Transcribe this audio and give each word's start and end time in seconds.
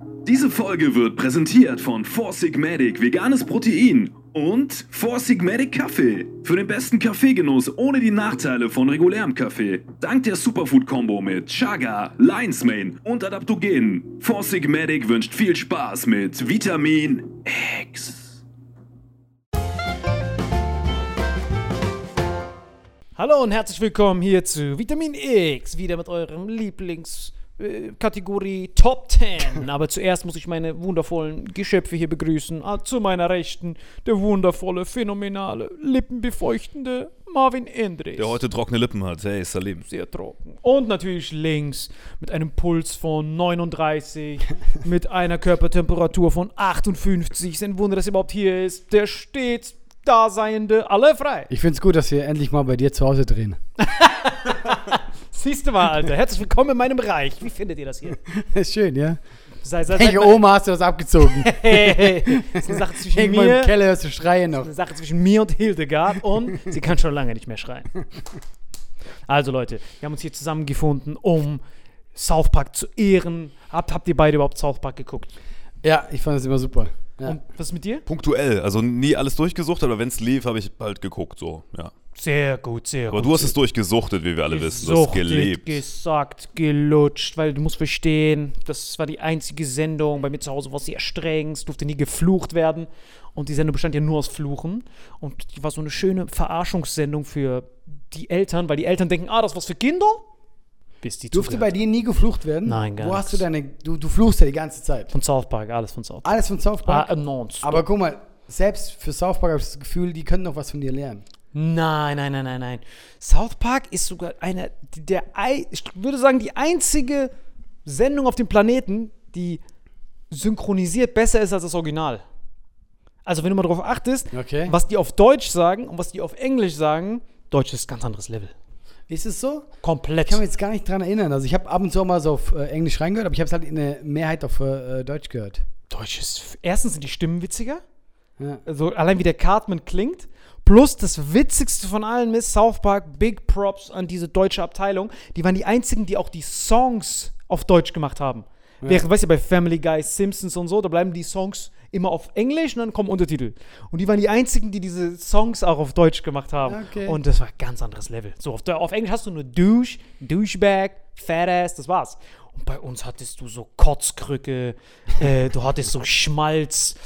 Diese 0.00 0.48
Folge 0.48 0.94
wird 0.94 1.16
präsentiert 1.16 1.80
von 1.80 2.04
Four 2.04 2.32
Sigmatic 2.32 3.00
Veganes 3.00 3.44
Protein 3.44 4.10
und 4.32 4.86
Four 4.90 5.18
Sigmatic 5.18 5.72
Kaffee. 5.72 6.26
Für 6.44 6.54
den 6.54 6.68
besten 6.68 7.00
Kaffeegenuss 7.00 7.76
ohne 7.76 7.98
die 7.98 8.12
Nachteile 8.12 8.70
von 8.70 8.88
regulärem 8.88 9.34
Kaffee. 9.34 9.80
Dank 10.00 10.22
der 10.22 10.36
Superfood-Kombo 10.36 11.20
mit 11.20 11.46
Chaga, 11.46 12.12
Lion's 12.18 12.62
Mane 12.62 12.96
und 13.02 13.24
Adaptogen. 13.24 14.04
Four 14.20 14.44
Sigmatic 14.44 15.08
wünscht 15.08 15.34
viel 15.34 15.56
Spaß 15.56 16.06
mit 16.06 16.48
Vitamin 16.48 17.24
X. 17.82 18.44
Hallo 23.16 23.42
und 23.42 23.50
herzlich 23.50 23.80
willkommen 23.80 24.22
hier 24.22 24.44
zu 24.44 24.78
Vitamin 24.78 25.14
X, 25.14 25.76
wieder 25.76 25.96
mit 25.96 26.08
eurem 26.08 26.46
Lieblingskategorie 27.58 28.70
Top 28.74 29.10
10. 29.10 29.68
Aber 29.68 29.88
zuerst 29.88 30.24
muss 30.24 30.36
ich 30.36 30.46
meine 30.46 30.80
wundervollen 30.80 31.46
Geschöpfe 31.52 31.96
hier 31.96 32.08
begrüßen. 32.08 32.62
Ah, 32.64 32.78
Zu 32.82 33.00
meiner 33.00 33.30
Rechten 33.30 33.76
der 34.06 34.18
wundervolle, 34.18 34.84
phänomenale, 34.84 35.70
lippenbefeuchtende 35.82 37.10
Marvin 37.32 37.66
Endres. 37.66 38.16
trockene 38.48 38.78
Lippen 38.78 39.04
hat. 39.04 39.22
Hey, 39.24 39.44
Salim. 39.44 39.82
Sehr 39.86 40.10
trocken. 40.10 40.56
Und 40.62 40.88
natürlich 40.88 41.32
links 41.32 41.90
mit 42.20 42.30
einem 42.30 42.50
Puls 42.50 42.94
von 42.96 43.36
39, 43.36 44.40
mit 44.84 45.10
einer 45.10 45.38
Körpertemperatur 45.38 46.30
von 46.30 46.50
58. 46.56 47.52
Ist 47.54 47.62
ein 47.62 47.78
Wunder, 47.78 47.96
dass 47.96 48.06
er 48.06 48.10
überhaupt 48.10 48.32
hier 48.32 48.64
ist. 48.64 48.92
Der 48.92 49.06
stets 49.06 49.74
Daseiende, 50.04 50.90
alle 50.90 51.14
frei. 51.14 51.44
Ich 51.50 51.60
finde 51.60 51.74
es 51.74 51.82
gut, 51.82 51.94
dass 51.94 52.10
wir 52.10 52.24
endlich 52.24 52.50
mal 52.50 52.62
bei 52.62 52.78
dir 52.78 52.90
zu 52.94 53.04
Hause 53.04 53.26
drehen. 53.26 53.56
Siehst 55.40 55.68
du 55.68 55.70
mal, 55.70 55.88
Alter. 55.90 56.16
Herzlich 56.16 56.40
willkommen 56.40 56.70
in 56.70 56.76
meinem 56.76 56.98
Reich. 56.98 57.32
Wie 57.40 57.48
findet 57.48 57.78
ihr 57.78 57.86
das 57.86 58.00
hier? 58.00 58.18
ist 58.54 58.72
schön, 58.74 58.96
ja? 58.96 59.18
Sei, 59.62 59.84
sei, 59.84 59.96
Hey, 59.96 60.18
Oma, 60.18 60.54
hast 60.54 60.66
du 60.66 60.72
was 60.72 60.80
abgezogen? 60.80 61.44
Hey, 61.60 62.42
das 62.52 62.64
ist 62.64 62.70
eine 62.70 62.78
Sache 62.80 62.94
zwischen 62.94 63.18
Irgendwo 63.20 63.42
im 63.42 63.46
mir, 63.46 63.60
Keller 63.60 63.84
hörst 63.86 64.02
du 64.02 64.10
schreien 64.10 64.50
noch. 64.50 64.64
eine 64.64 64.74
Sache 64.74 64.96
zwischen 64.96 65.22
mir 65.22 65.42
und 65.42 65.52
Hildegard 65.52 66.24
und 66.24 66.58
sie 66.66 66.80
kann 66.80 66.98
schon 66.98 67.14
lange 67.14 67.34
nicht 67.34 67.46
mehr 67.46 67.56
schreien. 67.56 67.84
Also 69.28 69.52
Leute, 69.52 69.78
wir 70.00 70.06
haben 70.06 70.14
uns 70.14 70.22
hier 70.22 70.32
zusammengefunden, 70.32 71.14
um 71.14 71.60
South 72.16 72.48
Park 72.50 72.74
zu 72.74 72.88
ehren. 72.96 73.52
Habt, 73.70 73.94
habt 73.94 74.08
ihr 74.08 74.16
beide 74.16 74.34
überhaupt 74.38 74.58
South 74.58 74.80
Park 74.80 74.96
geguckt? 74.96 75.32
Ja, 75.84 76.08
ich 76.10 76.20
fand 76.20 76.36
es 76.40 76.46
immer 76.46 76.58
super. 76.58 76.88
Ja. 77.20 77.30
Und 77.30 77.42
was 77.56 77.68
ist 77.68 77.72
mit 77.74 77.84
dir? 77.84 78.00
Punktuell, 78.00 78.60
also 78.60 78.82
nie 78.82 79.14
alles 79.14 79.36
durchgesucht, 79.36 79.84
aber 79.84 80.00
wenn 80.00 80.08
es 80.08 80.18
lief, 80.18 80.46
habe 80.46 80.58
ich 80.58 80.72
halt 80.80 81.00
geguckt, 81.00 81.38
so, 81.38 81.62
ja. 81.76 81.92
Sehr 82.20 82.58
gut, 82.58 82.86
sehr 82.88 83.08
Aber 83.08 83.18
gut. 83.18 83.26
du 83.26 83.34
hast 83.34 83.42
es 83.44 83.52
durchgesuchtet, 83.52 84.24
wie 84.24 84.36
wir 84.36 84.42
alle 84.44 84.60
wissen. 84.60 84.86
Du 84.86 84.92
hast 84.92 85.12
Gesuchtet, 85.12 85.22
gelebt. 85.28 85.66
gesagt, 85.66 86.48
gelutscht, 86.54 87.36
weil 87.36 87.54
du 87.54 87.60
musst 87.60 87.76
verstehen, 87.76 88.52
das 88.66 88.98
war 88.98 89.06
die 89.06 89.20
einzige 89.20 89.64
Sendung 89.64 90.20
bei 90.20 90.28
mir 90.28 90.40
zu 90.40 90.50
Hause, 90.50 90.72
war 90.72 90.80
sehr 90.80 90.98
streng, 91.00 91.52
es 91.52 91.64
durfte 91.64 91.84
nie 91.84 91.96
geflucht 91.96 92.54
werden 92.54 92.88
und 93.34 93.48
die 93.48 93.54
Sendung 93.54 93.72
bestand 93.72 93.94
ja 93.94 94.00
nur 94.00 94.18
aus 94.18 94.26
Fluchen 94.26 94.82
und 95.20 95.54
die 95.56 95.62
war 95.62 95.70
so 95.70 95.80
eine 95.80 95.90
schöne 95.90 96.26
Verarschungssendung 96.26 97.24
für 97.24 97.62
die 98.14 98.28
Eltern, 98.30 98.68
weil 98.68 98.76
die 98.76 98.84
Eltern 98.86 99.08
denken, 99.08 99.28
ah, 99.28 99.40
das 99.42 99.52
ist 99.52 99.56
was 99.56 99.66
für 99.66 99.74
Kinder, 99.76 100.06
bis 101.00 101.20
die 101.20 101.30
Durfte 101.30 101.52
zugehört 101.52 101.72
bei 101.72 101.78
dir 101.78 101.86
nie 101.86 102.02
geflucht 102.02 102.44
werden? 102.46 102.68
Nein, 102.68 102.96
gar 102.96 103.08
Wo 103.08 103.14
hast 103.16 103.32
du 103.32 103.36
deine. 103.36 103.62
Du, 103.84 103.96
du 103.96 104.08
fluchst 104.08 104.40
ja 104.40 104.46
die 104.46 104.52
ganze 104.52 104.82
Zeit. 104.82 105.12
von 105.12 105.22
South 105.22 105.48
Park, 105.48 105.70
alles 105.70 105.92
von 105.92 106.02
South 106.02 106.22
Park. 106.24 106.34
Alles 106.34 106.48
von 106.48 106.58
South 106.58 106.82
Park. 106.82 107.08
Ah, 107.08 107.14
nonstop. 107.14 107.64
Aber 107.68 107.84
guck 107.84 107.98
mal, 107.98 108.20
selbst 108.48 108.90
für 108.94 109.12
South 109.12 109.38
Park 109.38 109.52
habe 109.52 109.60
ich 109.60 109.66
das 109.68 109.78
Gefühl, 109.78 110.12
die 110.12 110.24
können 110.24 110.42
noch 110.42 110.56
was 110.56 110.72
von 110.72 110.80
dir 110.80 110.90
lernen. 110.90 111.22
Nein, 111.60 112.16
nein, 112.16 112.30
nein, 112.32 112.44
nein, 112.44 112.60
nein. 112.60 112.80
South 113.20 113.56
Park 113.56 113.84
ist 113.90 114.06
sogar 114.06 114.34
eine 114.38 114.70
der, 114.96 115.24
ich 115.70 115.82
würde 115.94 116.16
sagen, 116.16 116.38
die 116.38 116.54
einzige 116.56 117.30
Sendung 117.84 118.28
auf 118.28 118.36
dem 118.36 118.46
Planeten, 118.46 119.10
die 119.34 119.60
synchronisiert 120.30 121.14
besser 121.14 121.40
ist 121.40 121.52
als 121.52 121.62
das 121.64 121.74
Original. 121.74 122.20
Also, 123.24 123.42
wenn 123.42 123.50
du 123.50 123.56
mal 123.56 123.62
darauf 123.62 123.82
achtest, 123.82 124.28
Okay. 124.34 124.68
was 124.70 124.86
die 124.86 124.96
auf 124.96 125.12
Deutsch 125.12 125.48
sagen 125.48 125.88
und 125.88 125.98
was 125.98 126.12
die 126.12 126.20
auf 126.20 126.34
Englisch 126.34 126.74
sagen, 126.74 127.22
Deutsch 127.50 127.72
ist 127.72 127.84
ein 127.84 127.88
ganz 127.88 128.04
anderes 128.04 128.28
Level. 128.28 128.48
Ist 129.08 129.26
es 129.26 129.40
so? 129.40 129.64
Komplett. 129.82 130.26
Ich 130.26 130.30
kann 130.30 130.38
mich 130.40 130.48
jetzt 130.48 130.58
gar 130.58 130.70
nicht 130.70 130.88
dran 130.88 131.00
erinnern. 131.00 131.32
Also 131.32 131.44
ich 131.46 131.54
habe 131.54 131.68
ab 131.68 131.82
und 131.82 131.90
zu 131.90 132.04
mal 132.04 132.20
so 132.20 132.34
auf 132.34 132.52
äh, 132.52 132.66
Englisch 132.68 133.00
reingehört, 133.00 133.26
aber 133.26 133.32
ich 133.34 133.40
habe 133.40 133.46
es 133.46 133.52
halt 133.52 133.64
in 133.64 133.74
der 133.74 133.98
Mehrheit 134.04 134.44
auf 134.44 134.60
äh, 134.60 135.02
Deutsch 135.02 135.28
gehört. 135.28 135.62
Deutsch 135.88 136.20
ist. 136.20 136.58
Erstens 136.62 136.92
sind 136.92 137.02
die 137.04 137.08
Stimmen 137.08 137.42
witziger. 137.42 137.80
Ja. 138.38 138.58
Also 138.66 138.94
allein 138.94 139.18
wie 139.18 139.24
der 139.24 139.34
Cartman 139.34 139.84
klingt. 139.84 140.28
Plus 140.64 140.96
das 140.96 141.32
Witzigste 141.32 141.88
von 141.88 142.04
allen 142.04 142.34
ist 142.34 142.52
South 142.52 142.80
Park, 142.80 143.18
Big 143.18 143.46
Props 143.46 143.90
an 143.90 144.06
diese 144.06 144.28
deutsche 144.28 144.62
Abteilung. 144.62 145.10
Die 145.34 145.42
waren 145.42 145.54
die 145.54 145.64
einzigen, 145.64 146.04
die 146.04 146.16
auch 146.16 146.28
die 146.28 146.42
Songs 146.42 147.32
auf 147.48 147.64
Deutsch 147.64 147.92
gemacht 147.92 148.20
haben. 148.20 148.44
Während, 148.80 149.10
weißt 149.10 149.24
du, 149.24 149.26
bei 149.26 149.38
Family 149.38 149.78
Guy, 149.78 150.02
Simpsons 150.02 150.56
und 150.56 150.68
so, 150.68 150.80
da 150.80 150.88
bleiben 150.88 151.12
die 151.12 151.22
Songs 151.22 151.72
immer 151.90 152.10
auf 152.10 152.28
Englisch 152.34 152.76
und 152.76 152.80
dann 152.80 152.92
kommen 152.92 153.08
Untertitel. 153.08 153.54
Und 153.90 154.00
die 154.00 154.06
waren 154.06 154.20
die 154.20 154.28
einzigen, 154.28 154.70
die 154.70 154.80
diese 154.80 155.16
Songs 155.16 155.64
auch 155.64 155.78
auf 155.78 155.94
Deutsch 155.94 156.22
gemacht 156.22 156.52
haben. 156.52 156.86
Okay. 156.90 157.06
Und 157.06 157.26
das 157.26 157.40
war 157.40 157.48
ein 157.48 157.54
ganz 157.58 157.82
anderes 157.82 158.10
Level. 158.10 158.34
So, 158.38 158.52
auf, 158.52 158.66
auf 158.68 158.92
Englisch 158.92 159.10
hast 159.10 159.26
du 159.26 159.30
nur 159.30 159.44
Douche, 159.44 159.98
Douchebag, 160.20 160.90
Fatass, 161.14 161.74
das 161.74 161.88
war's. 161.88 162.18
Und 162.58 162.64
bei 162.64 162.78
uns 162.80 163.04
hattest 163.04 163.40
du 163.40 163.46
so 163.46 163.68
Kotzkrücke, 163.76 164.74
äh, 165.20 165.48
du 165.48 165.62
hattest 165.62 165.92
so 165.92 166.02
Schmalz, 166.02 166.96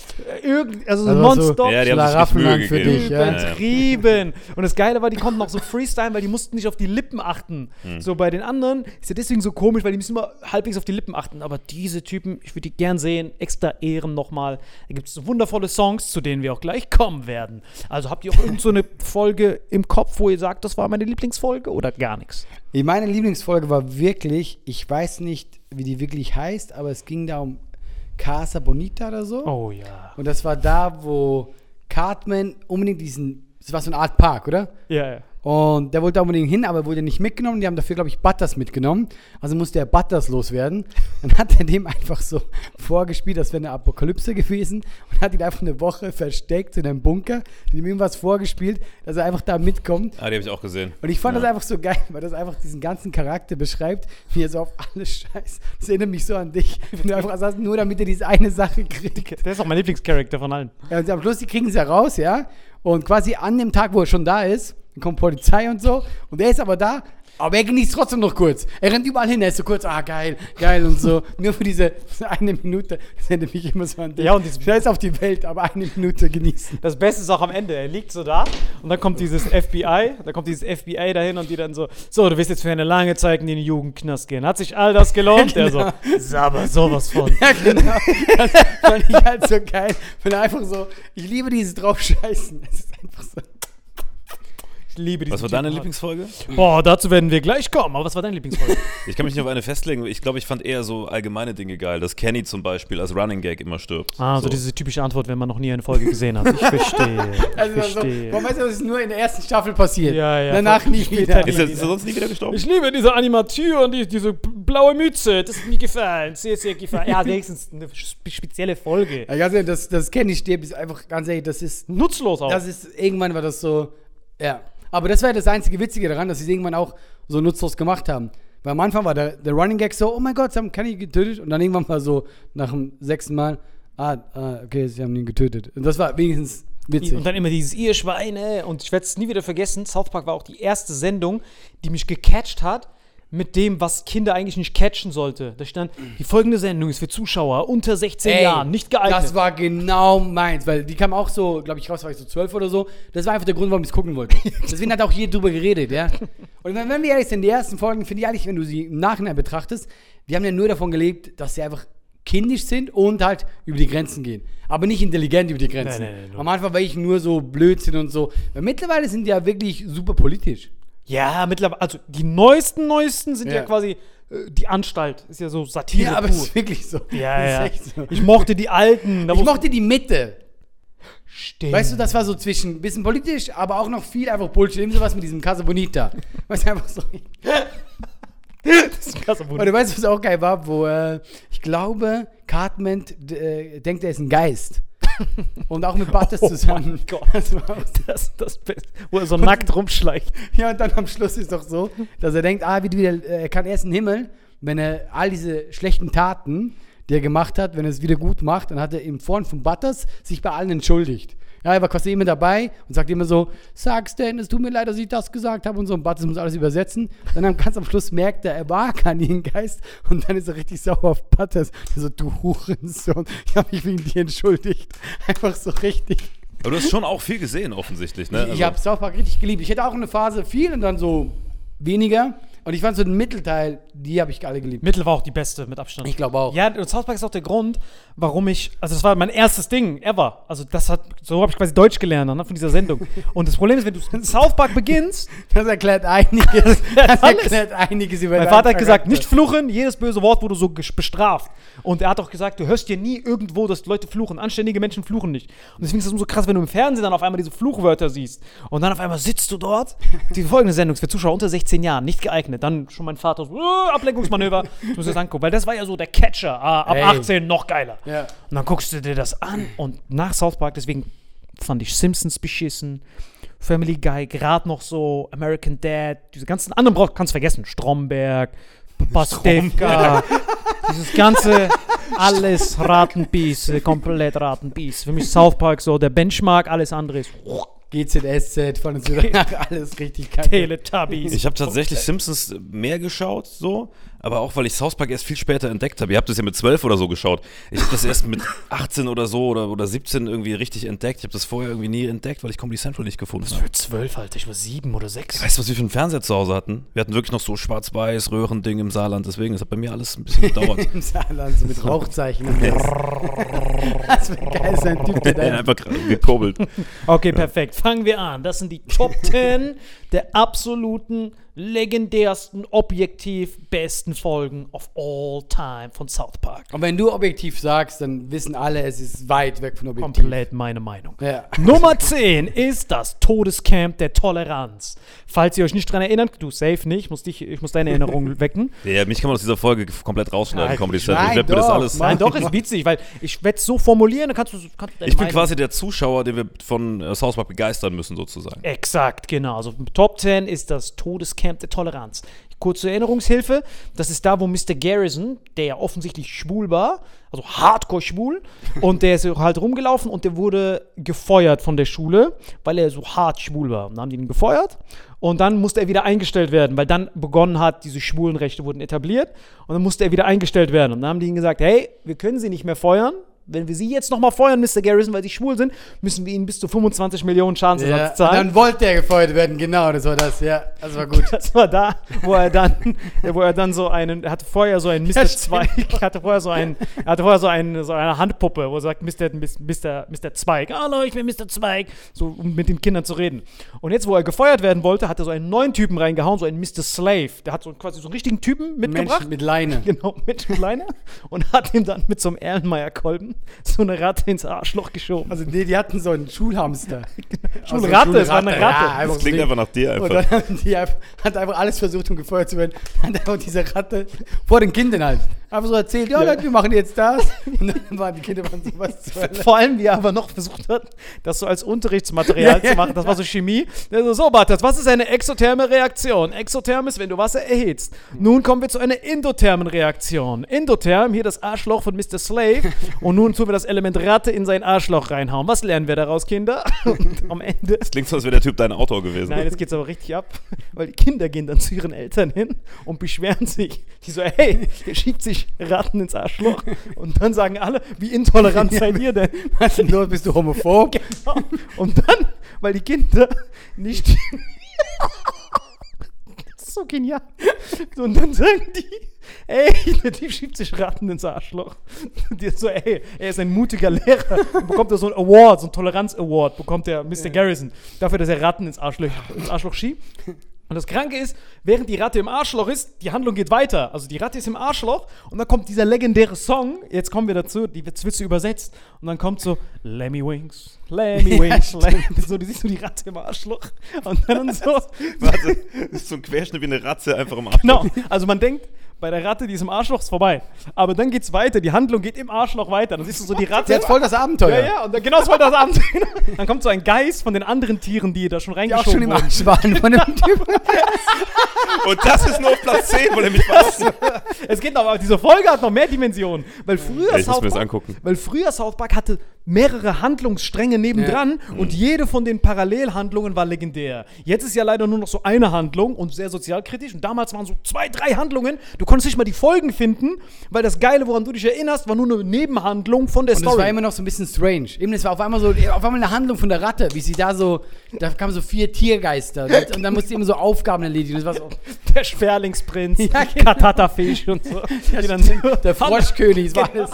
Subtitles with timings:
[0.43, 1.71] äh, irgend, also, Also so- nonstop.
[1.71, 3.29] Ja, sich echt Schlaraffenland für dich, ja.
[3.29, 4.33] Übertrieben.
[4.57, 6.87] Und das Geile war, die konnten auch so freestylen, weil die mussten nicht auf die
[6.87, 7.71] Lippen achten.
[7.99, 10.85] So bei den anderen ist ja deswegen so komisch, weil die müssen immer halbwegs auf
[10.85, 11.43] die Lippen achten.
[11.43, 14.59] Aber diese Typen, ich würde die gern sehen, extra Ehren nochmal.
[14.89, 17.63] Da gibt es so wundervolle Songs, zu denen wir auch gleich kommen werden.
[17.91, 20.89] Also habt ihr auch irgend so eine Folge im Kopf, wo ihr sagt, das war
[20.89, 22.47] meine Lieblingsfolge oder gar nichts?
[22.75, 27.41] Meine Lieblingsfolge war wirklich, ich weiß nicht, wie die wirklich heißt, aber es ging da
[27.41, 27.59] um
[28.17, 29.45] Casa Bonita oder so.
[29.47, 30.13] Oh ja.
[30.17, 31.53] Und das war da, wo
[31.89, 34.73] Cartman unbedingt diesen, das war so eine Art Park, oder?
[34.89, 35.21] Ja, ja.
[35.43, 37.61] Und der wollte da unbedingt hin, aber wurde nicht mitgenommen.
[37.61, 39.09] Die haben dafür, glaube ich, Butters mitgenommen.
[39.41, 40.85] Also musste er Butters loswerden.
[41.23, 42.41] Dann hat er dem einfach so
[42.79, 44.83] vorgespielt, das wäre eine Apokalypse gewesen.
[45.11, 47.39] Und hat ihn einfach eine Woche versteckt in einem Bunker.
[47.39, 50.15] Hat ihm irgendwas vorgespielt, dass er einfach da mitkommt.
[50.21, 50.93] Ah, die habe ich auch gesehen.
[51.03, 51.41] Und ich fand Ja.
[51.41, 54.73] das einfach so geil, weil das einfach diesen ganzen Charakter beschreibt, wie er so auf
[54.95, 55.61] alles scheißt.
[55.81, 56.79] Das erinnert mich so an dich.
[56.93, 59.45] Wenn du einfach sagst, nur damit er diese eine Sache kriegt.
[59.45, 60.71] Der ist auch mein Lieblingscharakter von allen.
[60.89, 62.47] Ja, und am Schluss, die kriegen sie ja raus, ja.
[62.85, 66.03] Und quasi an dem Tag, wo er schon da ist, kommt Polizei und so.
[66.31, 67.03] Und er ist aber da,
[67.39, 68.67] aber er genießt trotzdem noch kurz.
[68.81, 71.23] Er rennt überall hin, er ist so kurz, ah, geil, geil und so.
[71.39, 71.93] Nur für diese
[72.29, 74.25] eine Minute, das erinnert mich immer so an dich.
[74.27, 76.79] Ja, und dieses- Scheiß auf die Welt, aber eine Minute genießen.
[76.83, 77.75] Das Beste ist auch am Ende.
[77.75, 78.45] Er liegt so da
[78.83, 82.29] und dann kommt dieses FBI, da kommt dieses FBI dahin und die dann so, so,
[82.29, 84.45] du wirst jetzt für eine lange Zeit in den Jugendknast gehen.
[84.45, 85.57] Hat sich all das gelohnt?
[85.57, 87.31] Der so, ist aber sowas von.
[87.41, 87.95] Ja, genau.
[88.37, 88.51] Das
[88.83, 89.95] fand ich halt so geil.
[90.25, 92.61] Er einfach so, ich liebe dieses Draufscheißen.
[92.71, 93.41] Es ist einfach so.
[94.95, 95.75] Ich liebe diesen Was war deine Typen.
[95.77, 96.27] Lieblingsfolge?
[96.55, 97.97] Boah, dazu werden wir gleich kommen.
[97.97, 98.77] Aber was war deine Lieblingsfolge?
[99.07, 100.07] Ich kann mich nicht auf eine festlegen.
[100.07, 103.41] Ich glaube, ich fand eher so allgemeine Dinge geil, dass Kenny zum Beispiel als Running
[103.41, 104.15] Gag immer stirbt.
[104.21, 106.47] ah, so, diese typische Antwort, wenn man noch nie eine Folge gesehen hat.
[106.53, 107.29] Ich verstehe.
[107.53, 108.31] Ich Also so, verstehe.
[108.33, 110.15] man weiß ja, das ist nur in der ersten Staffel passiert.
[110.15, 111.47] Ja, ja, Danach nie wieder.
[111.47, 112.55] Ist er, ist er sonst nie wieder gestorben?
[112.57, 115.43] Ich liebe diese Animatur und die, diese blaue Mütze.
[115.43, 116.35] Das hat mir gefallen.
[116.37, 117.09] Sehr, sehr gefallen.
[117.09, 119.27] Ja, wenigstens eine spe- spezielle Folge.
[119.29, 122.51] Ja, ganz ehrlich, das, das Kenny stirbt, ist einfach, ganz ehrlich, das ist, Nutzlos auch.
[122.51, 123.93] das ist, irgendwann war das so,
[124.41, 124.61] ja.
[124.93, 126.95] Aber das ja das einzige Witzige daran, dass sie es irgendwann auch
[127.27, 128.31] so nutzlos gemacht haben.
[128.63, 130.95] Weil am Anfang war der, der Running Gag so, oh mein Gott, sie haben Kenny
[130.95, 131.41] getötet.
[131.41, 133.59] Und dann irgendwann war so, nach dem sechsten Mal,
[133.97, 135.73] ah, ah okay, sie haben ihn getötet.
[135.75, 137.15] Und das war wenigstens witzig.
[137.17, 138.67] Und dann immer dieses ihr Schweine.
[138.67, 139.87] Und ich werde es nie wieder vergessen.
[139.87, 141.43] South Park war auch die erste Sendung,
[141.85, 142.89] die mich gecatcht hat
[143.33, 145.55] mit dem, was Kinder eigentlich nicht catchen sollte.
[145.57, 149.13] Da stand, die folgende Sendung ist für Zuschauer unter 16 Ey, Jahren nicht geeignet.
[149.13, 152.27] Das war genau meins, weil die kam auch so, glaube ich, raus, war ich so
[152.27, 152.89] zwölf oder so.
[153.15, 154.37] Das war einfach der Grund, warum ich es gucken wollte.
[154.63, 156.09] Deswegen hat auch jeder drüber geredet, ja.
[156.63, 158.83] Und wenn, wenn wir ehrlich sind, die ersten Folgen, finde ich eigentlich, wenn du sie
[158.83, 159.89] im Nachhinein betrachtest,
[160.29, 161.87] die haben ja nur davon gelebt, dass sie einfach
[162.27, 164.43] kindisch sind und halt über die Grenzen gehen.
[164.69, 166.03] Aber nicht intelligent über die Grenzen.
[166.03, 168.31] Nein, nein, nein, Am Anfang war ich nur so Blödsinn und so.
[168.53, 170.71] Weil mittlerweile sind die ja wirklich super politisch.
[171.05, 173.63] Ja, mittlerweile, also die neuesten, neuesten sind ja, Ja.
[173.63, 173.97] quasi
[174.31, 175.25] äh, die Anstalt.
[175.29, 176.37] Ist ja so Satire Ja, aber pur.
[176.37, 177.01] es ist wirklich so.
[177.11, 177.71] ja, ja.
[177.97, 178.07] so.
[178.11, 179.29] Ich mochte die alten.
[179.29, 180.37] Ich mochte die Mitte.
[181.27, 181.73] Stimmt.
[181.73, 184.83] Weißt du, das war so zwischen bisschen politisch, aber auch noch viel einfach Bullshit.
[184.83, 186.11] Eben sowas mit diesem Casa Bonita.
[186.47, 187.03] Weißt du, einfach so.
[188.63, 193.05] das ist krass, Und du weißt, was auch geil war, wo äh, ich glaube, Cartman
[193.31, 194.83] äh, denkt, er ist ein Geist.
[195.69, 196.91] Und auch mit Butters Oh zusammen.
[196.97, 197.29] mein Gott.
[197.33, 198.03] Das war auch so.
[198.07, 198.89] Das, das Beste.
[199.11, 200.33] Wo er so nackt rumschleicht.
[200.55, 201.91] Ja, und dann am Schluss ist doch so,
[202.21, 205.31] dass er denkt, ah, wie wieder, er kann erst in den Himmel, wenn er all
[205.31, 206.75] diese schlechten Taten,
[207.09, 209.45] die er gemacht hat, wenn er es wieder gut macht, dann hat er im Form
[209.45, 211.37] von Butters sich bei allen entschuldigt.
[211.65, 214.71] Ja, er war quasi immer dabei und sagt immer so, sag's denn, es tut mir
[214.71, 215.95] leid, dass ich das gesagt habe und so.
[215.95, 217.09] Und Butters muss alles übersetzen.
[217.35, 220.37] Dann am- ganz am Schluss merkt er, er war gar nie ein Geist und dann
[220.37, 221.71] ist er richtig sauer auf Butters.
[221.95, 224.93] Er so, du Hurensohn, ich habe mich wegen dir entschuldigt.
[225.27, 226.19] Einfach so richtig.
[226.61, 228.49] Aber du hast schon auch viel gesehen, offensichtlich, ne?
[228.53, 229.63] Ich habe South Park richtig geliebt.
[229.63, 231.31] Ich hätte auch eine Phase viel und dann so
[231.79, 232.35] weniger.
[232.65, 234.85] Und ich fand so den Mittelteil, die habe ich alle geliebt.
[234.85, 236.07] Mittel war auch die beste mit Abstand.
[236.07, 236.55] Ich glaube auch.
[236.55, 237.81] Ja, und South Park ist auch der Grund,
[238.17, 240.45] warum ich, also das war mein erstes Ding ever.
[240.49, 243.07] Also das hat, so habe ich quasi Deutsch gelernt ne, von dieser Sendung.
[243.35, 246.83] Und das Problem ist, wenn du mit South Park beginnst, Das erklärt einiges.
[246.95, 250.69] Das erklärt einiges über mein Vater hat gesagt, nicht fluchen, jedes böse Wort wurde so
[250.69, 251.51] bestraft.
[251.83, 254.39] Und er hat auch gesagt, du hörst dir nie irgendwo, dass Leute fluchen.
[254.39, 255.51] Anständige Menschen fluchen nicht.
[255.77, 258.11] Und deswegen ist es umso krass, wenn du im Fernsehen dann auf einmal diese Fluchwörter
[258.11, 258.43] siehst.
[258.71, 259.97] Und dann auf einmal sitzt du dort.
[260.35, 262.63] Die folgende Sendung ist für Zuschauer unter 16 Jahren nicht geeignet.
[262.63, 264.65] Dann schon mein Vater so, äh, Ablenkungsmanöver.
[264.83, 265.43] Ich muss das angucken.
[265.43, 266.61] Weil das war ja so der Catcher.
[266.61, 267.03] Ah, ab Ey.
[267.03, 267.99] 18 noch geiler.
[268.05, 268.23] Ja.
[268.23, 271.11] Und dann guckst du dir das an und nach South Park, deswegen
[271.61, 273.03] fand ich Simpsons beschissen,
[273.59, 278.51] Family Guy, gerade noch so, American Dad, diese ganzen anderen brauch, kannst vergessen, Stromberg,
[279.13, 280.23] Pastewka,
[280.91, 281.69] dieses ganze,
[282.17, 285.05] alles Ratenbies, komplett Ratenbies.
[285.05, 287.31] Für mich South Park so der Benchmark, alles andere ist
[287.91, 290.49] GZSZ von uns wieder alles richtig kacke.
[290.49, 291.33] Teletubbies.
[291.33, 293.93] Ich habe tatsächlich Simpsons mehr geschaut, so,
[294.23, 296.13] aber auch weil ich South Park erst viel später entdeckt habe.
[296.13, 297.43] Ihr habt das ja mit 12 oder so geschaut.
[297.71, 301.21] Ich habe das erst mit 18 oder so oder, oder 17 irgendwie richtig entdeckt.
[301.21, 303.63] Ich habe das vorher irgendwie nie entdeckt, weil ich Comedy Central nicht gefunden habe.
[303.63, 305.43] Für zwölf, Alter, ich war sieben oder sechs.
[305.43, 306.87] Weißt du, was wir für einen Fernseher zu Hause hatten?
[306.95, 310.17] Wir hatten wirklich noch so schwarz-weiß Röhrending im Saarland, deswegen, das hat bei mir alles
[310.17, 310.79] ein bisschen gedauert.
[310.95, 312.47] Im Saarland, so mit Rauchzeichen.
[314.07, 314.31] das.
[314.31, 315.77] wäre geil, so ein Typ, der da einfach
[316.09, 316.59] gekurbelt.
[317.07, 317.75] Okay, perfekt.
[317.75, 318.43] Fangen wir an.
[318.43, 319.75] Das sind die Top 10
[320.13, 326.65] der absoluten, legendärsten, objektiv besten Folgen of all time von South Park.
[326.73, 330.23] Und wenn du objektiv sagst, dann wissen alle, es ist weit weg von objektiv.
[330.23, 331.15] Komplett meine Meinung.
[331.21, 331.45] Ja.
[331.59, 334.97] Nummer 10 ist das Todescamp der Toleranz.
[335.27, 337.91] Falls ihr euch nicht dran erinnert, du safe nicht, ich muss, dich, ich muss deine
[337.91, 338.73] Erinnerung wecken.
[338.85, 341.23] Ja, mich kann man aus dieser Folge komplett rausschneiden, Comedy Central.
[341.25, 341.99] Ich nein, werde mir das doch, alles.
[341.99, 344.99] Nein, doch, ist witzig, weil ich werde es so formulieren, dann kannst du, kannst du
[345.01, 348.17] deine Ich bin Meinung- quasi der Zuschauer, den wir von äh, South Park begeistern müssen,
[348.17, 348.63] sozusagen.
[348.65, 349.57] Exakt, genau.
[349.59, 352.23] Also Top 10 ist das Todescamp der Toleranz.
[352.59, 353.65] Kurze Erinnerungshilfe,
[353.97, 354.75] das ist da, wo Mr.
[354.79, 357.01] Garrison, der ja offensichtlich schwul war,
[357.33, 358.43] also hardcore schwul,
[358.81, 363.03] und der ist halt rumgelaufen und der wurde gefeuert von der Schule, weil er so
[363.03, 363.87] hart schwul war.
[363.87, 364.79] Und dann haben die ihn gefeuert
[365.19, 369.31] und dann musste er wieder eingestellt werden, weil dann begonnen hat, diese Schwulenrechte wurden etabliert
[369.67, 370.93] und dann musste er wieder eingestellt werden.
[370.93, 373.15] Und dann haben die ihm gesagt, hey, wir können sie nicht mehr feuern.
[373.47, 374.81] Wenn wir sie jetzt nochmal feuern, Mr.
[374.83, 378.17] Garrison, weil sie schwul sind, müssen wir ihnen bis zu 25 Millionen Ja, Schadensersatz und
[378.17, 378.37] zahlen.
[378.47, 380.63] dann wollte er gefeuert werden, genau, das war das, ja.
[380.81, 381.25] Das war gut.
[381.33, 384.91] Das war da, wo er dann, wo er dann so einen, er hatte vorher so
[384.91, 385.15] einen Mr.
[385.23, 385.27] Ja.
[385.27, 388.77] Zweig, er hatte vorher so einen, er hatte vorher so, einen, so eine Handpuppe, wo
[388.77, 389.31] er sagt, Mr.
[389.33, 390.07] Mr.
[390.09, 390.35] Mr.
[390.35, 391.49] Zweig, hallo, ich bin Mr.
[391.49, 393.43] Zweig, so, um mit den Kindern zu reden.
[393.81, 396.47] Und jetzt, wo er gefeuert werden wollte, hat er so einen neuen Typen reingehauen, so
[396.47, 396.83] einen Mr.
[396.83, 399.21] Slave, der hat so quasi so einen richtigen Typen mitgebracht.
[399.21, 399.83] Menschen mit Leine.
[399.93, 400.87] Genau, mit Leine.
[401.29, 403.32] Und hat ihm dann mit so einem Erlenmeyer-Kolben
[403.65, 405.31] so eine Ratte ins Arschloch geschoben.
[405.31, 407.03] Also nee, die hatten so einen Schulhamster.
[407.65, 408.91] Also Schulratte, es war eine Ja, Ratte.
[408.93, 409.43] einfach Das so klingt Ding.
[409.43, 410.31] einfach nach dir Und einfach.
[410.31, 412.73] dann haben die einfach, hat einfach alles versucht, um gefeuert zu werden.
[413.03, 414.07] Hat einfach diese Ratte
[414.47, 415.21] vor den Kindern halt.
[415.53, 417.27] Einfach so erzählt, ja, Leute, wir machen jetzt das.
[417.61, 419.35] Und dann waren die Kinder waren so was Hölle.
[419.35, 420.89] Vor allem, wie er aber noch versucht hat,
[421.23, 422.71] das so als Unterrichtsmaterial Ja, ja.
[422.71, 422.95] zu machen.
[422.95, 423.67] Das war so Chemie.
[423.91, 426.33] Der so, so, Bartas, was ist eine exotherme Reaktion?
[426.33, 427.93] Exotherm ist, wenn du Wasser erhitzt.
[428.19, 430.45] Nun kommen wir zu einer endothermen Reaktion.
[430.45, 432.19] Endotherm, hier das Arschloch von Mr.
[432.19, 432.73] Slave.
[433.03, 435.47] Und nun tun wir das Element Ratte in sein Arschloch reinhauen.
[435.49, 436.65] Was lernen wir daraus, Kinder?
[436.87, 437.77] Und am Ende.
[437.91, 439.29] Klingt so, als wäre der Typ dein Autor gewesen.
[439.29, 440.25] Nein, jetzt geht's aber richtig ab,
[440.73, 442.57] weil die Kinder gehen dann zu ihren Eltern hin
[442.87, 443.85] und beschweren sich.
[444.07, 446.63] Die so, hey, der schiebt sich Ratten ins Arschloch.
[446.97, 449.31] Und dann sagen alle, wie intolerant seid ihr denn?
[449.79, 450.93] Denn los, bist du homophob?
[451.25, 451.37] Genau.
[451.77, 452.27] Und dann,
[452.61, 453.29] weil die Kinder
[453.77, 454.09] nicht.
[456.57, 457.23] das ist so genial.
[457.97, 458.87] Und dann sagen die,
[459.47, 459.73] ey,
[460.03, 461.77] der Typ schiebt sich Ratten ins Arschloch.
[462.31, 464.39] Die so, ey, er ist ein mutiger Lehrer.
[464.55, 467.31] Und bekommt er so einen Award, so einen Toleranz-Award, bekommt der Mr.
[467.31, 467.73] Garrison.
[468.01, 470.03] Dafür, dass er Ratten ins Arschloch, ins Arschloch schiebt.
[470.73, 473.93] Und das Kranke ist, während die Ratte im Arschloch ist, die Handlung geht weiter.
[473.93, 476.79] Also die Ratte ist im Arschloch und dann kommt dieser legendäre Song.
[476.91, 478.73] Jetzt kommen wir dazu, die wird, wird so übersetzt.
[479.03, 482.03] Und dann kommt so Lemmy Wings, Lemmy Wings, Lemmy.
[482.27, 483.61] So, du siehst so die Ratte im Arschloch.
[484.03, 484.71] Und dann so.
[485.19, 485.59] Warte,
[485.91, 487.61] das ist so ein Querschnitt wie eine Ratze einfach im Arsch.
[487.61, 487.85] Genau.
[488.09, 488.67] Also man denkt,
[489.03, 490.41] bei der Ratte, die ist im Arschloch, ist vorbei.
[490.77, 491.61] Aber dann geht's weiter.
[491.61, 492.97] Die Handlung geht im Arschloch weiter.
[492.97, 493.73] Dann siehst du so die Ratte.
[493.73, 494.61] Jetzt voll das Abenteuer.
[494.61, 495.81] ja, ja, und dann, genau das war das Abend.
[496.37, 498.93] Dann kommt so ein Geist von den anderen Tieren, die da schon Die auch reingeschoben
[498.93, 499.25] schon im wurden.
[499.25, 500.55] Arsch waren von dem Typen.
[501.89, 503.89] Und das ist nur auf Platz 10, weil er mich verlassen
[504.47, 506.45] Es geht aber, diese Folge hat noch mehr Dimensionen.
[506.65, 507.97] Weil früher, Ja, ich South Park, angucken.
[508.03, 514.05] weil früher South Park hatte mehrere Handlungsstränge nebendran und jede von den Parallelhandlungen war legendär.
[514.25, 516.95] Jetzt ist ja leider nur noch so eine Handlung und sehr sozialkritisch.
[516.95, 518.59] Und damals waren so zwei, drei Handlungen.
[518.79, 520.19] Du konntest nicht mal die Folgen finden,
[520.51, 523.51] weil das Geile, woran du dich erinnerst, war nur eine Nebenhandlung von der Und das
[523.51, 523.63] Story.
[523.63, 524.69] war immer noch so ein bisschen strange.
[524.79, 527.13] Eben, das war auf einmal so, auf einmal eine Handlung von der Ratte, wie sie
[527.13, 527.63] da so,
[527.99, 531.15] da kamen so vier Tiergeister und, und dann musste sie immer so Aufgaben erledigen.
[531.15, 531.49] Das war so,
[531.95, 533.55] der Sperlingsprinz, Ja, genau.
[533.55, 534.61] Katatafisch und so.
[534.61, 536.91] so der Froschkönig, das war alles,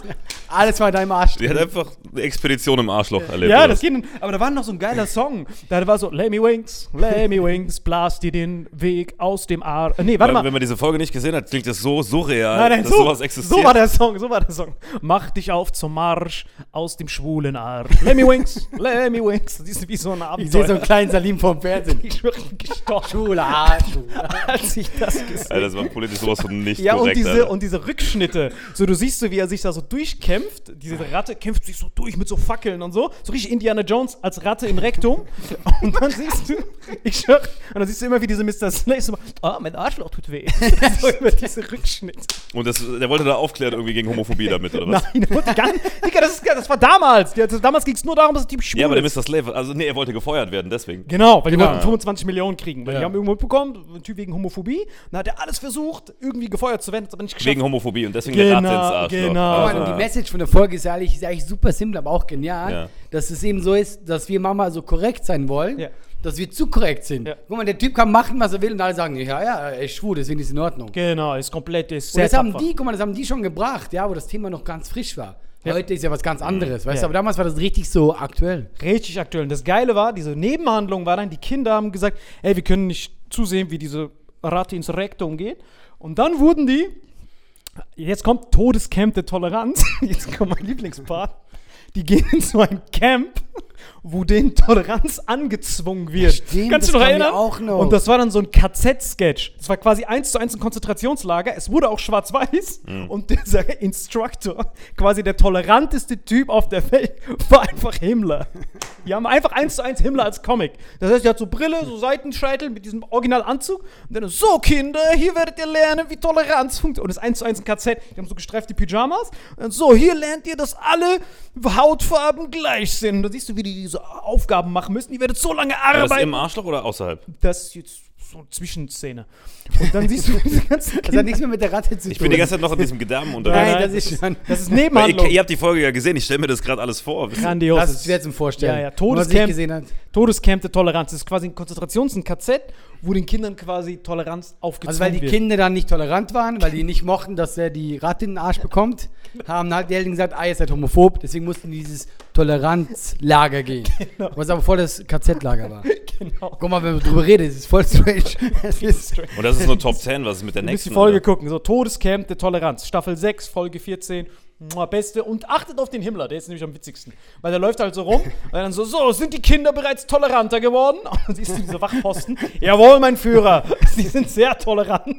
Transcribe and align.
alles 0.46 0.80
war 0.80 0.88
in 0.90 0.94
deinem 0.94 1.10
Arsch. 1.10 1.34
Die 1.34 1.48
hat 1.48 1.58
einfach 1.58 1.90
eine 2.12 2.22
Expedition 2.22 2.78
im 2.78 2.90
Arschloch 2.90 3.28
erlebt. 3.28 3.50
Ja, 3.50 3.66
das 3.66 3.80
ging. 3.80 4.04
Aber 4.20 4.30
da 4.30 4.38
war 4.38 4.52
noch 4.52 4.62
so 4.62 4.70
ein 4.70 4.78
geiler 4.78 5.06
Song. 5.06 5.48
Da 5.68 5.84
war 5.84 5.98
so, 5.98 6.12
Let 6.12 6.30
me 6.30 6.40
wings, 6.40 6.88
let 6.96 7.28
me 7.28 7.42
wings, 7.42 7.80
blast 7.80 8.22
dir 8.22 8.30
den 8.30 8.68
Weg 8.70 9.16
aus 9.18 9.48
dem 9.48 9.64
Arsch. 9.64 9.98
Nee, 9.98 10.16
warte 10.16 10.32
mal. 10.32 10.44
Wenn 10.44 10.52
man 10.52 10.60
diese 10.60 10.76
Folge 10.76 10.98
nicht 10.98 11.12
gesehen 11.12 11.34
hat, 11.34 11.50
klingt 11.50 11.66
das 11.66 11.80
so 11.80 11.87
surreal, 12.02 12.56
Nein, 12.58 12.70
nein, 12.70 12.82
dass 12.82 12.92
so, 12.92 12.98
sowas 12.98 13.20
existiert. 13.20 13.58
so 13.60 13.64
war 13.64 13.74
der 13.74 13.88
Song, 13.88 14.18
so 14.18 14.28
war 14.30 14.40
der 14.40 14.50
Song. 14.50 14.74
Mach 15.00 15.30
dich 15.30 15.50
auf 15.50 15.72
zum 15.72 15.94
Marsch 15.94 16.44
aus 16.72 16.96
dem 16.96 17.08
schwulen 17.08 17.56
Arsch. 17.56 18.00
Let 18.02 18.16
me 18.16 18.26
wings, 18.26 18.68
let 18.78 19.10
me 19.10 19.18
wings. 19.24 19.58
Das 19.58 19.68
ist 19.68 19.88
wie 19.88 19.96
so 19.96 20.12
ein 20.12 20.22
Ich 20.38 20.50
sehe 20.50 20.52
so 20.52 20.58
einen 20.58 20.64
Abenteuer. 20.70 20.78
kleinen 20.86 21.10
Salim 21.10 21.38
vom 21.38 21.60
Fernsehen. 21.60 22.00
Ich 22.02 22.14
schwöre, 22.14 22.36
bin 22.40 22.58
gestorben, 22.58 23.08
Schule, 23.08 23.42
Arsch, 23.42 23.84
als 24.46 24.76
ich 24.76 24.88
das 24.98 25.14
gesehen 25.26 25.46
Alter, 25.50 25.60
das 25.60 25.74
war 25.74 25.84
politisch 25.84 26.18
sowas 26.18 26.40
von 26.40 26.62
nicht 26.62 26.80
Ja, 26.80 26.92
und 26.94 27.00
korrekt, 27.00 27.16
diese, 27.16 27.30
Alter. 27.30 27.50
und 27.50 27.62
diese 27.62 27.86
Rückschnitte. 27.86 28.52
So, 28.74 28.86
du 28.86 28.94
siehst 28.94 29.18
so, 29.20 29.30
wie 29.30 29.38
er 29.38 29.48
sich 29.48 29.60
da 29.62 29.72
so 29.72 29.80
durchkämpft. 29.80 30.72
Diese 30.82 30.98
Ratte 31.12 31.34
kämpft 31.34 31.64
sich 31.64 31.76
so 31.76 31.88
durch 31.94 32.16
mit 32.16 32.28
so 32.28 32.36
Fackeln 32.36 32.82
und 32.82 32.92
so. 32.92 33.10
So 33.22 33.32
richtig 33.32 33.50
Indiana 33.52 33.82
Jones 33.82 34.18
als 34.22 34.44
Ratte 34.44 34.66
im 34.66 34.78
Rektum. 34.78 35.22
Und 35.82 35.94
dann 36.00 36.10
siehst 36.10 36.48
du, 36.48 36.54
ich 37.04 37.20
schwör, 37.20 37.40
und 37.40 37.78
dann 37.80 37.86
siehst 37.86 38.00
du 38.02 38.06
immer, 38.06 38.20
wie 38.20 38.26
diese 38.26 38.42
Mr. 38.42 38.70
Slay 38.70 39.00
so, 39.00 39.16
ah, 39.42 39.58
mein 39.60 39.74
Arschloch 39.76 40.10
tut 40.10 40.28
weh. 40.30 40.44
so 41.00 41.08
über 41.10 41.30
diese 41.30 41.67
Rückschnitte. 41.70 42.20
Und 42.54 42.66
das, 42.66 42.82
der 42.98 43.08
wollte 43.08 43.24
da 43.24 43.34
aufklären 43.34 43.72
irgendwie 43.74 43.92
gegen 43.94 44.08
Homophobie 44.08 44.48
damit, 44.50 44.74
oder 44.74 44.86
was? 44.88 45.02
Nein, 45.12 45.22
der 45.22 45.30
wollte 45.36 45.54
gar 45.54 45.66
nicht. 45.72 45.80
Digga, 46.04 46.20
das, 46.20 46.30
ist, 46.36 46.46
das 46.46 46.68
war 46.68 46.76
damals. 46.76 47.34
Das, 47.34 47.60
damals 47.60 47.84
ging 47.84 47.94
es 47.94 48.04
nur 48.04 48.16
darum, 48.16 48.34
dass 48.34 48.46
der 48.46 48.56
Typ 48.56 48.62
schwul 48.62 48.80
Ja, 48.80 48.86
aber 48.86 48.94
der 48.96 49.04
ist. 49.04 49.16
Mr. 49.16 49.22
Slave, 49.22 49.54
also 49.54 49.72
nee, 49.74 49.86
er 49.86 49.94
wollte 49.94 50.12
gefeuert 50.12 50.50
werden, 50.50 50.70
deswegen. 50.70 51.06
Genau, 51.08 51.44
weil 51.44 51.50
die 51.52 51.56
Genau. 51.58 51.70
wollten 51.70 51.82
25 51.82 52.26
Millionen 52.26 52.56
kriegen. 52.56 52.86
Weil 52.86 52.94
Ja. 52.94 53.00
die 53.00 53.04
haben 53.06 53.14
irgendwo 53.14 53.32
mitbekommen, 53.32 53.76
ein 53.94 54.02
Typ 54.02 54.16
wegen 54.16 54.32
Homophobie. 54.32 54.86
Dann 55.10 55.18
hat 55.20 55.26
er 55.28 55.40
alles 55.42 55.58
versucht, 55.58 56.12
irgendwie 56.20 56.48
gefeuert 56.48 56.82
zu 56.82 56.92
werden, 56.92 57.04
hat 57.06 57.12
aber 57.14 57.22
nicht 57.22 57.34
geschafft. 57.34 57.50
Wegen 57.50 57.62
Homophobie 57.62 58.06
und 58.06 58.14
deswegen 58.14 58.36
Genau, 58.36 58.60
der 58.60 58.70
Ratte 58.70 59.16
ins 59.16 59.26
genau. 59.28 59.40
Ah. 59.40 59.72
und 59.72 59.88
die 59.88 59.92
Message 60.02 60.30
von 60.30 60.38
der 60.38 60.48
Folge 60.48 60.76
ist 60.76 60.84
ja 60.84 60.94
eigentlich, 60.94 61.14
ist 61.16 61.24
eigentlich 61.24 61.44
super 61.46 61.72
simpel, 61.72 61.98
aber 61.98 62.10
auch 62.10 62.26
genial, 62.26 62.72
Ja. 62.72 62.88
dass 63.10 63.30
es 63.30 63.42
eben 63.42 63.62
so 63.62 63.74
ist, 63.74 64.08
dass 64.08 64.28
wir 64.28 64.40
Mama 64.40 64.70
so 64.70 64.82
korrekt 64.82 65.24
sein 65.24 65.48
wollen, 65.48 65.78
Ja. 65.78 65.88
Dass 66.22 66.36
wir 66.36 66.50
zu 66.50 66.66
korrekt 66.66 67.04
sind. 67.04 67.28
Ja. 67.28 67.36
Guck 67.46 67.56
mal, 67.56 67.64
der 67.64 67.78
Typ 67.78 67.94
kann 67.94 68.10
machen, 68.10 68.40
was 68.40 68.52
er 68.52 68.62
will 68.62 68.72
und 68.72 68.80
alle 68.80 68.94
sagen, 68.94 69.16
ja, 69.16 69.42
ja, 69.42 69.70
er 69.70 69.82
ist 69.82 69.94
schwul, 69.94 70.16
deswegen 70.16 70.40
ist 70.40 70.46
es 70.46 70.52
in 70.52 70.58
Ordnung. 70.58 70.90
Genau, 70.92 71.34
ist 71.34 71.52
komplett, 71.52 71.92
ist 71.92 72.08
Und 72.08 72.12
sehr 72.14 72.24
das 72.24 72.34
haben 72.34 72.56
die, 72.56 72.74
guck 72.74 72.84
mal, 72.84 72.92
das 72.92 73.00
haben 73.00 73.14
die 73.14 73.24
schon 73.24 73.42
gebracht, 73.42 73.92
ja, 73.92 74.08
wo 74.08 74.14
das 74.14 74.26
Thema 74.26 74.50
noch 74.50 74.64
ganz 74.64 74.88
frisch 74.88 75.16
war. 75.16 75.36
Ja. 75.64 75.74
Heute 75.74 75.94
ist 75.94 76.02
ja 76.02 76.10
was 76.10 76.22
ganz 76.22 76.40
anderes, 76.40 76.86
weißt 76.86 77.02
du, 77.02 77.06
aber 77.06 77.14
damals 77.14 77.36
war 77.36 77.44
das 77.44 77.56
richtig 77.58 77.90
so 77.90 78.14
aktuell. 78.14 78.70
Richtig 78.80 79.18
aktuell. 79.18 79.42
Und 79.42 79.48
das 79.50 79.64
Geile 79.64 79.94
war, 79.94 80.12
diese 80.12 80.30
Nebenhandlung 80.30 81.04
war 81.04 81.16
dann, 81.16 81.30
die 81.30 81.36
Kinder 81.36 81.72
haben 81.72 81.92
gesagt, 81.92 82.18
ey, 82.42 82.54
wir 82.54 82.62
können 82.62 82.86
nicht 82.86 83.12
zusehen, 83.30 83.70
wie 83.70 83.78
diese 83.78 84.10
Ratte 84.42 84.76
ins 84.76 84.88
Rektum 84.94 85.36
geht. 85.36 85.58
Und 85.98 86.18
dann 86.18 86.38
wurden 86.38 86.66
die, 86.66 86.88
jetzt 87.96 88.22
kommt 88.22 88.52
Todescamp 88.52 89.14
der 89.14 89.26
Toleranz, 89.26 89.84
jetzt 90.00 90.36
kommt 90.36 90.52
mein 90.52 90.64
Lieblingspart, 90.64 91.34
die 91.94 92.04
gehen 92.04 92.26
in 92.32 92.40
so 92.40 92.60
ein 92.60 92.80
Camp, 92.92 93.40
wo 94.02 94.24
denen 94.24 94.54
Toleranz 94.54 95.20
angezwungen 95.26 96.12
wird. 96.12 96.34
Stimmt, 96.34 96.70
Kannst 96.72 96.88
du 96.88 96.92
das 96.92 97.00
noch 97.02 97.08
erinnern? 97.08 97.32
auch 97.34 97.60
noch. 97.60 97.78
Und 97.78 97.92
das 97.92 98.06
war 98.06 98.18
dann 98.18 98.30
so 98.30 98.38
ein 98.38 98.50
KZ-Sketch. 98.50 99.54
Das 99.58 99.68
war 99.68 99.76
quasi 99.76 100.04
eins 100.04 100.32
zu 100.32 100.38
eins 100.38 100.54
ein 100.54 100.60
Konzentrationslager. 100.60 101.56
Es 101.56 101.70
wurde 101.70 101.88
auch 101.88 101.98
schwarz-weiß. 101.98 102.82
Und 103.08 103.30
dieser 103.30 103.80
Instructor, 103.80 104.72
quasi 104.96 105.22
der 105.22 105.36
toleranteste 105.36 106.24
Typ 106.24 106.48
auf 106.48 106.68
der 106.68 106.90
Welt, 106.90 107.12
war 107.50 107.62
einfach 107.62 107.94
Himmler. 107.96 108.46
Die 109.06 109.14
haben 109.14 109.26
einfach 109.26 109.52
eins 109.52 109.76
zu 109.76 109.82
eins 109.82 110.00
Himmler 110.00 110.24
als 110.24 110.42
Comic. 110.42 110.72
Das 111.00 111.10
heißt, 111.12 111.24
er 111.24 111.30
hat 111.30 111.38
so 111.38 111.46
Brille, 111.46 111.84
so 111.84 111.96
Seitenscheitel 111.96 112.70
mit 112.70 112.84
diesem 112.84 113.02
Originalanzug. 113.04 113.80
Und 113.80 114.14
dann 114.16 114.28
so, 114.28 114.58
Kinder, 114.58 115.00
hier 115.14 115.34
werdet 115.34 115.58
ihr 115.58 115.66
lernen, 115.66 116.06
wie 116.08 116.16
Toleranz 116.16 116.78
funktioniert. 116.78 116.98
Und 117.04 117.08
das 117.08 117.16
ist 117.16 117.22
eins 117.22 117.38
zu 117.38 117.44
eins 117.44 117.58
ein 117.60 117.64
KZ. 117.64 117.98
Die 118.14 118.18
haben 118.20 118.28
so 118.28 118.34
gestreifte 118.34 118.74
Pyjamas. 118.74 119.30
Und 119.56 119.62
dann 119.62 119.70
so, 119.70 119.94
hier 119.94 120.14
lernt 120.14 120.46
ihr, 120.46 120.56
dass 120.56 120.74
alle 120.76 121.18
Hautfarben 121.76 122.50
gleich 122.50 122.92
sind. 122.92 123.16
Und 123.16 123.22
da 123.22 123.30
siehst 123.30 123.48
du, 123.48 123.56
wie 123.56 123.62
die 123.62 123.67
diese 123.74 124.04
Aufgaben 124.04 124.72
machen 124.72 124.92
müssen. 124.92 125.12
Die 125.12 125.20
werdet 125.20 125.36
so 125.38 125.52
lange 125.52 125.72
War 125.74 125.92
das 125.94 126.10
arbeiten. 126.10 126.22
im 126.28 126.34
Arschloch 126.34 126.64
oder 126.64 126.84
außerhalb? 126.84 127.24
Das 127.40 127.64
ist 127.64 127.74
jetzt 127.74 128.00
so 128.30 128.38
eine 128.38 128.48
Zwischenszene. 128.50 129.24
Und 129.80 129.94
dann 129.94 130.06
siehst 130.06 130.28
du 130.28 130.32
diese 130.44 130.60
ganzen 130.66 131.00
Das 131.02 131.16
hat 131.16 131.24
nichts 131.24 131.40
mehr 131.40 131.48
mit 131.48 131.62
der 131.62 131.72
Ratte 131.72 131.90
zu 131.96 132.02
tun. 132.02 132.12
Ich 132.12 132.18
bin 132.18 132.30
die 132.30 132.36
ganze 132.36 132.52
Zeit 132.54 132.60
noch 132.60 132.72
in 132.72 132.78
diesem 132.78 132.98
Gedärmen 132.98 133.34
unterwegs. 133.34 133.72
Nein, 133.72 133.82
das 133.82 133.92
ist 133.92 134.18
schon. 134.20 134.36
Das 134.46 134.60
ist 134.60 134.70
Weil 134.70 134.76
ihr, 134.78 134.84
Nebenhandlung. 134.84 135.30
ihr 135.30 135.40
habt 135.40 135.48
die 135.48 135.56
Folge 135.56 135.80
ja 135.82 135.90
gesehen, 135.90 136.14
ich 136.16 136.24
stelle 136.26 136.40
mir 136.40 136.46
das 136.46 136.60
gerade 136.60 136.82
alles 136.82 137.00
vor. 137.00 137.30
Grandios. 137.30 137.80
Das 137.80 137.90
ist 137.92 138.04
schwer 138.04 138.20
zum 138.20 138.34
Vorstellen. 138.34 138.74
Ja, 138.74 138.80
ja, 138.80 138.92
Nur, 139.00 139.16
was 139.16 139.28
ich 139.28 139.32
Todescamp. 139.32 139.48
gesehen 139.48 139.72
hat. 139.72 139.84
Todescamp 140.12 140.60
der 140.60 140.72
Toleranz. 140.72 141.10
Das 141.12 141.20
ist 141.20 141.26
quasi 141.26 141.46
ein 141.46 141.54
Konzentrations-, 141.54 142.16
ein 142.16 142.24
KZ, 142.24 142.60
wo 143.00 143.14
den 143.14 143.24
Kindern 143.24 143.56
quasi 143.56 143.96
Toleranz 143.98 144.56
aufgezwungen 144.60 144.88
Also 144.88 145.00
weil 145.00 145.12
die 145.12 145.22
wird. 145.22 145.32
Kinder 145.32 145.56
dann 145.56 145.72
nicht 145.72 145.88
tolerant 145.88 146.34
waren, 146.34 146.60
weil 146.60 146.70
die 146.70 146.84
nicht 146.84 147.04
mochten, 147.04 147.34
dass 147.34 147.56
er 147.56 147.70
die 147.70 147.96
Ratte 147.96 148.26
in 148.26 148.32
den 148.32 148.38
Arsch 148.38 148.58
bekommt, 148.60 149.08
haben 149.46 149.72
halt 149.72 149.88
die 149.88 149.94
Eltern 149.94 150.10
gesagt, 150.12 150.34
ah, 150.36 150.44
ihr 150.46 150.54
seid 150.54 150.70
homophob, 150.70 151.20
deswegen 151.20 151.46
mussten 151.46 151.70
die 151.70 151.78
dieses 151.78 152.08
Toleranzlager 152.38 153.62
gehen. 153.62 153.84
Was 154.36 154.48
aber 154.50 154.62
voll 154.62 154.78
das 154.78 155.04
KZ-Lager 155.06 155.70
war. 155.70 155.82
Genau. 156.18 156.56
Guck 156.58 156.68
mal, 156.68 156.82
wenn 156.82 156.94
man 156.94 157.00
drüber 157.00 157.24
redet, 157.24 157.48
es 157.50 157.58
ist 157.58 157.66
voll 157.66 157.86
strange. 157.86 158.24
Es 158.64 158.82
ist 158.82 159.16
Und 159.36 159.44
das 159.44 159.60
ist 159.60 159.68
nur 159.68 159.78
Top 159.78 159.94
10, 159.96 160.24
was 160.24 160.38
ist 160.38 160.42
mit 160.42 160.52
der 160.56 160.62
Du 160.62 160.66
müsst 160.66 160.72
nächsten? 160.72 160.88
die 160.88 160.94
Folge 160.94 161.14
Alter? 161.18 161.24
gucken. 161.24 161.48
So, 161.48 161.60
Todescamp 161.60 162.26
der 162.26 162.36
Toleranz. 162.36 162.88
Staffel 162.88 163.16
6, 163.16 163.46
Folge 163.46 163.78
14. 163.78 164.26
Mua, 164.74 164.86
Beste. 164.86 165.22
Und 165.22 165.48
achtet 165.48 165.78
auf 165.78 165.90
den 165.90 166.02
Himmler, 166.02 166.26
der 166.26 166.38
ist 166.38 166.48
nämlich 166.48 166.64
am 166.64 166.74
witzigsten. 166.74 167.12
Weil 167.40 167.52
der 167.52 167.60
läuft 167.60 167.78
halt 167.78 167.94
so 167.94 168.02
rum 168.02 168.22
und 168.22 168.52
dann 168.52 168.72
so, 168.72 168.82
so, 168.84 169.12
sind 169.12 169.32
die 169.32 169.40
Kinder 169.40 169.72
bereits 169.72 170.08
toleranter 170.08 170.58
geworden? 170.58 170.98
Und 171.08 171.20
dann 171.28 171.36
siehst 171.36 171.56
du 171.56 171.62
diese 171.62 171.80
Wachposten. 171.80 172.36
Jawohl, 172.58 172.98
mein 172.98 173.16
Führer. 173.16 173.62
Sie 173.94 174.02
sind 174.02 174.28
sehr 174.28 174.58
tolerant. 174.58 175.14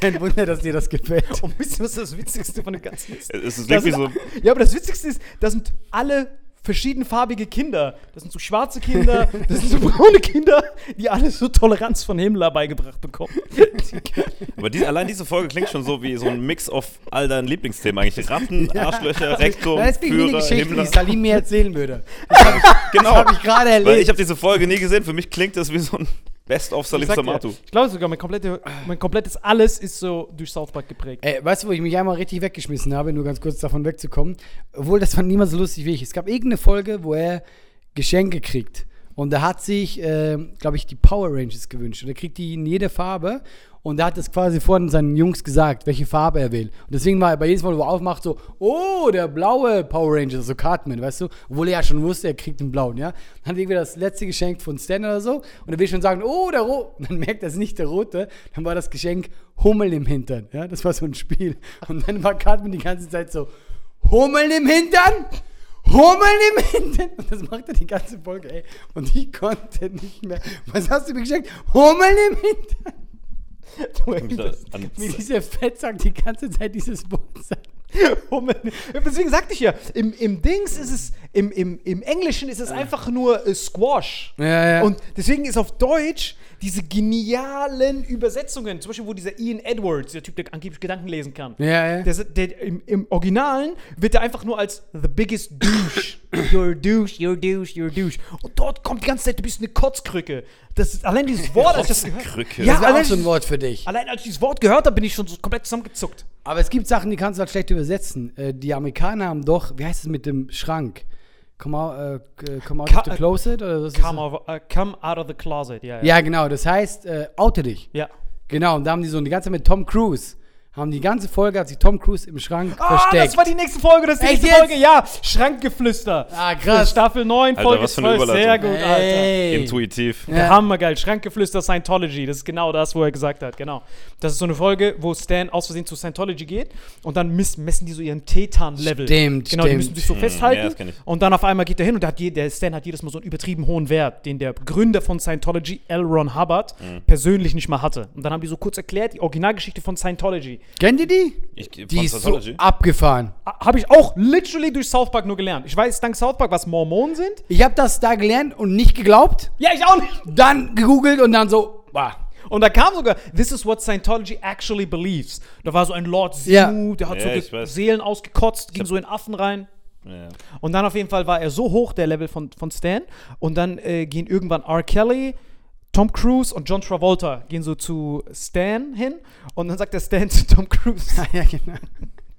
kein 0.00 0.20
Wunder, 0.20 0.44
dass 0.44 0.58
dir 0.58 0.72
das 0.72 0.88
gefällt. 0.88 1.40
Und 1.44 1.56
wisst 1.56 1.78
ihr, 1.78 1.84
was 1.84 1.94
das 1.94 2.16
Witzigste 2.18 2.64
von 2.64 2.72
dem 2.72 2.82
Ganzen 2.82 3.16
ist? 3.16 3.32
Es 3.32 3.58
ist 3.58 3.70
Das 3.70 3.84
irgendwie 3.84 3.92
sind, 3.92 4.12
so. 4.34 4.40
ja, 4.42 4.50
aber 4.50 4.60
das 4.62 4.74
Witzigste 4.74 5.06
ist, 5.06 5.22
das 5.38 5.52
sind 5.52 5.72
alle 5.92 6.26
verschiedenfarbige 6.62 7.46
Kinder. 7.46 7.96
Das 8.14 8.22
sind 8.22 8.32
so 8.32 8.38
schwarze 8.38 8.80
Kinder, 8.80 9.28
das 9.48 9.60
sind 9.60 9.68
so 9.70 9.80
braune 9.80 10.20
Kinder, 10.20 10.62
die 10.96 11.10
alle 11.10 11.30
so 11.30 11.48
Toleranz 11.48 12.04
von 12.04 12.18
Himmler 12.18 12.50
beigebracht 12.50 13.00
bekommen. 13.00 13.32
Aber 14.56 14.70
die, 14.70 14.86
allein 14.86 15.06
diese 15.08 15.24
Folge 15.24 15.48
klingt 15.48 15.68
schon 15.68 15.84
so 15.84 16.02
wie 16.02 16.16
so 16.16 16.28
ein 16.28 16.40
Mix 16.40 16.68
auf 16.68 16.86
all 17.10 17.28
deinen 17.28 17.48
Lieblingsthemen 17.48 17.98
eigentlich. 18.04 18.30
Ratten, 18.30 18.70
Arschlöcher, 18.78 19.38
Rektum, 19.38 19.78
Das 19.78 19.92
ist 19.96 20.02
wie 20.02 20.06
eine 20.06 20.14
Führer, 20.16 20.32
Geschichte, 20.40 20.54
Himmler. 20.68 20.82
die 20.84 20.88
Salim 20.88 21.20
mir 21.20 21.34
erzählen 21.34 21.74
würde. 21.74 22.02
Das 22.28 22.44
habe 22.44 22.56
ich, 22.58 22.92
Genau. 22.92 23.10
das 23.10 23.18
hab 23.18 23.32
ich 23.32 23.42
gerade 23.42 23.70
Weil 23.70 23.80
ich 23.82 23.86
erlebt. 23.88 24.08
habe 24.08 24.18
diese 24.18 24.36
Folge 24.36 24.66
nie 24.66 24.78
gesehen. 24.78 25.02
Für 25.04 25.12
mich 25.12 25.30
klingt 25.30 25.56
das 25.56 25.72
wie 25.72 25.78
so 25.78 25.98
ein 25.98 26.06
Best-of 26.46 26.86
Salim 26.86 27.02
Ich 27.02 27.08
sag 27.08 27.16
dir, 27.16 27.24
Samatu. 27.24 27.48
Ich 27.64 27.70
glaube 27.70 27.88
sogar, 27.88 28.08
mein, 28.08 28.18
komplette, 28.18 28.60
mein 28.86 28.98
komplettes 28.98 29.36
Alles 29.36 29.78
ist 29.78 29.98
so 29.98 30.28
durch 30.36 30.50
South 30.50 30.72
Park 30.72 30.88
geprägt. 30.88 31.24
Ey, 31.24 31.44
weißt 31.44 31.62
du, 31.62 31.68
wo 31.68 31.72
ich 31.72 31.80
mich 31.80 31.96
einmal 31.96 32.16
richtig 32.16 32.40
weggeschmissen 32.40 32.94
habe, 32.94 33.12
nur 33.12 33.24
ganz 33.24 33.40
kurz 33.40 33.58
davon 33.58 33.84
wegzukommen? 33.84 34.36
Obwohl, 34.72 34.98
das 34.98 35.14
fand 35.14 35.28
niemand 35.28 35.50
so 35.50 35.58
lustig 35.58 35.84
wie 35.84 35.94
ich. 35.94 36.02
Es 36.02 36.12
gab 36.12 36.28
irgendeine 36.28 36.56
Folge, 36.56 37.04
wo 37.04 37.14
er 37.14 37.42
Geschenke 37.94 38.40
kriegt. 38.40 38.86
Und 39.14 39.32
er 39.32 39.42
hat 39.42 39.62
sich, 39.62 40.02
äh, 40.02 40.38
glaube 40.58 40.76
ich, 40.76 40.86
die 40.86 40.94
Power 40.94 41.28
Rangers 41.30 41.68
gewünscht. 41.68 42.02
Und 42.02 42.08
er 42.08 42.14
kriegt 42.14 42.38
die 42.38 42.54
in 42.54 42.66
jeder 42.66 42.88
Farbe. 42.88 43.42
Und 43.82 43.98
er 43.98 44.06
hat 44.06 44.16
das 44.16 44.30
quasi 44.30 44.60
vorhin 44.60 44.88
seinen 44.88 45.16
Jungs 45.16 45.42
gesagt, 45.42 45.86
welche 45.86 46.06
Farbe 46.06 46.40
er 46.40 46.52
will. 46.52 46.66
Und 46.66 46.94
deswegen 46.94 47.20
war 47.20 47.30
er 47.30 47.36
bei 47.36 47.46
jedem 47.46 47.64
Mal, 47.64 47.76
wo 47.76 47.82
er 47.82 47.88
aufmacht, 47.88 48.22
so, 48.22 48.38
oh, 48.60 49.10
der 49.12 49.26
blaue 49.26 49.82
Power 49.82 50.16
Ranger, 50.16 50.40
so 50.40 50.54
Cartman, 50.54 51.00
weißt 51.00 51.22
du? 51.22 51.28
Obwohl 51.50 51.66
er 51.66 51.72
ja 51.72 51.82
schon 51.82 52.00
wusste, 52.00 52.28
er 52.28 52.34
kriegt 52.34 52.60
den 52.60 52.70
blauen, 52.70 52.96
ja? 52.96 53.10
Dann 53.10 53.50
hat 53.50 53.56
er 53.56 53.58
irgendwie 53.58 53.74
das 53.74 53.96
letzte 53.96 54.26
Geschenk 54.26 54.62
von 54.62 54.78
Stan 54.78 55.04
oder 55.04 55.20
so. 55.20 55.42
Und 55.66 55.72
er 55.72 55.78
will 55.80 55.88
schon 55.88 56.00
sagen, 56.00 56.22
oh, 56.22 56.50
der 56.52 56.60
rote. 56.60 56.92
Dann 57.08 57.18
merkt 57.18 57.42
er, 57.42 57.48
es 57.48 57.56
nicht 57.56 57.78
der 57.80 57.86
rote. 57.86 58.28
Dann 58.54 58.64
war 58.64 58.76
das 58.76 58.88
Geschenk 58.88 59.30
Hummel 59.64 59.92
im 59.92 60.06
Hintern, 60.06 60.48
ja? 60.52 60.68
Das 60.68 60.84
war 60.84 60.92
so 60.92 61.04
ein 61.04 61.14
Spiel. 61.14 61.56
Und 61.88 62.08
dann 62.08 62.22
war 62.22 62.34
Cartman 62.34 62.72
die 62.72 62.78
ganze 62.78 63.08
Zeit 63.08 63.32
so, 63.32 63.48
Hummel 64.10 64.50
im 64.50 64.66
Hintern? 64.66 65.26
Hummel 65.86 66.38
im 66.56 66.64
Hintern? 66.64 67.10
Und 67.16 67.32
das 67.32 67.42
macht 67.50 67.68
er 67.68 67.74
die 67.74 67.86
ganze 67.86 68.18
Folge, 68.20 68.52
ey. 68.52 68.62
Und 68.94 69.14
ich 69.14 69.32
konnte 69.32 69.90
nicht 69.90 70.24
mehr. 70.24 70.40
Was 70.66 70.88
hast 70.88 71.08
du 71.08 71.14
mir 71.14 71.20
geschenkt? 71.20 71.50
Hummel 71.74 72.16
im 72.30 72.36
Hintern? 72.36 73.01
An- 74.72 74.90
Wie 74.96 75.08
dieser 75.08 75.40
Fettsack 75.42 75.98
die 75.98 76.12
ganze 76.12 76.50
Zeit 76.50 76.74
dieses 76.74 77.10
Wort 77.10 77.22
sagt. 77.42 77.68
Deswegen 79.04 79.28
sagte 79.30 79.52
ich 79.52 79.60
ja, 79.60 79.74
im, 79.94 80.12
im 80.14 80.40
Dings 80.40 80.78
ist 80.78 80.90
es, 80.90 81.12
im, 81.32 81.50
im, 81.52 81.78
im 81.84 82.02
Englischen 82.02 82.48
ist 82.48 82.60
es 82.60 82.70
einfach 82.70 83.08
nur 83.08 83.46
äh, 83.46 83.54
Squash. 83.54 84.34
Ja, 84.38 84.46
ja. 84.76 84.82
Und 84.82 84.98
deswegen 85.16 85.44
ist 85.44 85.58
auf 85.58 85.72
Deutsch 85.72 86.36
diese 86.62 86.82
genialen 86.82 88.04
Übersetzungen, 88.04 88.80
zum 88.80 88.90
Beispiel, 88.90 89.06
wo 89.06 89.12
dieser 89.14 89.38
Ian 89.38 89.58
Edwards, 89.60 90.12
der 90.12 90.22
Typ, 90.22 90.36
der 90.36 90.46
angeblich 90.52 90.80
Gedanken 90.80 91.08
lesen 91.08 91.34
kann, 91.34 91.54
Ja, 91.58 91.98
ja. 91.98 92.02
der, 92.02 92.14
der, 92.24 92.60
im, 92.62 92.82
im 92.86 93.06
Originalen 93.10 93.72
wird 93.96 94.14
er 94.14 94.20
einfach 94.22 94.44
nur 94.44 94.58
als 94.58 94.82
The 94.92 95.08
Biggest 95.08 95.52
Douche 95.58 96.18
you're 96.52 96.72
a 96.72 96.74
douche, 96.74 97.18
you're 97.18 97.32
a 97.32 97.36
douche, 97.36 97.74
you're 97.74 97.88
a 97.88 97.90
douche. 97.94 98.18
Und 98.42 98.52
dort 98.58 98.82
kommt 98.82 99.02
die 99.02 99.06
ganze 99.06 99.24
Zeit, 99.24 99.38
du 99.38 99.42
bist 99.42 99.58
eine 99.60 99.68
Kotzkrücke. 99.68 100.44
Das 100.74 100.94
ist 100.94 101.04
allein 101.04 101.26
dieses 101.26 101.54
Wort, 101.54 101.76
als 101.76 101.82
ich 101.84 101.88
das 101.88 102.04
gehört 102.04 102.24
Krücke. 102.24 102.62
Ja, 102.64 102.72
Das 102.74 102.80
wäre 102.82 102.92
allein, 102.92 103.02
auch 103.04 103.08
so 103.08 103.14
ein 103.14 103.24
Wort 103.24 103.44
für 103.44 103.58
dich. 103.58 103.86
allein 103.86 104.08
als 104.08 104.20
ich 104.22 104.24
dieses 104.28 104.40
Wort 104.40 104.60
gehört 104.60 104.86
habe, 104.86 104.94
bin 104.94 105.04
ich 105.04 105.14
schon 105.14 105.26
so 105.26 105.36
komplett 105.36 105.66
zusammengezuckt. 105.66 106.24
Aber 106.44 106.60
es 106.60 106.70
gibt 106.70 106.86
Sachen, 106.86 107.10
die 107.10 107.16
kannst 107.16 107.38
du 107.38 107.40
halt 107.40 107.50
schlecht 107.50 107.70
übersetzen. 107.70 108.36
Äh, 108.36 108.54
die 108.54 108.72
Amerikaner 108.72 109.26
haben 109.26 109.44
doch, 109.44 109.74
wie 109.76 109.84
heißt 109.84 110.04
es 110.04 110.08
mit 110.10 110.24
dem 110.26 110.48
Schrank? 110.50 111.04
Come 111.62 111.76
out, 111.76 111.94
äh, 112.48 112.58
come 112.66 112.82
out 112.82 112.88
Ka- 112.90 112.98
of 113.00 113.04
the 113.04 113.10
closet? 113.12 113.62
Oder 113.62 113.82
was 113.82 113.92
ist 113.94 114.02
Come, 114.02 114.16
das? 114.16 114.24
over, 114.24 114.40
uh, 114.48 114.58
come 114.72 114.96
out 115.02 115.18
of 115.18 115.26
the 115.28 115.34
closet, 115.34 115.82
ja. 115.84 115.96
Ja. 115.98 116.02
Ja, 116.16 116.20
genau. 116.20 116.48
Das 116.48 116.66
heißt, 116.66 117.06
äh, 117.06 117.28
oute 117.36 117.62
dich. 117.62 117.88
ja. 117.92 118.08
Genau. 118.48 118.76
Und 118.76 118.84
da 118.84 118.90
haben 118.90 119.02
die 119.02 119.08
so 119.08 119.20
die 119.20 119.30
ganze 119.30 119.46
Zeit 119.46 119.52
mit 119.52 119.64
Tom 119.66 119.86
Cruise, 119.86 120.36
haben 120.74 120.90
die 120.90 121.00
ganze 121.00 121.28
Folge 121.28 121.58
hat 121.60 121.68
sich 121.68 121.76
Tom 121.78 121.98
Cruise 121.98 122.28
im 122.28 122.38
Schrank 122.38 122.74
Ah, 122.78 122.96
versteckt. 122.98 123.26
das 123.26 123.36
war 123.36 123.44
die 123.44 123.54
nächste 123.54 123.78
Folge, 123.78 124.06
das 124.06 124.14
ist 124.16 124.22
die 124.22 124.26
Echt 124.32 124.42
nächste 124.42 124.48
jetzt? 124.62 124.68
Folge, 124.70 124.82
ja. 124.82 125.04
Schrankgeflüster. 125.22 126.28
Ah, 126.34 126.54
krass. 126.54 126.90
Staffel 126.90 127.24
9, 127.24 127.50
Alter, 127.56 127.62
Folge 127.68 127.82
was 127.84 127.94
für 127.94 128.04
eine 128.04 128.16
12, 128.16 128.30
sehr 128.30 128.58
gut, 128.58 128.68
Alter. 128.70 128.98
Ey. 128.98 129.56
Intuitiv. 129.60 130.26
Ja. 130.28 130.48
Hammergeil, 130.48 130.96
Schrankgeflüster 130.96 131.60
Scientology, 131.62 132.24
das 132.26 132.38
ist 132.38 132.44
genau 132.44 132.72
das, 132.72 132.94
wo 132.94 133.02
er 133.04 133.12
gesagt 133.12 133.42
hat, 133.42 133.56
genau. 133.56 133.82
Das 134.20 134.32
ist 134.32 134.38
so 134.38 134.46
eine 134.46 134.54
Folge, 134.54 134.94
wo 134.98 135.12
Stan 135.14 135.50
aus 135.50 135.66
Versehen 135.66 135.84
zu 135.84 135.94
Scientology 135.94 136.46
geht 136.46 136.70
und 137.02 137.16
dann 137.16 137.34
miss, 137.36 137.58
messen 137.58 137.86
die 137.86 137.92
so 137.92 138.00
ihren 138.02 138.24
Tetan-Level. 138.24 139.06
Stimmt, 139.06 139.50
Genau, 139.50 139.64
die 139.64 139.68
stimmt. 139.70 139.76
müssen 139.84 139.94
sich 139.94 140.06
so 140.06 140.14
ja, 140.14 140.20
festhalten 140.20 140.62
das 140.64 140.76
kenn 140.76 140.88
ich. 140.88 140.94
und 141.04 141.20
dann 141.22 141.32
auf 141.34 141.44
einmal 141.44 141.66
geht 141.66 141.80
er 141.80 141.86
hin 141.86 141.94
und 141.96 142.00
der, 142.02 142.08
hat 142.08 142.18
je, 142.20 142.30
der 142.30 142.48
Stan 142.50 142.74
hat 142.74 142.86
jedes 142.86 143.02
Mal 143.02 143.10
so 143.10 143.18
einen 143.18 143.26
übertrieben 143.26 143.66
hohen 143.66 143.88
Wert, 143.90 144.24
den 144.24 144.38
der 144.38 144.54
Gründer 144.54 145.02
von 145.02 145.20
Scientology, 145.20 145.80
L. 145.88 146.00
Ron 146.02 146.34
Hubbard, 146.34 146.74
Mhm. 146.80 147.02
persönlich 147.06 147.54
nicht 147.54 147.68
mal 147.68 147.82
hatte. 147.82 148.08
Und 148.14 148.22
dann 148.22 148.32
haben 148.32 148.40
die 148.40 148.46
so 148.46 148.56
kurz 148.56 148.76
erklärt, 148.78 149.12
die 149.12 149.20
Originalgeschichte 149.20 149.80
von 149.82 149.96
Scientology. 149.96 150.60
Kennt 150.78 151.00
ihr 151.00 151.06
die? 151.06 151.36
Ich, 151.54 151.68
Die 151.70 152.04
ist 152.04 152.20
so 152.20 152.40
abgefahren. 152.56 153.32
Habe 153.44 153.78
ich 153.78 153.90
auch 153.90 154.14
literally 154.16 154.72
durch 154.72 154.88
South 154.88 155.10
Park 155.10 155.26
nur 155.26 155.36
gelernt. 155.36 155.66
Ich 155.66 155.76
weiß 155.76 156.00
dank 156.00 156.16
South 156.16 156.36
Park, 156.36 156.50
was 156.50 156.66
Mormonen 156.66 157.14
sind. 157.14 157.44
Ich 157.48 157.62
habe 157.62 157.74
das 157.74 158.00
da 158.00 158.14
gelernt 158.14 158.58
und 158.58 158.74
nicht 158.74 158.96
geglaubt. 158.96 159.52
Ja, 159.58 159.70
ich 159.74 159.84
auch 159.84 159.96
nicht. 160.00 160.22
Dann 160.26 160.74
gegoogelt 160.74 161.20
und 161.20 161.32
dann 161.32 161.48
so, 161.48 161.84
wow. 161.92 162.12
Und 162.48 162.60
da 162.62 162.68
kam 162.68 162.94
sogar, 162.94 163.14
this 163.36 163.52
is 163.52 163.64
what 163.64 163.80
Scientology 163.80 164.38
actually 164.42 164.84
believes. 164.84 165.40
Da 165.64 165.72
war 165.72 165.86
so 165.86 165.92
ein 165.92 166.04
Lord 166.04 166.34
Zenu, 166.34 166.90
Ja. 166.90 166.96
der 166.96 167.08
hat 167.08 167.18
Ja, 167.24 167.40
so. 167.40 167.64
Seelen 167.64 168.00
ausgekotzt, 168.00 168.74
ging 168.74 168.84
so 168.84 168.96
in 168.96 169.04
Affen 169.04 169.34
rein. 169.34 169.68
Ja. 170.04 170.28
Und 170.60 170.72
dann 170.72 170.84
auf 170.84 170.94
jeden 170.96 171.08
Fall 171.08 171.26
war 171.28 171.40
er 171.40 171.50
so 171.50 171.70
hoch, 171.70 171.92
der 171.92 172.08
Level 172.08 172.26
von, 172.26 172.50
von 172.58 172.70
Stan. 172.72 173.02
Und 173.38 173.54
dann 173.56 173.78
äh, 173.78 174.06
gehen 174.06 174.26
irgendwann 174.26 174.62
R. 174.64 174.82
Kelly, 174.82 175.34
Tom 175.92 176.10
Cruise 176.10 176.54
und 176.54 176.66
John 176.68 176.80
Travolta 176.80 177.44
gehen 177.50 177.62
so 177.62 177.74
zu 177.74 178.24
Stan 178.32 178.94
hin. 178.94 179.16
Und 179.54 179.68
dann 179.68 179.76
sagt 179.76 179.92
der 179.92 180.00
Stan 180.00 180.28
zu 180.30 180.46
Tom 180.46 180.66
Cruise, 180.68 181.14
ja, 181.32 181.44
genau. 181.44 181.76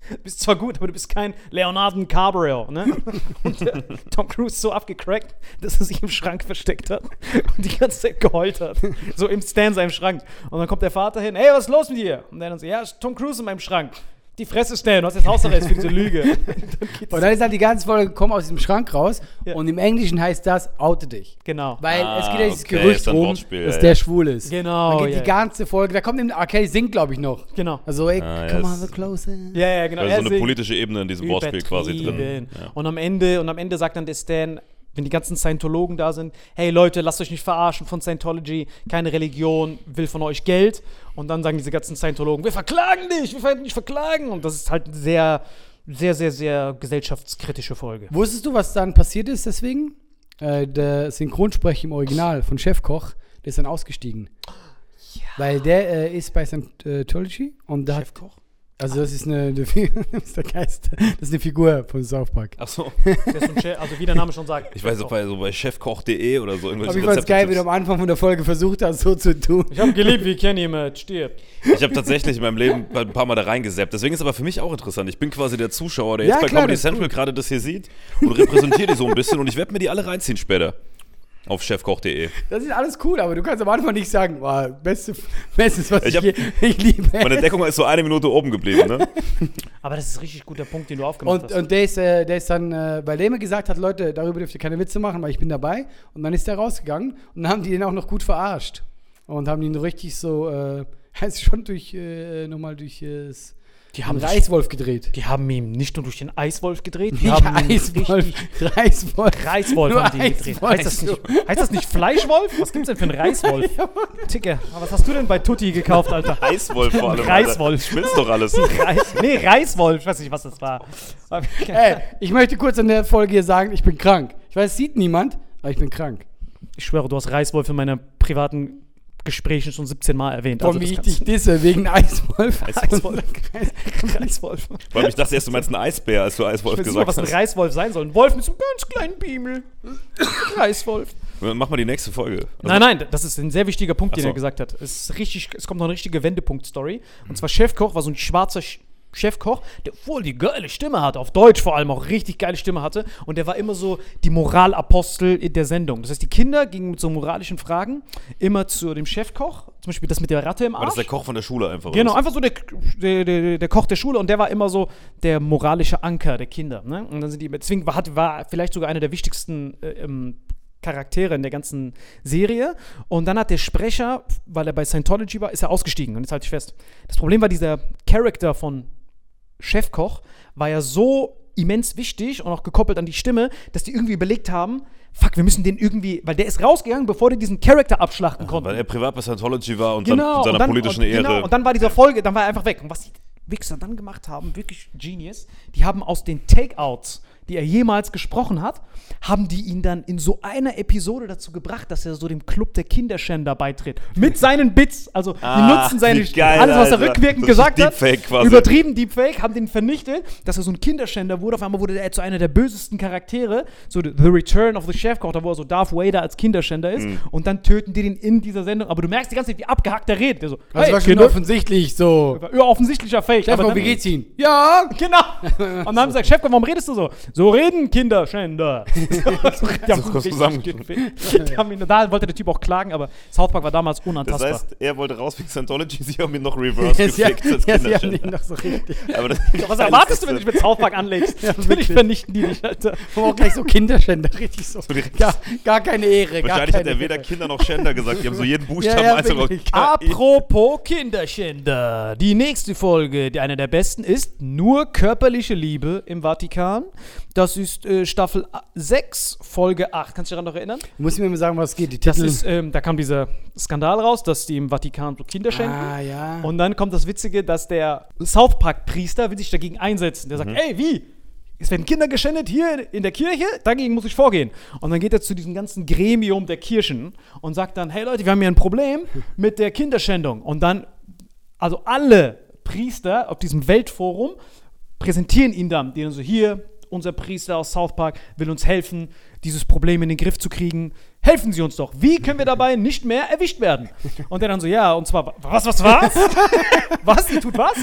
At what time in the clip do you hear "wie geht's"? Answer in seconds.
223.75-224.06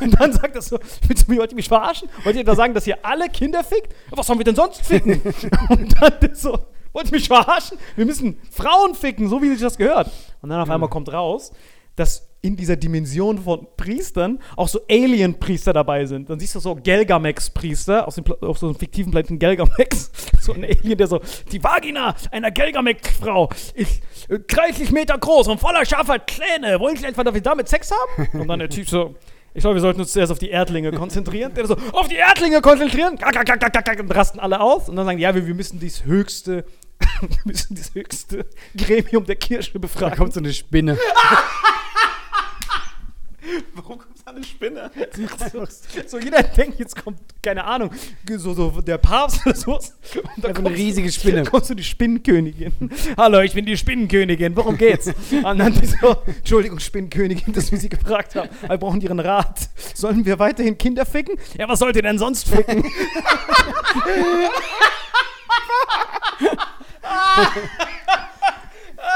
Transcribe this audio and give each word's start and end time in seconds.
Und 0.00 0.18
dann 0.20 0.32
sagt 0.32 0.54
er 0.54 0.62
so, 0.62 0.78
willst 1.06 1.26
du 1.26 1.30
mich, 1.30 1.40
wollt 1.40 1.52
ihr 1.52 1.56
mich 1.56 1.68
verarschen? 1.68 2.08
Wollt 2.24 2.36
ihr 2.36 2.44
da 2.44 2.54
sagen, 2.54 2.74
dass 2.74 2.86
ihr 2.86 2.98
alle 3.02 3.28
Kinder 3.28 3.62
fickt? 3.62 3.94
Was 4.10 4.26
sollen 4.26 4.38
wir 4.38 4.44
denn 4.44 4.56
sonst 4.56 4.82
ficken? 4.82 5.22
Und 5.68 5.94
dann 6.00 6.34
so, 6.34 6.58
wollt 6.92 7.06
ihr 7.06 7.12
mich 7.12 7.28
verarschen? 7.28 7.78
Wir 7.94 8.06
müssen 8.06 8.38
Frauen 8.50 8.94
ficken, 8.94 9.28
so 9.28 9.40
wie 9.42 9.50
sich 9.50 9.60
das 9.60 9.76
gehört. 9.76 10.10
Und 10.42 10.50
dann 10.50 10.60
auf 10.60 10.70
einmal 10.70 10.88
kommt 10.88 11.12
raus, 11.12 11.52
dass 11.96 12.28
in 12.46 12.56
dieser 12.56 12.76
Dimension 12.76 13.38
von 13.38 13.66
Priestern 13.76 14.38
auch 14.54 14.68
so 14.68 14.80
Alien-Priester 14.88 15.72
dabei 15.72 16.06
sind. 16.06 16.30
Dann 16.30 16.38
siehst 16.38 16.54
du 16.54 16.60
so 16.60 16.76
Gelgamex-Priester 16.76 18.06
aus 18.06 18.14
dem, 18.14 18.24
auf 18.40 18.58
so 18.58 18.66
einem 18.66 18.76
fiktiven 18.76 19.10
Planeten 19.10 19.38
Gelgamex. 19.38 20.10
So 20.46 20.52
ein 20.52 20.62
Alien, 20.62 20.96
der 20.96 21.08
so, 21.08 21.20
die 21.50 21.60
Vagina 21.64 22.14
einer 22.30 22.52
Gelgamex-Frau 22.52 23.50
ist 23.74 24.00
äh, 24.28 24.38
30 24.38 24.92
Meter 24.92 25.18
groß 25.18 25.48
und 25.48 25.58
voller 25.58 25.84
scharfer 25.84 26.20
Kläne. 26.20 26.78
Wollen 26.78 26.96
Sie 26.96 27.04
etwa, 27.04 27.24
dass 27.24 27.34
wir 27.34 27.40
damit 27.40 27.68
Sex 27.68 27.90
haben? 27.90 28.28
Und 28.40 28.46
dann 28.46 28.60
der 28.60 28.68
Typ 28.68 28.88
so, 28.88 29.16
ich 29.54 29.62
glaube, 29.62 29.74
wir 29.74 29.80
sollten 29.80 30.00
uns 30.00 30.12
zuerst 30.12 30.30
auf 30.30 30.38
die 30.38 30.50
Erdlinge 30.50 30.92
konzentrieren. 30.92 31.52
Der 31.54 31.66
so, 31.66 31.76
auf 31.92 32.06
die 32.06 32.14
Erdlinge 32.14 32.60
konzentrieren? 32.60 33.14
Und 33.14 34.14
rasten 34.14 34.38
alle 34.38 34.60
aus. 34.60 34.88
Und 34.88 34.94
dann 34.94 35.06
sagen 35.06 35.18
die, 35.18 35.24
ja, 35.24 35.34
wir, 35.34 35.44
wir 35.48 35.54
müssen 35.54 35.80
dieses 35.80 36.04
höchste, 36.04 36.64
wir 37.20 37.28
müssen 37.44 37.74
dieses 37.74 37.92
höchste 37.92 38.46
Gremium 38.76 39.24
der 39.24 39.36
Kirche 39.36 39.72
da 39.72 39.80
befragen. 39.80 40.16
kommt 40.16 40.32
so 40.32 40.38
eine 40.38 40.52
Spinne. 40.52 40.96
Warum 43.74 43.98
kommt 43.98 44.16
da 44.24 44.30
eine 44.32 44.44
Spinne? 44.44 44.90
So, 46.06 46.18
jeder 46.18 46.42
denkt, 46.42 46.78
jetzt 46.78 47.02
kommt, 47.02 47.18
keine 47.42 47.64
Ahnung, 47.64 47.90
so, 48.36 48.54
so 48.54 48.80
der 48.80 48.98
Papst 48.98 49.46
oder 49.46 49.56
so. 49.56 49.74
Und 49.74 49.92
dann 50.38 50.50
Einfach 50.50 50.64
eine 50.64 50.76
riesige 50.76 51.10
Spinne. 51.10 51.44
kommst 51.50 51.70
du 51.70 51.74
die 51.74 51.84
Spinnenkönigin. 51.84 52.72
Hallo, 53.16 53.40
ich 53.40 53.54
bin 53.54 53.66
die 53.66 53.76
Spinnenkönigin, 53.76 54.54
worum 54.56 54.76
geht's? 54.76 55.08
Und 55.08 55.58
dann 55.58 55.72
die 55.72 55.86
so, 55.86 56.16
Entschuldigung, 56.26 56.78
Spinnenkönigin, 56.78 57.52
dass 57.52 57.70
wir 57.70 57.78
sie 57.78 57.88
gefragt 57.88 58.36
haben. 58.36 58.48
Wir 58.66 58.76
brauchen 58.78 59.00
ihren 59.00 59.20
Rat. 59.20 59.68
Sollen 59.94 60.24
wir 60.24 60.38
weiterhin 60.38 60.78
Kinder 60.78 61.06
ficken? 61.06 61.38
Ja, 61.58 61.68
was 61.68 61.78
sollt 61.78 61.96
ihr 61.96 62.02
denn 62.02 62.18
sonst 62.18 62.48
ficken? 62.48 62.84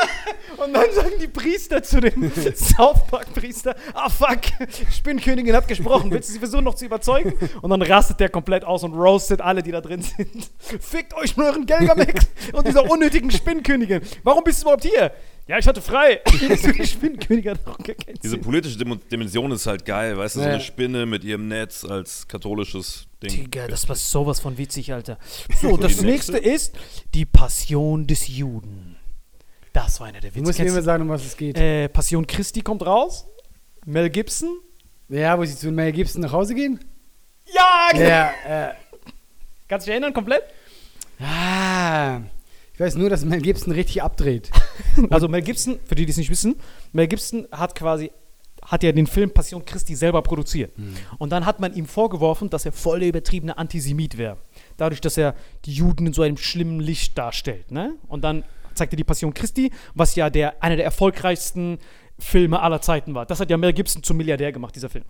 Und 0.57 0.75
dann 0.75 0.93
sagen 0.93 1.13
die 1.21 1.29
Priester 1.29 1.83
zu 1.83 2.01
dem 2.01 2.31
South 2.55 3.07
Park-Priester, 3.11 3.75
ah 3.95 4.09
fuck, 4.09 4.41
Spinnkönigin 4.93 5.55
hat 5.55 5.69
gesprochen, 5.69 6.11
willst 6.11 6.29
du 6.29 6.33
sie 6.35 6.39
versuchen 6.39 6.65
noch 6.65 6.75
zu 6.75 6.85
überzeugen? 6.87 7.33
Und 7.63 7.71
dann 7.71 7.83
rastet 7.83 8.21
der 8.21 8.29
komplett 8.29 8.65
aus 8.65 8.83
und 8.85 8.93
roastet 8.95 9.41
alle, 9.41 9.63
die 9.63 9.71
da 9.71 9.81
drin 9.81 10.03
sind. 10.03 10.51
Fickt 10.81 11.15
euch 11.15 11.37
mit 11.37 11.47
euren 11.47 11.67
Gelgamex 11.67 12.29
und 12.53 12.67
dieser 12.67 12.91
unnötigen 12.91 13.31
Spinnkönigin. 13.31 14.01
Warum 14.23 14.45
bist 14.45 14.61
du 14.61 14.65
überhaupt 14.67 14.85
hier? 14.85 15.13
Ja, 15.47 15.59
ich 15.59 15.67
hatte 15.67 15.81
frei. 15.83 16.21
So, 16.63 16.71
die 16.73 16.87
Spinnkönigin 16.87 17.53
hat 17.53 17.65
gar 17.65 17.77
keinen 17.97 18.19
Diese 18.23 18.39
politische 18.39 18.79
Dim- 18.79 19.01
Dimension 19.11 19.51
ist 19.53 19.67
halt 19.67 19.85
geil, 19.85 20.17
weißt 20.17 20.37
du, 20.37 20.41
so 20.41 20.47
Ja. 20.47 20.53
eine 20.53 20.61
Spinne 20.61 21.07
mit 21.07 21.25
ihrem 21.25 21.49
Netz 21.49 21.85
als 21.85 22.29
katholisches 22.29 23.07
Ding. 23.23 23.31
Digga, 23.31 23.67
das 23.67 23.89
war 23.89 23.97
sowas 23.97 24.41
von 24.41 24.57
witzig, 24.59 24.93
Alter. 24.93 25.19
So, 25.61 25.77
das 25.77 26.01
nächste 26.03 26.33
nächste? 26.35 26.39
ist 26.39 26.75
die 27.15 27.25
Passion 27.27 28.07
des 28.07 28.29
Juden. 28.29 28.97
Das 29.73 30.01
war 30.01 30.09
einer 30.09 30.21
der 30.21 30.31
Du 30.31 30.37
Witze. 30.37 30.47
musst 30.47 30.59
mir 30.59 30.67
immer 30.67 30.83
sagen, 30.83 31.03
um 31.05 31.09
was 31.09 31.25
es 31.25 31.37
geht. 31.37 31.57
Äh, 31.59 31.89
Passion 31.89 32.27
Christi 32.27 32.61
kommt 32.63 32.85
raus. 32.85 33.27
Mel 33.87 34.11
Gibson. 34.11 34.59
Ja, 35.09 35.39
wo 35.39 35.45
sie 35.45 35.57
zu 35.57 35.71
Mel 35.71 35.93
Gibson 35.93 36.23
nach 36.23 36.33
Hause 36.33 36.55
gehen? 36.55 36.81
Ja, 37.55 37.89
genau. 37.93 38.05
Ja, 38.05 38.31
äh, 38.71 38.75
Kannst 39.69 39.87
du 39.87 39.91
dich 39.91 39.95
erinnern 39.95 40.13
komplett? 40.13 40.43
ah, 41.21 42.21
ich 42.75 42.81
weiß 42.81 42.95
nur, 42.97 43.11
dass 43.11 43.25
Mel 43.25 43.41
Gibson 43.41 43.73
richtig 43.73 44.03
abdreht. 44.03 44.51
Also 45.11 45.29
Mel 45.29 45.43
Gibson, 45.43 45.79
für 45.85 45.95
die, 45.95 46.05
die 46.07 46.11
es 46.11 46.17
nicht 46.17 46.31
wissen, 46.31 46.57
Mel 46.93 47.07
Gibson 47.07 47.47
hat 47.53 47.75
quasi 47.75 48.11
hat 48.63 48.83
ja 48.83 48.93
den 48.93 49.07
Film 49.07 49.31
Passion 49.31 49.65
Christi 49.65 49.95
selber 49.95 50.21
produziert. 50.23 50.73
Und 51.19 51.31
dann 51.31 51.47
hat 51.47 51.61
man 51.61 51.75
ihm 51.75 51.87
vorgeworfen, 51.87 52.51
dass 52.51 52.67
er 52.67 52.73
voll 52.73 53.01
der 53.01 53.09
übertriebene 53.09 53.57
Antisemit 53.57 54.19
wäre. 54.19 54.37
Dadurch, 54.77 55.01
dass 55.01 55.17
er 55.17 55.35
die 55.65 55.73
Juden 55.73 56.07
in 56.07 56.13
so 56.13 56.23
einem 56.23 56.37
schlimmen 56.37 56.79
Licht 56.81 57.17
darstellt. 57.17 57.71
Ne? 57.71 57.95
Und 58.09 58.23
dann 58.23 58.45
zeigte 58.81 58.97
die 58.97 59.05
Passion 59.05 59.35
Christi, 59.35 59.71
was 59.95 60.15
ja 60.15 60.31
der, 60.31 60.63
einer 60.63 60.77
der 60.77 60.85
erfolgreichsten 60.85 61.79
Filme 62.19 62.61
aller 62.61 62.81
Zeiten 62.81 63.15
war. 63.15 63.27
Das 63.27 63.41
hat 63.41 63.51
ja 63.51 63.57
Mel 63.57 63.73
Gibson 63.73 64.03
zum 64.03 64.17
Milliardär 64.17 64.53
gemacht, 64.53 64.75
dieser 64.75 64.89
Film. 64.89 65.05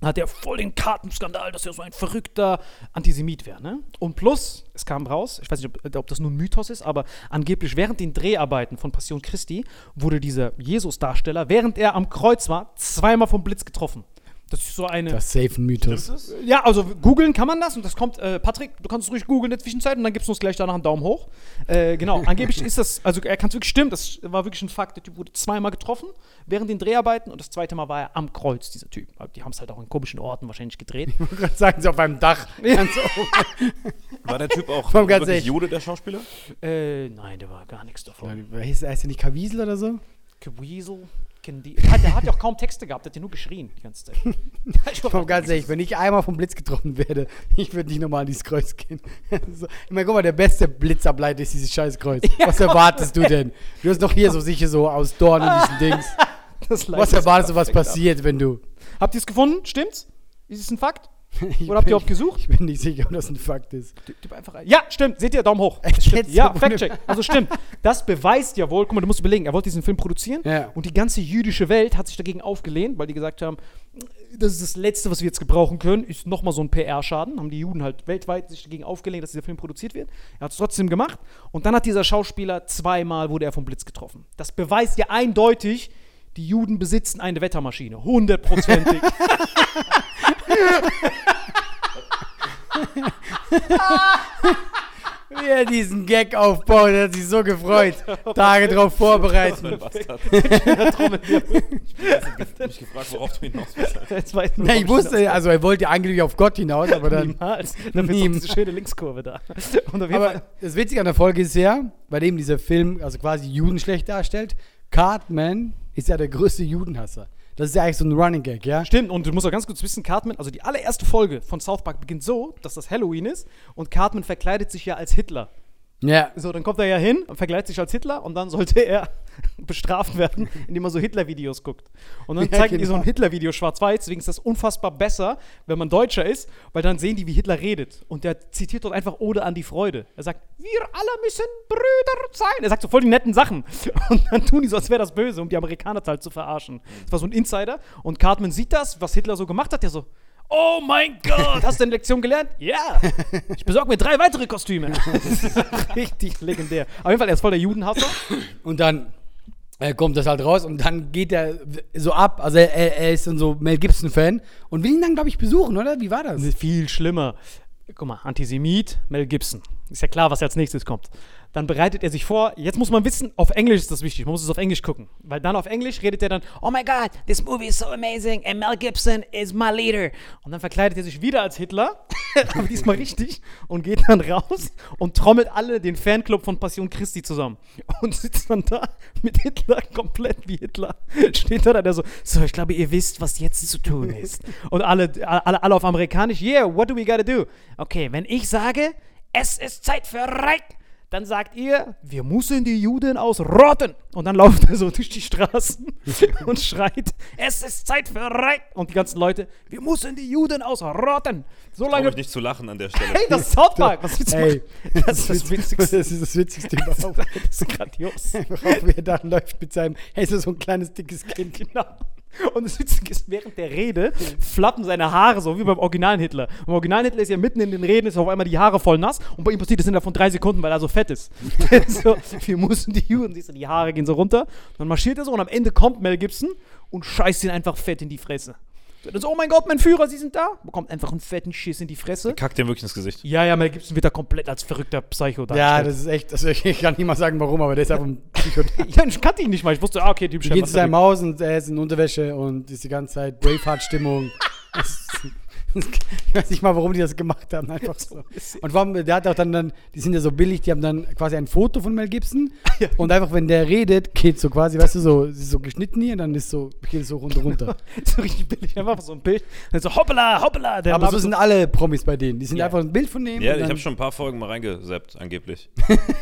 Dann 0.00 0.08
hat 0.08 0.18
er 0.18 0.28
voll 0.28 0.58
den 0.58 0.74
Kartenskandal, 0.76 1.50
dass 1.50 1.66
er 1.66 1.72
so 1.72 1.82
ein 1.82 1.90
verrückter 1.90 2.60
Antisemit 2.92 3.46
wäre. 3.46 3.60
Ne? 3.60 3.80
Und 3.98 4.14
plus, 4.14 4.64
es 4.72 4.84
kam 4.84 5.08
raus, 5.08 5.40
ich 5.42 5.50
weiß 5.50 5.60
nicht, 5.60 5.74
ob, 5.84 5.96
ob 5.96 6.06
das 6.06 6.20
nur 6.20 6.30
ein 6.30 6.36
Mythos 6.36 6.70
ist, 6.70 6.82
aber 6.82 7.04
angeblich 7.30 7.76
während 7.76 7.98
den 7.98 8.14
Dreharbeiten 8.14 8.78
von 8.78 8.92
Passion 8.92 9.20
Christi 9.20 9.64
wurde 9.96 10.20
dieser 10.20 10.52
Jesus-Darsteller, 10.60 11.48
während 11.48 11.78
er 11.78 11.96
am 11.96 12.08
Kreuz 12.08 12.48
war, 12.48 12.72
zweimal 12.76 13.26
vom 13.26 13.42
Blitz 13.42 13.64
getroffen. 13.64 14.04
Das 14.50 14.60
ist 14.60 14.76
so 14.76 14.86
eine. 14.86 15.10
Das 15.10 15.26
ist 15.26 15.32
safe 15.32 15.60
ein 15.60 15.66
Mythos. 15.66 16.32
Ja, 16.44 16.64
also 16.64 16.84
googeln 16.84 17.32
kann 17.34 17.46
man 17.46 17.60
das 17.60 17.76
und 17.76 17.84
das 17.84 17.94
kommt, 17.96 18.18
äh, 18.18 18.40
Patrick, 18.40 18.70
du 18.82 18.88
kannst 18.88 19.08
es 19.08 19.12
ruhig 19.12 19.26
googeln 19.26 19.46
in 19.46 19.50
der 19.50 19.58
Zwischenzeit 19.58 19.98
und 19.98 20.04
dann 20.04 20.12
gibst 20.12 20.28
du 20.28 20.32
uns 20.32 20.38
gleich 20.38 20.56
danach 20.56 20.74
einen 20.74 20.82
Daumen 20.82 21.02
hoch. 21.02 21.28
Äh, 21.66 21.96
genau, 21.98 22.22
angeblich 22.26 22.62
ist 22.62 22.78
das, 22.78 23.00
also 23.04 23.20
er 23.20 23.36
kann 23.36 23.48
es 23.48 23.54
wirklich 23.54 23.68
stimmen, 23.68 23.90
das 23.90 24.18
war 24.22 24.44
wirklich 24.44 24.62
ein 24.62 24.70
Fakt, 24.70 24.96
der 24.96 25.02
Typ 25.02 25.16
wurde 25.16 25.32
zweimal 25.32 25.70
getroffen 25.70 26.08
während 26.46 26.70
den 26.70 26.78
Dreharbeiten 26.78 27.30
und 27.30 27.40
das 27.40 27.50
zweite 27.50 27.74
Mal 27.74 27.88
war 27.88 28.00
er 28.00 28.16
am 28.16 28.32
Kreuz, 28.32 28.70
dieser 28.70 28.88
Typ. 28.88 29.08
Die 29.34 29.42
haben 29.42 29.52
es 29.52 29.60
halt 29.60 29.70
auch 29.70 29.78
in 29.78 29.88
komischen 29.88 30.18
Orten 30.18 30.46
wahrscheinlich 30.46 30.78
gedreht. 30.78 31.12
Ich 31.18 31.20
wollte 31.20 31.36
gerade 31.36 31.56
sagen, 31.56 31.82
so 31.82 31.90
auf 31.90 31.98
einem 31.98 32.20
Dach. 32.20 32.46
Ganz 32.62 32.90
oben. 32.96 33.72
War 34.22 34.38
der 34.38 34.48
Typ 34.48 34.68
auch 34.68 34.92
wirklich. 34.94 35.44
Jude, 35.44 35.68
der 35.68 35.80
Schauspieler? 35.80 36.20
äh, 36.62 37.08
nein, 37.08 37.38
der 37.38 37.50
war 37.50 37.66
gar 37.66 37.84
nichts 37.84 38.04
davon. 38.04 38.46
Heißt 38.52 38.82
heißt 38.82 39.02
der 39.02 39.08
nicht 39.08 39.20
Kawiesel 39.20 39.60
oder 39.60 39.76
so? 39.76 39.98
Weasel, 41.48 41.52
Candy. 41.52 41.74
Der 41.74 41.90
hat, 41.90 42.02
der 42.02 42.14
hat 42.14 42.24
ja 42.24 42.32
auch 42.32 42.38
kaum 42.38 42.56
Texte 42.56 42.86
gehabt, 42.86 43.04
der 43.04 43.10
hat 43.10 43.16
ja 43.16 43.20
nur 43.20 43.30
geschrien 43.30 43.70
die 43.76 43.82
ganze 43.82 44.06
Zeit. 44.06 44.16
ich 44.92 45.02
Komm, 45.02 45.26
ganz 45.26 45.48
ehrlich, 45.48 45.68
wenn 45.68 45.80
ich 45.80 45.96
einmal 45.96 46.22
vom 46.22 46.36
Blitz 46.36 46.54
getroffen 46.54 46.98
werde, 46.98 47.26
ich 47.56 47.74
würde 47.74 47.88
nicht 47.90 48.00
nochmal 48.00 48.22
an 48.22 48.26
dieses 48.26 48.44
Kreuz 48.44 48.76
gehen. 48.76 49.00
so, 49.52 49.66
ich 49.66 49.90
meine, 49.90 50.04
guck 50.06 50.14
mal, 50.14 50.22
der 50.22 50.32
beste 50.32 50.68
Blitzableiter 50.68 51.42
ist 51.42 51.54
dieses 51.54 51.72
scheiß 51.72 51.98
Kreuz. 51.98 52.22
Was 52.44 52.60
erwartest 52.60 53.16
du 53.16 53.22
denn? 53.22 53.52
Du 53.82 53.90
hast 53.90 54.02
doch 54.02 54.12
hier 54.12 54.30
so 54.30 54.40
sicher 54.40 54.68
so 54.68 54.88
aus 54.88 55.16
Dorn 55.16 55.42
und 55.42 55.50
diesen 55.62 55.78
Dings. 55.78 56.06
Was 56.68 57.12
erwartest 57.12 57.50
du, 57.50 57.54
was 57.54 57.68
perfekt 57.68 57.76
ab. 57.76 57.84
passiert, 57.84 58.24
wenn 58.24 58.38
du. 58.38 58.60
Habt 59.00 59.14
ihr 59.14 59.18
es 59.18 59.26
gefunden? 59.26 59.64
Stimmt's? 59.64 60.06
Ist 60.48 60.60
es 60.60 60.70
ein 60.70 60.78
Fakt? 60.78 61.08
Ich 61.60 61.68
Oder 61.68 61.78
habt 61.78 61.88
ihr 61.88 61.94
oft 61.94 62.06
gesucht? 62.06 62.40
Ich 62.40 62.48
bin 62.48 62.66
nicht 62.66 62.80
sicher, 62.80 63.04
ob 63.06 63.12
das 63.12 63.28
ein 63.30 63.36
Fakt 63.36 63.72
ist. 63.72 63.94
Tipp 64.20 64.32
einfach 64.32 64.54
ein. 64.54 64.66
Ja, 64.66 64.82
stimmt. 64.88 65.20
Seht 65.20 65.34
ihr? 65.34 65.42
Daumen 65.44 65.60
hoch. 65.60 65.78
Echt 65.82 66.02
Stimmt. 66.02 66.16
jetzt? 66.16 66.34
Ja, 66.34 66.52
Fact-Check. 66.52 66.92
Also 67.06 67.22
stimmt. 67.22 67.48
Das 67.82 68.04
beweist 68.04 68.56
ja 68.56 68.68
wohl, 68.70 68.86
guck 68.86 68.94
mal, 68.94 69.00
du 69.02 69.06
musst 69.06 69.20
überlegen, 69.20 69.46
er 69.46 69.52
wollte 69.52 69.68
diesen 69.68 69.82
Film 69.82 69.96
produzieren 69.96 70.40
Ja. 70.44 70.72
und 70.74 70.84
die 70.84 70.92
ganze 70.92 71.20
jüdische 71.20 71.68
Welt 71.68 71.96
hat 71.96 72.08
sich 72.08 72.16
dagegen 72.16 72.40
aufgelehnt, 72.40 72.98
weil 72.98 73.06
die 73.06 73.14
gesagt 73.14 73.42
haben, 73.42 73.56
das 74.36 74.52
ist 74.52 74.62
das 74.62 74.76
Letzte, 74.76 75.10
was 75.10 75.20
wir 75.20 75.26
jetzt 75.26 75.38
gebrauchen 75.38 75.78
können, 75.78 76.02
ist 76.02 76.26
nochmal 76.26 76.52
so 76.52 76.60
ein 76.62 76.70
PR-Schaden. 76.70 77.38
Haben 77.38 77.50
die 77.50 77.60
Juden 77.60 77.82
halt 77.84 78.08
weltweit 78.08 78.48
sich 78.50 78.64
dagegen 78.64 78.82
aufgelehnt, 78.84 79.22
dass 79.22 79.30
dieser 79.30 79.42
Film 79.42 79.56
produziert 79.56 79.94
wird. 79.94 80.08
Er 80.40 80.46
hat 80.46 80.50
es 80.52 80.56
trotzdem 80.56 80.88
gemacht 80.88 81.18
und 81.52 81.66
dann 81.66 81.74
hat 81.74 81.86
dieser 81.86 82.02
Schauspieler 82.04 82.66
zweimal 82.66 83.30
wurde 83.30 83.44
er 83.44 83.52
vom 83.52 83.64
Blitz 83.64 83.84
getroffen. 83.84 84.24
Das 84.36 84.50
beweist 84.50 84.98
ja 84.98 85.06
eindeutig, 85.08 85.90
die 86.38 86.46
Juden 86.46 86.78
besitzen 86.78 87.20
eine 87.20 87.40
Wettermaschine. 87.40 88.04
Hundertprozentig. 88.04 89.02
Wie 95.30 95.46
er 95.48 95.64
diesen 95.64 96.06
Gag 96.06 96.34
aufbaut, 96.36 96.90
er 96.90 97.04
hat 97.04 97.14
sich 97.14 97.26
so 97.26 97.42
gefreut. 97.42 97.96
Tage 98.34 98.68
drauf. 98.68 98.96
Trommelwirbel. 98.98 99.52
Ich 101.98 102.12
hab 102.12 102.38
mich 102.38 102.78
gefragt, 102.78 103.12
worauf 103.12 103.38
du 103.38 103.46
hinaus 103.46 103.66
willst. 103.74 104.34
Na, 104.56 104.76
ich 104.76 104.86
wusste, 104.88 105.30
also 105.30 105.50
er 105.50 105.62
wollte 105.62 105.88
eigentlich 105.88 106.22
auf 106.22 106.36
Gott 106.36 106.56
hinaus, 106.56 106.92
aber 106.92 107.10
dann. 107.10 107.28
Niemals. 107.28 107.74
Dafür 107.92 108.14
ist 108.14 108.34
diese 108.44 108.48
schöne 108.48 108.70
Linkskurve 108.70 109.22
da. 109.22 109.40
Und 109.92 110.02
auf 110.02 110.08
jeden 110.08 110.22
Aber 110.22 110.30
Fall. 110.32 110.42
das 110.60 110.76
Witzige 110.76 111.00
an 111.00 111.06
der 111.06 111.14
Folge 111.14 111.42
ist 111.42 111.54
ja, 111.54 111.90
bei 112.08 112.20
dem 112.20 112.36
dieser 112.36 112.58
Film 112.58 113.00
also 113.02 113.18
quasi 113.18 113.48
Juden 113.48 113.78
schlecht 113.78 114.08
darstellt, 114.08 114.56
Cartman 114.90 115.74
ist 115.94 116.08
ja 116.08 116.16
der 116.16 116.28
größte 116.28 116.64
Judenhasser. 116.64 117.28
Das 117.56 117.68
ist 117.68 117.74
ja 117.74 117.82
eigentlich 117.82 117.96
so 117.96 118.04
ein 118.04 118.12
Running 118.12 118.42
Gag, 118.42 118.64
ja? 118.64 118.84
Stimmt, 118.84 119.10
und 119.10 119.26
du 119.26 119.32
musst 119.32 119.46
auch 119.46 119.50
ganz 119.50 119.66
kurz 119.66 119.82
wissen, 119.82 120.02
Cartman, 120.02 120.36
also 120.36 120.50
die 120.50 120.62
allererste 120.62 121.04
Folge 121.04 121.42
von 121.42 121.60
South 121.60 121.82
Park 121.82 122.00
beginnt 122.00 122.22
so, 122.22 122.54
dass 122.62 122.74
das 122.74 122.90
Halloween 122.90 123.26
ist 123.26 123.48
und 123.74 123.90
Cartman 123.90 124.24
verkleidet 124.24 124.70
sich 124.70 124.86
ja 124.86 124.94
als 124.94 125.12
Hitler. 125.12 125.50
Ja. 126.00 126.30
So, 126.36 126.52
dann 126.52 126.62
kommt 126.62 126.78
er 126.78 126.86
ja 126.86 126.96
hin 126.96 127.24
und 127.26 127.36
verkleidet 127.36 127.66
sich 127.66 127.78
als 127.80 127.90
Hitler 127.90 128.24
und 128.24 128.34
dann 128.34 128.50
sollte 128.50 128.80
er 128.80 129.08
bestraft 129.58 130.16
werden, 130.16 130.48
indem 130.68 130.84
er 130.84 130.90
so 130.90 130.98
Hitler-Videos 131.00 131.62
guckt. 131.64 131.90
Und 132.28 132.36
dann 132.36 132.48
Ja, 132.50 132.58
zeigen 132.58 132.78
die 132.78 132.84
so 132.84 132.94
ein 132.94 133.00
genau. 133.00 133.06
Hitler-Video 133.06 133.50
schwarz-weiß, 133.50 134.00
deswegen 134.00 134.20
ist 134.20 134.28
das 134.28 134.38
unfassbar 134.38 134.92
besser, 134.92 135.38
wenn 135.66 135.78
man 135.78 135.88
Deutscher 135.88 136.24
ist, 136.24 136.48
weil 136.72 136.82
dann 136.82 136.98
sehen 136.98 137.16
die, 137.16 137.26
wie 137.26 137.32
Hitler 137.32 137.60
redet. 137.60 138.04
Und 138.08 138.22
der 138.22 138.50
zitiert 138.52 138.84
dort 138.84 138.94
einfach 138.94 139.18
Ode 139.18 139.42
an 139.42 139.54
die 139.54 139.64
Freude. 139.64 140.06
Er 140.16 140.22
sagt, 140.22 140.40
wir 140.58 140.80
alle 140.92 141.10
müssen 141.24 141.44
Brüder 141.68 142.28
sein. 142.32 142.48
Er 142.62 142.68
sagt 142.68 142.82
so 142.82 142.88
voll 142.88 143.00
die 143.00 143.08
netten 143.08 143.34
Sachen. 143.34 143.64
Und 144.10 144.22
dann 144.30 144.46
tun 144.46 144.62
die 144.62 144.68
so, 144.68 144.76
als 144.76 144.90
wäre 144.90 145.00
das 145.00 145.14
böse, 145.14 145.42
um 145.42 145.48
die 145.48 145.56
Amerikaner 145.56 146.02
halt 146.06 146.22
zu 146.22 146.30
verarschen. 146.30 146.80
Das 147.04 147.12
war 147.12 147.18
so 147.18 147.26
ein 147.26 147.32
Insider. 147.32 147.80
Und 148.04 148.18
Cartman 148.20 148.52
sieht 148.52 148.72
das, 148.72 149.00
was 149.00 149.14
Hitler 149.14 149.36
so 149.36 149.46
gemacht 149.46 149.72
hat, 149.72 149.82
der 149.82 149.90
so, 149.90 150.06
Oh 150.48 150.80
mein 150.86 151.18
Gott! 151.22 151.62
Hast 151.62 151.78
du 151.78 151.84
eine 151.84 151.92
Lektion 151.92 152.22
gelernt? 152.22 152.50
Ja! 152.58 153.00
Ich 153.56 153.64
besorge 153.64 153.88
mir 153.88 153.96
drei 153.96 154.18
weitere 154.18 154.46
Kostüme. 154.46 154.92
Richtig 155.96 156.40
legendär. 156.40 156.86
Auf 157.02 157.10
jeden 157.10 157.18
Fall, 157.18 157.28
er 157.28 157.34
ist 157.34 157.40
voll 157.40 157.50
der 157.50 157.60
Judenhasser. 157.60 158.06
Und 158.62 158.80
dann 158.80 159.12
äh, 159.78 159.94
kommt 159.94 160.16
das 160.16 160.26
halt 160.26 160.40
raus 160.42 160.64
und 160.64 160.78
dann 160.84 161.12
geht 161.12 161.32
er 161.32 161.54
so 161.94 162.12
ab. 162.12 162.40
Also 162.42 162.58
er, 162.58 162.96
er 162.96 163.12
ist 163.12 163.26
dann 163.26 163.38
so 163.38 163.56
Mel 163.60 163.78
Gibson-Fan 163.78 164.40
und 164.70 164.84
will 164.84 164.92
ihn 164.92 165.02
dann, 165.02 165.14
glaube 165.14 165.28
ich, 165.28 165.38
besuchen, 165.38 165.76
oder? 165.76 166.00
Wie 166.00 166.10
war 166.10 166.22
das? 166.22 166.42
Viel 166.54 166.88
schlimmer. 166.88 167.34
Guck 167.94 168.08
mal, 168.08 168.20
Antisemit, 168.22 168.98
Mel 169.08 169.26
Gibson. 169.26 169.62
Ist 169.90 170.02
ja 170.02 170.08
klar, 170.08 170.30
was 170.30 170.42
als 170.42 170.56
nächstes 170.56 170.84
kommt. 170.84 171.08
Dann 171.52 171.66
bereitet 171.66 172.02
er 172.02 172.10
sich 172.10 172.24
vor. 172.26 172.52
Jetzt 172.56 172.78
muss 172.78 172.90
man 172.90 173.04
wissen, 173.04 173.32
auf 173.36 173.50
Englisch 173.50 173.80
ist 173.80 173.90
das 173.90 174.02
wichtig. 174.02 174.26
Man 174.26 174.32
muss 174.32 174.42
es 174.42 174.50
auf 174.50 174.58
Englisch 174.58 174.82
gucken. 174.82 175.08
Weil 175.20 175.40
dann 175.40 175.56
auf 175.56 175.64
Englisch 175.64 176.02
redet 176.02 176.22
er 176.22 176.28
dann, 176.28 176.42
oh 176.60 176.70
my 176.70 176.84
God, 176.84 177.10
this 177.26 177.42
movie 177.42 177.66
is 177.66 177.78
so 177.78 177.86
amazing 177.86 178.44
and 178.44 178.60
Mel 178.60 178.76
Gibson 178.76 179.24
is 179.32 179.54
my 179.54 179.70
leader. 179.70 180.10
Und 180.42 180.52
dann 180.52 180.60
verkleidet 180.60 180.98
er 180.98 181.04
sich 181.04 181.22
wieder 181.22 181.40
als 181.40 181.56
Hitler, 181.56 182.06
aber 182.54 182.68
diesmal 182.68 182.96
richtig, 182.96 183.40
und 183.66 183.82
geht 183.82 184.02
dann 184.08 184.20
raus 184.20 184.72
und 184.98 185.16
trommelt 185.16 185.50
alle 185.50 185.80
den 185.80 185.96
Fanclub 185.96 186.44
von 186.44 186.58
Passion 186.58 186.90
Christi 186.90 187.22
zusammen. 187.22 187.56
Und 188.02 188.14
sitzt 188.14 188.50
dann 188.50 188.64
da 188.64 188.86
mit 189.22 189.40
Hitler, 189.40 189.80
komplett 189.94 190.46
wie 190.46 190.56
Hitler. 190.56 190.96
Steht 191.34 191.64
da, 191.64 191.80
der 191.80 191.94
so, 191.94 192.02
so, 192.22 192.42
ich 192.42 192.52
glaube, 192.52 192.74
ihr 192.74 192.90
wisst, 192.90 193.20
was 193.20 193.38
jetzt 193.38 193.66
zu 193.68 193.78
tun 193.78 194.10
ist. 194.10 194.42
Und 194.70 194.82
alle, 194.82 195.10
alle, 195.26 195.62
alle 195.62 195.74
auf 195.74 195.84
Amerikanisch, 195.84 196.42
yeah, 196.42 196.64
what 196.64 196.90
do 196.90 196.94
we 196.94 197.04
gotta 197.04 197.22
do? 197.22 197.46
Okay, 197.76 198.08
wenn 198.12 198.24
ich 198.26 198.48
sage, 198.48 198.94
es 199.32 199.58
ist 199.58 199.84
Zeit 199.84 200.06
für 200.06 200.18
Reich, 200.18 200.62
dann 201.10 201.24
sagt 201.24 201.56
ihr, 201.56 201.96
wir 202.02 202.22
müssen 202.22 202.64
die 202.64 202.78
Juden 202.78 203.16
ausrotten. 203.16 203.94
Und 204.12 204.26
dann 204.26 204.36
lauft 204.36 204.68
er 204.68 204.76
so 204.76 204.90
durch 204.90 205.08
die 205.08 205.22
Straßen 205.22 205.86
und 206.46 206.60
schreit, 206.60 207.14
es 207.38 207.62
ist 207.62 207.86
Zeit 207.86 208.08
für 208.10 208.20
Reich. 208.20 208.60
Und 208.74 208.90
die 208.90 208.94
ganzen 208.94 209.18
Leute, 209.18 209.48
wir 209.68 209.80
müssen 209.80 210.16
die 210.16 210.28
Juden 210.28 210.60
ausrotten. 210.60 211.44
So 211.72 211.88
lange. 211.88 212.06
mich 212.06 212.16
nicht 212.16 212.30
zu 212.30 212.40
lachen 212.40 212.68
an 212.68 212.76
der 212.76 212.90
Stelle. 212.90 213.14
Hey, 213.14 213.24
das 213.30 213.42
ist 213.42 213.52
South 213.52 213.74
Park. 213.74 214.02
Was 214.02 214.18
willst 214.18 214.34
du 214.34 214.36
Ey? 214.36 214.62
Das 215.06 215.18
ist 215.18 215.30
das 215.30 215.50
Witzigste. 215.50 215.96
Das 215.98 216.12
ist 216.12 216.22
das 216.22 216.36
Witzigste 216.36 216.76
überhaupt. 216.76 217.18
Das 217.48 217.62
ist 217.62 217.68
grandios. 217.68 218.34
Wie 218.34 218.92
er 218.96 219.02
da 219.02 219.20
läuft 219.22 219.60
mit 219.60 219.72
seinem, 219.72 219.96
ist 220.14 220.30
so 220.30 220.50
ein 220.50 220.58
kleines, 220.58 220.92
dickes 220.92 221.24
Kind. 221.24 221.54
Genau. 221.54 221.84
Und 222.54 222.64
ist, 222.66 223.24
während 223.26 223.56
der 223.56 223.70
Rede 223.70 224.12
flappen 224.40 224.84
seine 224.84 225.10
Haare 225.10 225.40
so, 225.40 225.58
wie 225.58 225.64
beim 225.64 225.78
originalen 225.78 226.20
Hitler. 226.20 226.48
Beim 226.66 226.74
originalen 226.74 227.04
Hitler 227.04 227.22
ist 227.22 227.28
ja 227.28 227.36
mitten 227.36 227.60
in 227.60 227.70
den 227.70 227.84
Reden, 227.84 228.06
ist 228.06 228.16
auf 228.16 228.28
einmal 228.28 228.46
die 228.46 228.58
Haare 228.58 228.78
voll 228.78 228.98
nass 228.98 229.18
und 229.36 229.44
bei 229.44 229.52
ihm 229.52 229.58
passiert 229.58 229.80
das 229.80 229.86
innerhalb 229.86 230.04
von 230.04 230.12
drei 230.12 230.30
Sekunden, 230.30 230.62
weil 230.62 230.72
er 230.72 230.80
so 230.80 230.88
fett 230.88 231.10
ist. 231.10 231.32
so, 231.88 232.16
wir 232.46 232.56
mussten 232.56 232.92
die 232.92 233.04
Juden, 233.06 233.34
siehst 233.34 233.48
du, 233.48 233.52
die 233.52 233.66
Haare 233.66 233.92
gehen 233.92 234.06
so 234.06 234.14
runter. 234.14 234.46
Dann 234.78 234.88
marschiert 234.88 235.18
er 235.18 235.24
so 235.24 235.32
und 235.32 235.40
am 235.40 235.48
Ende 235.48 235.70
kommt 235.70 236.00
Mel 236.00 236.16
Gibson 236.16 236.50
und 236.90 237.04
scheißt 237.04 237.44
ihn 237.44 237.50
einfach 237.50 237.76
fett 237.76 238.02
in 238.02 238.08
die 238.08 238.18
Fresse. 238.18 238.54
So, 239.14 239.30
oh 239.30 239.34
mein 239.36 239.48
Gott, 239.48 239.66
mein 239.68 239.78
Führer, 239.78 240.08
Sie 240.08 240.16
sind 240.16 240.34
da. 240.34 240.50
Bekommt 240.64 240.90
einfach 240.90 241.10
einen 241.10 241.20
fetten 241.20 241.52
Schiss 241.52 241.80
in 241.80 241.86
die 241.86 241.96
Fresse. 241.96 242.34
Kackt 242.34 242.58
dir 242.58 242.66
wirklich 242.66 242.82
ins 242.82 242.94
Gesicht. 242.94 243.20
Ja, 243.22 243.44
ja, 243.44 243.56
Mel 243.56 243.70
Gibson 243.70 243.94
wird 243.94 244.04
da 244.04 244.10
komplett 244.10 244.48
als 244.48 244.62
verrückter 244.64 245.00
Psycho 245.00 245.42
Ja, 245.42 245.46
dargestellt. 245.82 245.86
das 245.86 246.00
ist 246.00 246.06
echt, 246.06 246.32
das, 246.32 246.44
ich 246.44 246.80
kann 246.80 246.94
nicht 246.98 247.06
mal 247.06 247.14
sagen, 247.16 247.38
warum, 247.38 247.62
aber 247.62 247.74
der 247.74 247.82
ist 247.82 247.90
einfach 247.90 248.06
ein 248.06 248.20
Psychoth. 248.32 248.66
Ja, 248.88 249.04
ich 249.06 249.20
kannte 249.20 249.42
ihn 249.42 249.50
nicht 249.50 249.64
mal. 249.64 249.72
Ich 249.72 249.80
wusste, 249.82 250.02
ah, 250.02 250.10
okay, 250.10 250.28
Typ 250.28 250.42
Die 250.42 250.48
geht 250.50 250.66
zu 250.66 250.72
seinem 250.72 250.96
Haus 250.96 251.20
und 251.22 251.40
er 251.40 251.58
ist 251.58 251.68
in 251.68 251.78
Unterwäsche 251.78 252.34
und 252.34 252.70
ist 252.70 252.82
die 252.84 252.88
ganze 252.88 253.14
Zeit 253.14 253.40
Braveheart-Stimmung. 253.40 254.30
Ich 255.74 256.34
weiß 256.34 256.50
nicht 256.50 256.62
mal, 256.62 256.74
warum 256.74 256.92
die 256.92 256.98
das 257.00 257.14
gemacht 257.14 257.52
haben, 257.52 257.70
einfach 257.70 257.94
so. 257.98 258.24
Und 258.60 258.70
vor 258.72 258.80
allem, 258.80 259.04
der 259.04 259.14
hat 259.14 259.26
auch 259.26 259.34
dann, 259.34 259.52
dann, 259.52 259.72
die 259.94 260.00
sind 260.00 260.12
ja 260.14 260.20
so 260.20 260.32
billig, 260.32 260.60
die 260.62 260.70
haben 260.70 260.80
dann 260.80 261.06
quasi 261.14 261.36
ein 261.36 261.46
Foto 261.46 261.80
von 261.80 261.94
Mel 261.94 262.08
Gibson 262.08 262.50
Ja. 262.80 262.88
und 262.96 263.10
einfach, 263.12 263.32
wenn 263.32 263.48
der 263.48 263.68
redet, 263.68 264.14
geht 264.14 264.38
so 264.40 264.50
quasi, 264.50 264.78
weißt 264.78 264.94
du, 264.96 265.00
so, 265.00 265.30
so 265.32 265.58
geschnitten 265.58 266.00
hier 266.00 266.12
und 266.12 266.18
dann 266.18 266.34
ist 266.34 266.48
so, 266.50 266.70
geht 266.90 267.02
es 267.02 267.08
so 267.08 267.16
runter, 267.18 267.42
runter. 267.42 267.76
so 268.04 268.22
richtig 268.22 268.48
billig, 268.48 268.76
einfach 268.78 269.00
so 269.00 269.12
ein 269.12 269.20
Bild. 269.20 269.44
Dann 269.72 269.80
so, 269.80 269.94
hoppala, 269.94 270.40
hoppala. 270.42 270.80
Der 270.82 270.94
Aber 270.94 271.10
so 271.10 271.18
sind 271.18 271.34
alle 271.34 271.66
Promis 271.68 272.04
bei 272.04 272.16
denen. 272.16 272.38
Die 272.38 272.46
sind 272.46 272.56
Ja. 272.56 272.66
einfach 272.66 272.78
ein 272.80 272.92
Bild 272.92 273.08
von 273.10 273.24
denen. 273.24 273.42
Ja, 273.42 273.54
und 273.54 273.60
ich 273.60 273.68
habe 273.68 273.76
schon 273.78 273.92
ein 273.94 273.96
paar 273.96 274.12
Folgen 274.12 274.38
mal 274.38 274.46
reingesappt, 274.46 275.20
angeblich. 275.20 275.68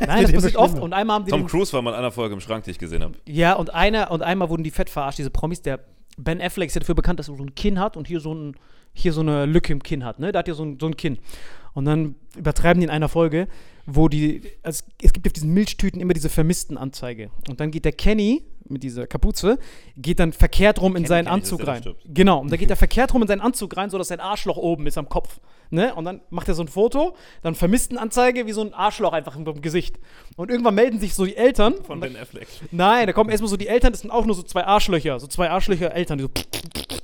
Nein, 0.07 0.23
das 0.23 0.33
passiert 0.33 0.57
oft. 0.57 0.79
Und 0.79 0.93
einmal 0.93 1.17
haben 1.17 1.25
die 1.25 1.31
Tom 1.31 1.47
Cruise 1.47 1.73
war 1.73 1.83
mal 1.83 1.91
in 1.91 1.97
einer 1.97 2.11
Folge 2.11 2.35
im 2.35 2.41
Schrank, 2.41 2.65
die 2.65 2.71
ich 2.73 2.79
gesehen 2.79 3.03
habe. 3.03 3.15
Ja, 3.27 3.55
und 3.55 3.73
einer 3.75 4.11
und 4.11 4.23
einmal 4.23 4.49
wurden 4.49 4.65
die 4.65 4.71
fett 4.71 4.91
verarscht, 4.91 5.19
diese 5.19 5.31
Promis. 5.31 5.63
Der 5.63 5.81
Ben 6.19 6.41
Affleck 6.41 6.69
ist 6.69 6.75
ja 6.75 6.81
dafür 6.81 6.95
bekannt, 6.95 7.19
dass 7.19 7.29
er 7.29 7.37
so 7.37 7.43
ein 7.43 7.55
Kinn 7.55 7.79
hat 7.79 7.97
und 7.97 8.09
hier 8.09 8.21
so, 8.21 8.35
ein, 8.35 8.57
hier 8.97 9.13
so 9.13 9.21
eine 9.21 9.47
Lücke 9.47 9.73
im 9.73 9.83
Kinn 9.83 10.05
hat. 10.05 10.19
Ne? 10.19 10.33
Der 10.33 10.41
hat 10.41 10.49
ja 10.49 10.55
so 10.55 10.65
ein, 10.65 10.79
so 10.81 10.87
ein 10.87 10.97
Kinn. 10.97 11.19
Und 11.77 11.85
dann 11.85 12.15
übertreiben 12.35 12.81
die 12.81 12.85
in 12.85 12.91
einer 12.91 13.11
Folge, 13.11 13.49
wo 13.85 14.09
die. 14.09 14.41
Also 14.63 14.83
es 15.03 15.13
gibt 15.13 15.27
auf 15.27 15.35
diesen 15.35 15.53
Milchtüten 15.53 16.01
immer 16.01 16.15
diese 16.15 16.31
Vermisstenanzeige. 16.31 17.31
Und 17.51 17.61
dann 17.61 17.71
geht 17.71 17.85
der 17.85 17.93
Kenny 17.93 18.45
mit 18.69 18.83
dieser 18.83 19.07
Kapuze, 19.07 19.59
geht 19.95 20.19
dann 20.19 20.33
verkehrt 20.33 20.81
rum 20.81 20.93
in 20.97 21.03
Kenny, 21.03 21.09
seinen 21.09 21.25
Kenny, 21.27 21.35
Anzug 21.35 21.67
rein. 21.67 21.83
Genau, 22.07 22.41
und 22.41 22.51
da 22.51 22.57
geht 22.57 22.71
er 22.71 22.77
verkehrt 22.87 23.13
rum 23.13 23.21
in 23.21 23.29
seinen 23.29 23.43
Anzug 23.43 23.77
rein, 23.77 23.91
sodass 23.91 24.09
sein 24.09 24.21
Arschloch 24.21 24.57
oben 24.57 24.87
ist 24.87 24.97
am 24.97 25.11
Kopf. 25.11 25.39
Ne? 25.69 25.95
Und 25.95 26.07
dann 26.07 26.23
macht 26.31 26.49
er 26.49 26.55
so 26.55 26.63
ein 26.63 26.69
Foto, 26.69 27.15
dann 27.43 27.55
Vermisstenanzeige, 27.55 28.47
wie 28.47 28.53
so 28.53 28.63
ein 28.63 28.73
Arschloch 28.73 29.13
einfach 29.13 29.37
im 29.37 29.61
Gesicht. 29.61 29.99
Und 30.37 30.51
irgendwann 30.51 30.75
melden 30.77 30.99
sich 30.99 31.15
so 31.15 31.27
die 31.27 31.37
Eltern. 31.37 31.75
Von 31.85 32.01
Ben 32.01 32.17
Affleck. 32.17 32.49
Nein, 32.71 33.07
da 33.07 33.13
kommen 33.13 33.29
erstmal 33.29 33.51
so 33.51 33.59
die 33.59 33.69
Eltern, 33.69 33.93
das 33.93 34.01
sind 34.01 34.11
auch 34.11 34.25
nur 34.25 34.35
so 34.35 34.43
zwei 34.43 34.65
Arschlöcher, 34.65 35.21
so 35.21 35.27
zwei 35.27 35.51
Arschlöcher 35.51 35.95
Eltern, 35.95 36.19
die 36.19 36.25
so, 36.25 36.31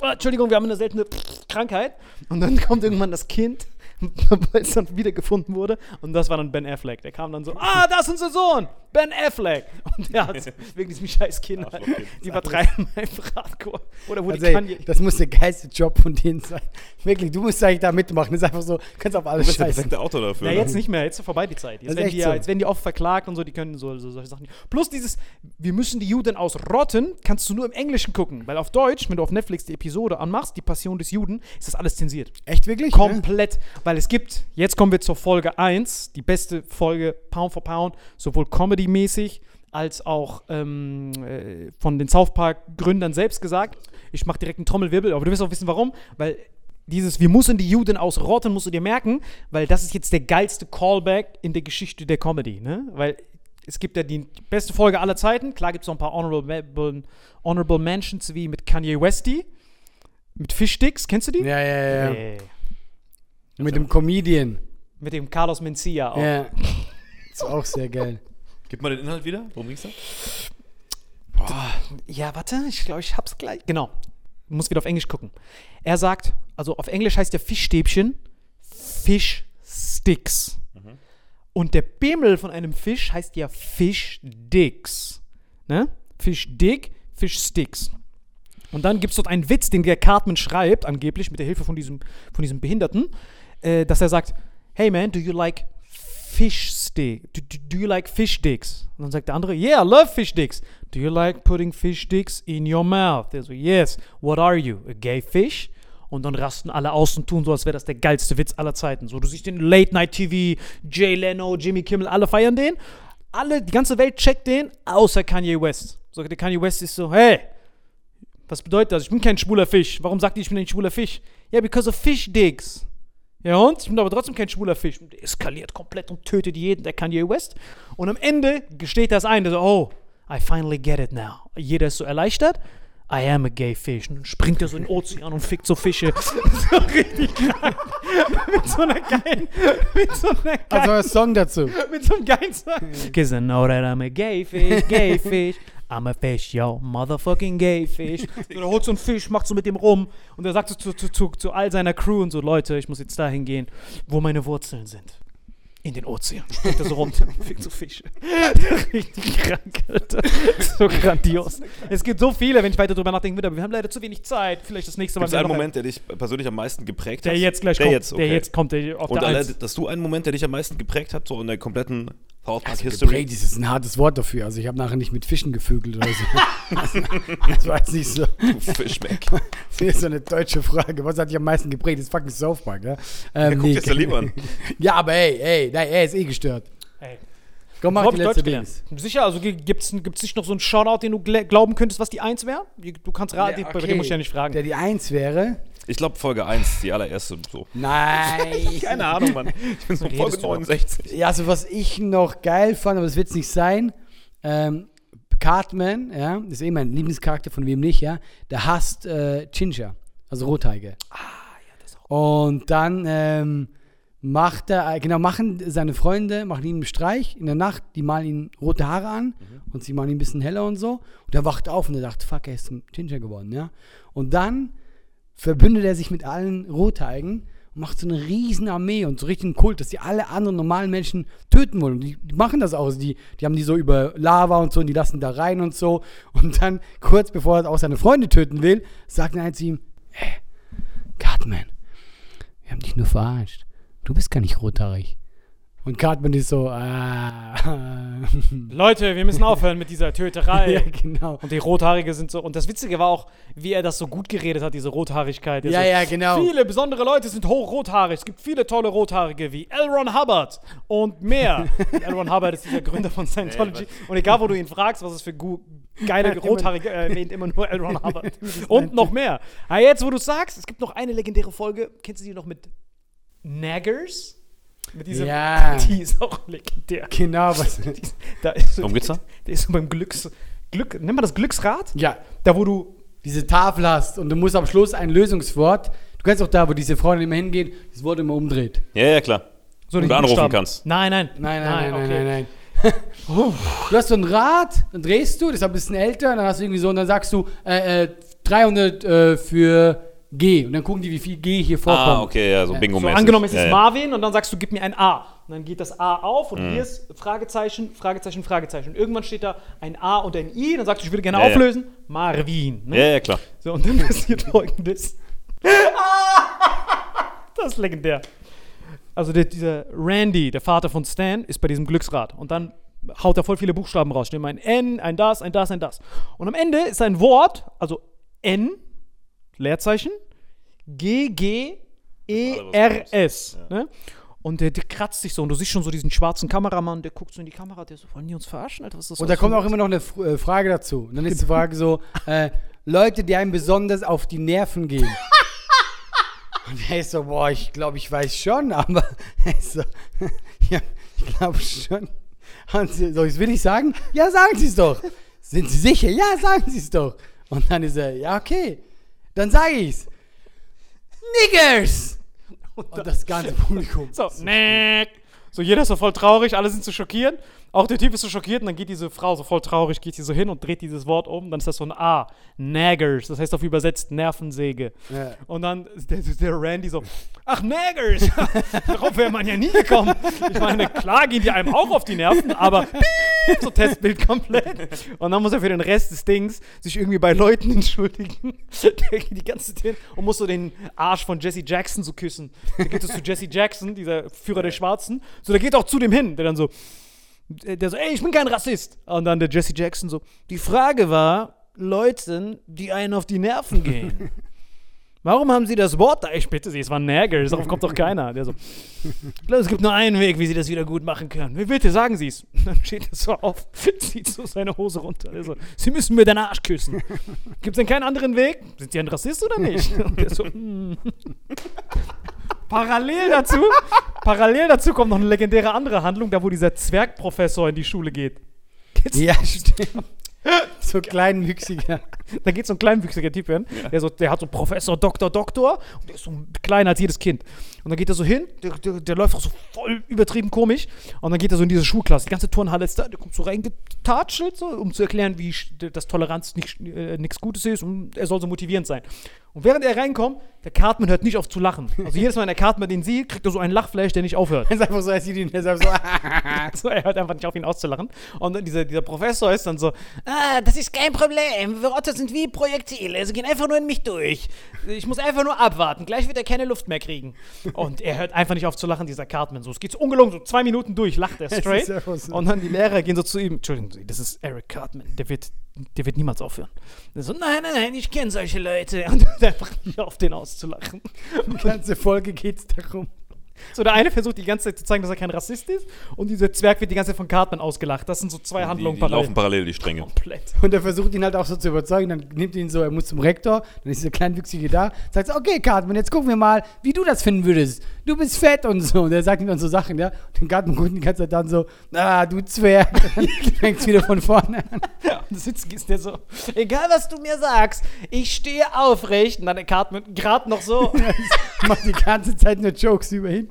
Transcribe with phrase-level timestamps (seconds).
[0.00, 1.04] "Ah, Entschuldigung, wir haben eine seltene
[1.48, 1.94] Krankheit.
[2.28, 3.66] Und dann kommt irgendwann das Kind,
[4.52, 5.78] weil es dann wiedergefunden wurde.
[6.00, 7.02] Und das war dann Ben Affleck.
[7.02, 9.66] Der kam dann so, ah, das ist unser Sohn, Ben Affleck.
[9.96, 10.36] Und der hat
[10.74, 11.66] wegen diesem scheiß Kind,
[12.22, 13.80] die übertreiben einfach hardcore.
[14.08, 14.78] Oder wo Also, die ey, Kanye...
[14.84, 16.60] das muss der geilste Job von denen sein.
[17.04, 18.32] Wirklich, du musst eigentlich da mitmachen.
[18.32, 19.74] Das ist einfach so, kannst auf Du alles bist der scheißen.
[19.84, 20.48] perfekte Autor dafür.
[20.48, 20.58] Na, ne?
[20.60, 21.82] jetzt nicht mehr, jetzt ist vorbei die Zeit.
[21.82, 23.98] Jetzt, Das werden die, ja, jetzt werden die oft verklagt und so, die können so,
[23.98, 24.48] so solche Sachen.
[24.70, 25.16] Plus dieses,
[25.58, 28.46] wir müssen die Juden ausrotten, kannst du nur im Englischen gucken.
[28.46, 31.68] Weil auf Deutsch, wenn du auf Netflix die Episode anmachst, die Passion des Juden, ist
[31.68, 32.32] das alles zensiert.
[32.44, 32.92] Echt wirklich?
[32.92, 33.58] Komplett.
[33.84, 37.96] Weil es gibt, jetzt kommen wir zur Folge 1, die beste Folge Pound for Pound,
[38.16, 39.40] sowohl comedy-mäßig
[39.72, 43.78] als auch ähm, äh, von den South Park-Gründern selbst gesagt.
[44.12, 45.92] Ich mache direkt einen Trommelwirbel, aber du wirst auch wissen, warum.
[46.18, 46.36] Weil
[46.86, 50.20] dieses, wir müssen die Juden ausrotten, musst du dir merken, weil das ist jetzt der
[50.20, 52.86] geilste Callback in der Geschichte der Comedy, ne?
[52.92, 53.16] Weil
[53.66, 55.54] es gibt ja die beste Folge aller Zeiten.
[55.54, 57.02] Klar gibt es noch ein paar Honorable,
[57.44, 59.46] Honorable Mentions wie mit Kanye Westy,
[60.34, 61.40] mit Fischsticks, kennst du die?
[61.40, 62.12] Ja, ja, ja.
[62.12, 62.38] Äh,
[63.62, 64.58] Mit dem Comedian.
[65.00, 66.18] mit dem Carlos Mencia auch.
[66.22, 66.46] Ja.
[67.30, 68.20] Ist auch sehr geil.
[68.68, 69.44] Gib mal den Inhalt wieder.
[69.54, 69.88] Worum ging's da?
[72.06, 73.60] Ja, warte, ich glaube, ich hab's gleich.
[73.66, 73.90] Genau.
[74.48, 75.30] Du musst wieder auf Englisch gucken.
[75.82, 78.16] Er sagt, also auf Englisch heißt der Fischstäbchen
[78.60, 80.58] Fischsticks.
[81.54, 85.20] Und der Bimmel von einem Fisch heißt ja Fischdicks.
[85.68, 85.88] Ne?
[86.18, 87.90] Fischdick, Fischsticks.
[88.70, 91.64] Und dann gibt es dort einen Witz, den der Cartman schreibt, angeblich mit der Hilfe
[91.64, 92.00] von diesem,
[92.32, 93.10] von diesem Behinderten,
[93.62, 94.34] äh, dass er sagt,
[94.74, 95.66] hey man, do you like
[96.32, 97.32] fish stick?
[97.32, 98.88] Do, do, do you like fish dicks?
[98.96, 100.62] Und dann sagt der andere, yeah, I love fish dicks.
[100.90, 103.30] Do you like putting fish dicks in your mouth?
[103.30, 103.98] Der so, yes.
[104.20, 104.78] What are you?
[104.88, 105.70] A gay fish?
[106.10, 108.74] Und dann rasten alle aus und tun so, als wäre das der geilste Witz aller
[108.74, 109.08] Zeiten.
[109.08, 110.60] So, du siehst den Late Night TV,
[110.90, 112.74] Jay Leno, Jimmy Kimmel, alle feiern den.
[113.30, 115.98] Alle, die ganze Welt checkt den, außer Kanye West.
[116.10, 117.40] So, der Kanye West ist so, hey,
[118.46, 119.04] was bedeutet das?
[119.04, 120.02] Ich bin kein schwuler Fisch.
[120.02, 121.22] Warum sagt ihr, ich bin ein schwuler Fisch?
[121.50, 122.84] Ja, because of fish dicks.
[123.42, 123.82] Ja, und?
[123.82, 125.00] Ich bin aber trotzdem kein schwuler Fisch.
[125.00, 127.54] Und der eskaliert komplett und tötet jeden, der Kanye West.
[127.96, 129.90] Und am Ende gesteht das ein, der so, oh,
[130.30, 131.50] I finally get it now.
[131.56, 132.58] Jeder ist so erleichtert.
[133.12, 134.08] I am a gay fish.
[134.08, 136.14] Und dann springt er so in den Ozean und fickt so Fische.
[136.70, 137.76] so richtig krank.
[138.50, 139.48] mit so einer geilen,
[139.94, 141.68] mit so einer geilen Also ein Song dazu.
[141.90, 143.12] mit so einem geilen Song.
[143.14, 145.56] Cause I know that I'm a gay fish, gay fish.
[145.92, 148.22] I'm a fish, yo, motherfucking gay fish.
[148.48, 150.74] So, der holt so einen Fisch, macht so mit dem rum und er sagt so
[150.74, 153.66] zu, zu, zu, zu all seiner Crew und so, Leute, ich muss jetzt dahin gehen,
[154.06, 155.18] wo meine Wurzeln sind.
[155.84, 156.44] In den Ozean.
[156.50, 158.04] Springt er so und fickt so Fische.
[158.92, 160.22] Richtig krank, Alter.
[160.78, 161.60] So grandios.
[161.90, 164.00] Es gibt so viele, wenn ich weiter drüber nachdenken würde, aber wir haben leider zu
[164.00, 164.60] wenig Zeit.
[164.62, 165.26] Vielleicht das nächste Mal.
[165.26, 167.40] Gibt es einen Moment, der dich persönlich am meisten geprägt Der hat?
[167.40, 167.94] jetzt gleich der kommt.
[167.94, 168.22] Jetzt, okay.
[168.26, 169.58] Der jetzt kommt, der auf Und der alle, Eins.
[169.58, 172.12] dass du einen Moment, der dich am meisten geprägt hat, so in der kompletten
[172.44, 173.08] South Park Also History.
[173.08, 174.44] geprägt ist ein hartes Wort dafür.
[174.46, 176.76] Also ich habe nachher nicht mit Fischen gevögelt oder so.
[176.76, 177.00] Also,
[177.48, 178.26] das war jetzt nicht so.
[178.26, 179.26] Du Fischmeck.
[179.78, 181.04] Das ist so eine deutsche Frage.
[181.04, 181.98] Was hat dich am meisten geprägt?
[181.98, 182.96] Das ist fucking South Park, ja?
[183.34, 184.32] Ähm, guck jetzt der lieber an.
[184.78, 186.64] Ja, aber ey, ey, nein, er ist eh gestört.
[187.00, 187.18] Ey.
[187.80, 188.42] Komm, mach die letzte.
[188.44, 188.82] Dings.
[188.96, 192.10] Sicher, also gibt es nicht noch so einen Shoutout, den du gl- glauben könntest, was
[192.10, 192.62] die Eins wäre?
[192.76, 194.52] Du kannst raten, Ja, bei dem muss ich ja nicht fragen.
[194.52, 195.56] Der die Eins wäre.
[195.86, 197.38] Ich glaube Folge 1, die allererste.
[197.50, 197.66] So.
[197.74, 198.54] Nein.
[198.82, 199.48] Keine Ahnung, Mann.
[199.48, 200.68] Ich bin so redest Folge du überhaupt?
[200.68, 201.12] 69.
[201.12, 203.92] Ja, also was ich noch geil fand, aber das wird es nicht sein,
[204.42, 204.88] ähm,
[205.42, 208.20] Cartman, ja, das ist eh mein Lieblingscharakter, von wem nicht, ja,
[208.50, 209.96] der hasst äh, Ginger,
[210.30, 210.94] also Rothaarige.
[211.10, 212.46] Ah, ja, das auch.
[212.46, 213.68] Und dann ähm,
[214.20, 218.02] macht er, äh, genau, machen seine Freunde, machen ihm einen Streich in der Nacht, die
[218.02, 219.34] malen ihm rote Haare an
[219.72, 221.00] und sie machen ihn ein bisschen heller und so.
[221.26, 223.70] Und er wacht auf und er dachte, fuck, er ist zum Ginger geworden, ja.
[224.12, 224.70] Und dann
[225.34, 229.46] verbündet er sich mit allen Rothaarigen und macht so eine riesen Armee und so richtig
[229.46, 231.94] einen Kult, dass die alle anderen normalen Menschen töten wollen.
[231.94, 232.84] Und die, die machen das auch.
[232.84, 235.60] Also Die, die haben die so über Lava und so und die lassen da rein
[235.60, 236.02] und so.
[236.32, 239.80] Und dann, kurz bevor er auch seine Freunde töten will, sagt einer zu ihm,
[240.10, 240.32] hey,
[241.18, 241.66] Cartman,
[242.62, 243.64] wir haben dich nur verarscht.
[244.04, 245.16] Du bist gar nicht rothaarig.
[245.84, 247.56] Und Cartman ist so, ah.
[248.70, 250.70] Leute, wir müssen aufhören mit dieser Töterei.
[250.74, 251.40] ja, genau.
[251.42, 252.40] Und die Rothaarige sind so.
[252.40, 253.26] Und das Witzige war auch,
[253.56, 255.64] wie er das so gut geredet hat, diese Rothaarigkeit.
[255.64, 256.40] Ja, so, ja, genau.
[256.40, 258.18] Viele besondere Leute sind hochrothaarig.
[258.18, 259.88] Es gibt viele tolle Rothaarige wie L.
[259.88, 261.66] Ron Hubbard und mehr.
[262.00, 262.14] L.
[262.14, 263.86] Ron Hubbard ist dieser Gründer von Scientology.
[264.06, 265.34] und egal, wo du ihn fragst, was es für
[266.06, 267.80] geile Rothaarige er erwähnt, immer nur L.
[267.80, 268.38] Ron Hubbard.
[268.68, 269.40] und noch mehr.
[269.68, 271.90] Ah, jetzt, wo du sagst, es gibt noch eine legendäre Folge.
[272.04, 272.70] Kennst du die noch mit
[273.42, 274.41] Naggers?
[274.94, 275.26] Mit diesem.
[275.26, 275.76] Ja.
[275.88, 277.06] Die ist auch legendär.
[277.10, 277.80] Genau, was.
[278.42, 279.18] Da ist so, Worum geht's da?
[279.46, 280.30] Der ist so beim Glücks.
[280.70, 281.90] Glück, nennt man das Glücksrad?
[281.94, 282.96] Ja, Da, wo du.
[283.24, 285.88] diese Tafel hast und du musst am Schluss ein Lösungswort.
[286.18, 288.80] Du kennst auch da, wo diese Freundin immer hingeht, das Wort immer umdreht.
[288.94, 289.42] Ja, ja, klar.
[289.88, 290.52] So Und die anrufen Buchstaben.
[290.52, 290.86] kannst.
[290.86, 291.30] Nein, nein.
[291.38, 292.08] Nein, nein, nein, okay.
[292.08, 292.46] nein, nein,
[292.82, 292.92] nein.
[293.90, 296.58] du hast so ein Rad, dann drehst du, das ist ein bisschen älter, dann hast
[296.60, 298.08] du irgendwie so, und dann sagst du äh, äh,
[298.44, 300.64] 300 äh, für G.
[300.66, 302.06] Und dann gucken die, wie viel G hier vorkommt.
[302.08, 303.70] Ah, okay, ja, so bingo So mäßig angenommen, es ja, ist ja.
[303.70, 305.26] Marvin und dann sagst du, gib mir ein A.
[305.46, 306.72] Und dann geht das A auf und Mhm.
[306.72, 308.90] hier ist Fragezeichen, Fragezeichen, Fragezeichen.
[308.90, 310.76] Und irgendwann steht da ein A und ein I.
[310.76, 311.50] Dann sagst du, ich würde gerne Ja, ja.
[311.50, 311.84] auflösen.
[312.08, 312.82] Marvin.
[312.86, 312.98] Ne?
[312.98, 313.38] Ja, ja, klar.
[313.60, 315.16] So, und dann passiert folgendes.
[317.56, 318.22] das ist legendär.
[319.14, 322.36] Also der, dieser Randy, der Vater von Stan, ist bei diesem Glücksrad.
[322.38, 322.72] Und dann
[323.22, 324.28] haut er voll viele Buchstaben raus.
[324.28, 326.00] Steht immer ein N, ein das, ein das, ein das.
[326.38, 328.00] Und am Ende ist ein Wort, also
[328.40, 328.70] N,
[329.58, 330.12] Leerzeichen,
[330.86, 331.78] G, G,
[332.26, 333.58] E, R, S.
[333.68, 333.88] Ne?
[334.42, 337.12] Und der, der kratzt sich so und du siehst schon so diesen schwarzen Kameramann, der
[337.12, 338.98] guckt so in die Kamera, der so, wollen die uns verarschen, Alter?
[338.98, 341.06] Was ist das Und da kommt auch immer noch eine F äh, Frage dazu.
[341.08, 342.50] Und dann ist die Frage so, äh,
[342.84, 345.08] Leute, die einem besonders auf die Nerven gehen.
[346.68, 349.04] Und er ist so, boah, ich glaube, ich weiß schon, aber
[349.44, 349.82] er ist so,
[350.70, 350.80] ja,
[351.18, 352.08] ich glaube schon.
[352.72, 353.94] Und sie, soll ich es wirklich sagen?
[354.12, 355.00] Ja, sagen Sie es doch.
[355.40, 356.08] Sind Sie sicher?
[356.08, 357.16] Ja, sagen Sie es doch.
[357.48, 358.82] Und dann ist er, ja, okay.
[359.34, 360.06] Dann sage ich's.
[361.40, 362.18] Niggers!
[362.74, 364.08] Und das ganze Publikum.
[364.12, 365.21] So, neck.
[365.54, 367.38] So, jeder ist so voll traurig, alle sind so schockiert.
[367.72, 370.14] Auch der Typ ist so schockiert und dann geht diese Frau so voll traurig, geht
[370.14, 371.50] sie so hin und dreht dieses Wort um.
[371.50, 372.26] Dann ist das so ein A.
[372.56, 373.28] Naggers.
[373.28, 374.92] Das heißt auf übersetzt Nervensäge.
[375.10, 375.34] Ja.
[375.46, 377.02] Und dann ist der, der Randy so,
[377.44, 378.30] ach, Naggers.
[378.86, 380.14] Darauf wäre man ja nie gekommen.
[380.50, 382.86] Ich meine, klar gehen die einem auch auf die Nerven, aber
[383.60, 384.88] so Testbild komplett.
[385.18, 388.54] Und dann muss er für den Rest des Dings sich irgendwie bei Leuten entschuldigen.
[388.82, 392.12] Der geht die ganze Zeit hin und muss so den Arsch von Jesse Jackson so
[392.12, 392.50] küssen.
[392.78, 395.22] Da geht es zu Jesse Jackson, dieser Führer der Schwarzen.
[395.42, 396.68] So, der geht auch zu dem hin, der dann so,
[397.48, 398.98] der so, ey, ich bin kein Rassist.
[399.06, 403.82] Und dann der Jesse Jackson so, die Frage war, Leuten, die einen auf die Nerven
[403.84, 404.30] gehen.
[405.24, 406.32] Warum haben Sie das Wort da?
[406.32, 408.32] Ich bitte Sie, es war Naggers, darauf kommt doch keiner.
[408.32, 408.54] Der so,
[409.04, 411.56] ich glaube, es gibt nur einen Weg, wie Sie das wieder gut machen können.
[411.56, 412.44] Wie bitte, sagen Sie es.
[412.64, 415.30] Dann steht er so auf, zieht so seine Hose runter.
[415.30, 417.00] Der so, Sie müssen mir den Arsch küssen.
[417.60, 418.62] Gibt es denn keinen anderen Weg?
[418.78, 419.96] Sind Sie ein Rassist oder nicht?
[419.96, 420.96] Und der so, hm.
[422.72, 423.56] Parallel dazu,
[424.22, 428.10] parallel dazu kommt noch eine legendäre andere Handlung, da wo dieser Zwergprofessor in die Schule
[428.10, 428.40] geht.
[428.94, 430.04] Geht's- Ja, stimmt.
[430.80, 432.00] So kleinwüchsiger.
[432.44, 435.78] Da geht so ein kleinwüchsiger Typ hin, der, so, der hat so Professor, Doktor, Doktor
[436.00, 437.42] und der ist so kleiner als jedes Kind.
[437.84, 440.86] Und dann geht er so hin, der, der, der läuft auch so voll übertrieben komisch
[441.20, 443.34] und dann geht er so in diese Schulklasse, die ganze Turnhalle ist da, der kommt
[443.34, 445.54] so reingetatschelt, so, um zu erklären, wie
[445.92, 449.02] dass Toleranz nichts äh, nichts Gutes ist und er soll so motivierend sein.
[449.54, 451.90] Und während er reinkommt, der Cartman hört nicht auf zu lachen.
[452.02, 454.34] Also jedes Mal, wenn der Cartman den sieht, kriegt er so einen Lachflash, der nicht
[454.34, 454.70] aufhört.
[454.70, 456.00] Das ist einfach so, er sieht ihn, er ist einfach
[456.72, 458.08] so, So, er hört einfach nicht auf, ihn auszulachen.
[458.38, 459.88] Und dann dieser, dieser Professor ist dann so,
[460.24, 461.82] ah, das ist kein Problem.
[461.82, 463.24] Wir Rotter sind wie Projektile.
[463.26, 464.48] Sie gehen einfach nur in mich durch.
[464.86, 466.06] Ich muss einfach nur abwarten.
[466.06, 467.34] Gleich wird er keine Luft mehr kriegen.
[467.72, 469.62] Und er hört einfach nicht auf zu lachen, dieser Cartman.
[469.62, 471.90] So, es geht so ungelogen, so zwei Minuten durch, lacht er straight.
[472.30, 475.14] Und dann die Lehrer gehen so zu ihm, Entschuldigen Sie, das ist Eric Cartman.
[475.16, 475.50] Der wird,
[475.96, 476.70] der wird niemals aufhören.
[477.14, 479.04] Er so, nein, nein, nein, ich kenne solche Leute.
[479.10, 481.00] Und er hört einfach nicht auf, den auszulachen.
[481.46, 483.08] die ganze Folge geht's darum.
[483.72, 485.86] So, der eine versucht die ganze Zeit zu zeigen, dass er kein Rassist ist
[486.16, 488.08] und dieser Zwerg wird die ganze Zeit von Cartman ausgelacht.
[488.08, 489.22] Das sind so zwei Die, Handlungen die parallel.
[489.24, 490.02] laufen parallel, die Stränge.
[490.02, 490.54] Komplett.
[490.62, 493.06] Und er versucht ihn halt auch so zu überzeugen, dann nimmt ihn so, er muss
[493.06, 496.62] zum Rektor, dann ist dieser Kleinwüchsige da, sagt so, okay, Cartman, jetzt gucken wir mal,
[496.82, 497.82] wie du das finden würdest.
[498.04, 499.02] Du bist fett und so.
[499.02, 500.08] Und er sagt ihm dann so Sachen, ja.
[500.08, 502.90] Und den Cartman guckt die ganze Zeit dann so, ah, du Zwerg.
[503.14, 503.28] Dann
[503.60, 504.80] fängt's wieder von vorne an.
[505.30, 506.18] Und sitzt ist der so,
[506.54, 509.38] egal was du mir sagst, ich stehe aufrecht.
[509.40, 510.92] Und dann der Cartman gerade noch so.
[511.68, 513.50] Macht die ganze Zeit nur Jokes über ihn.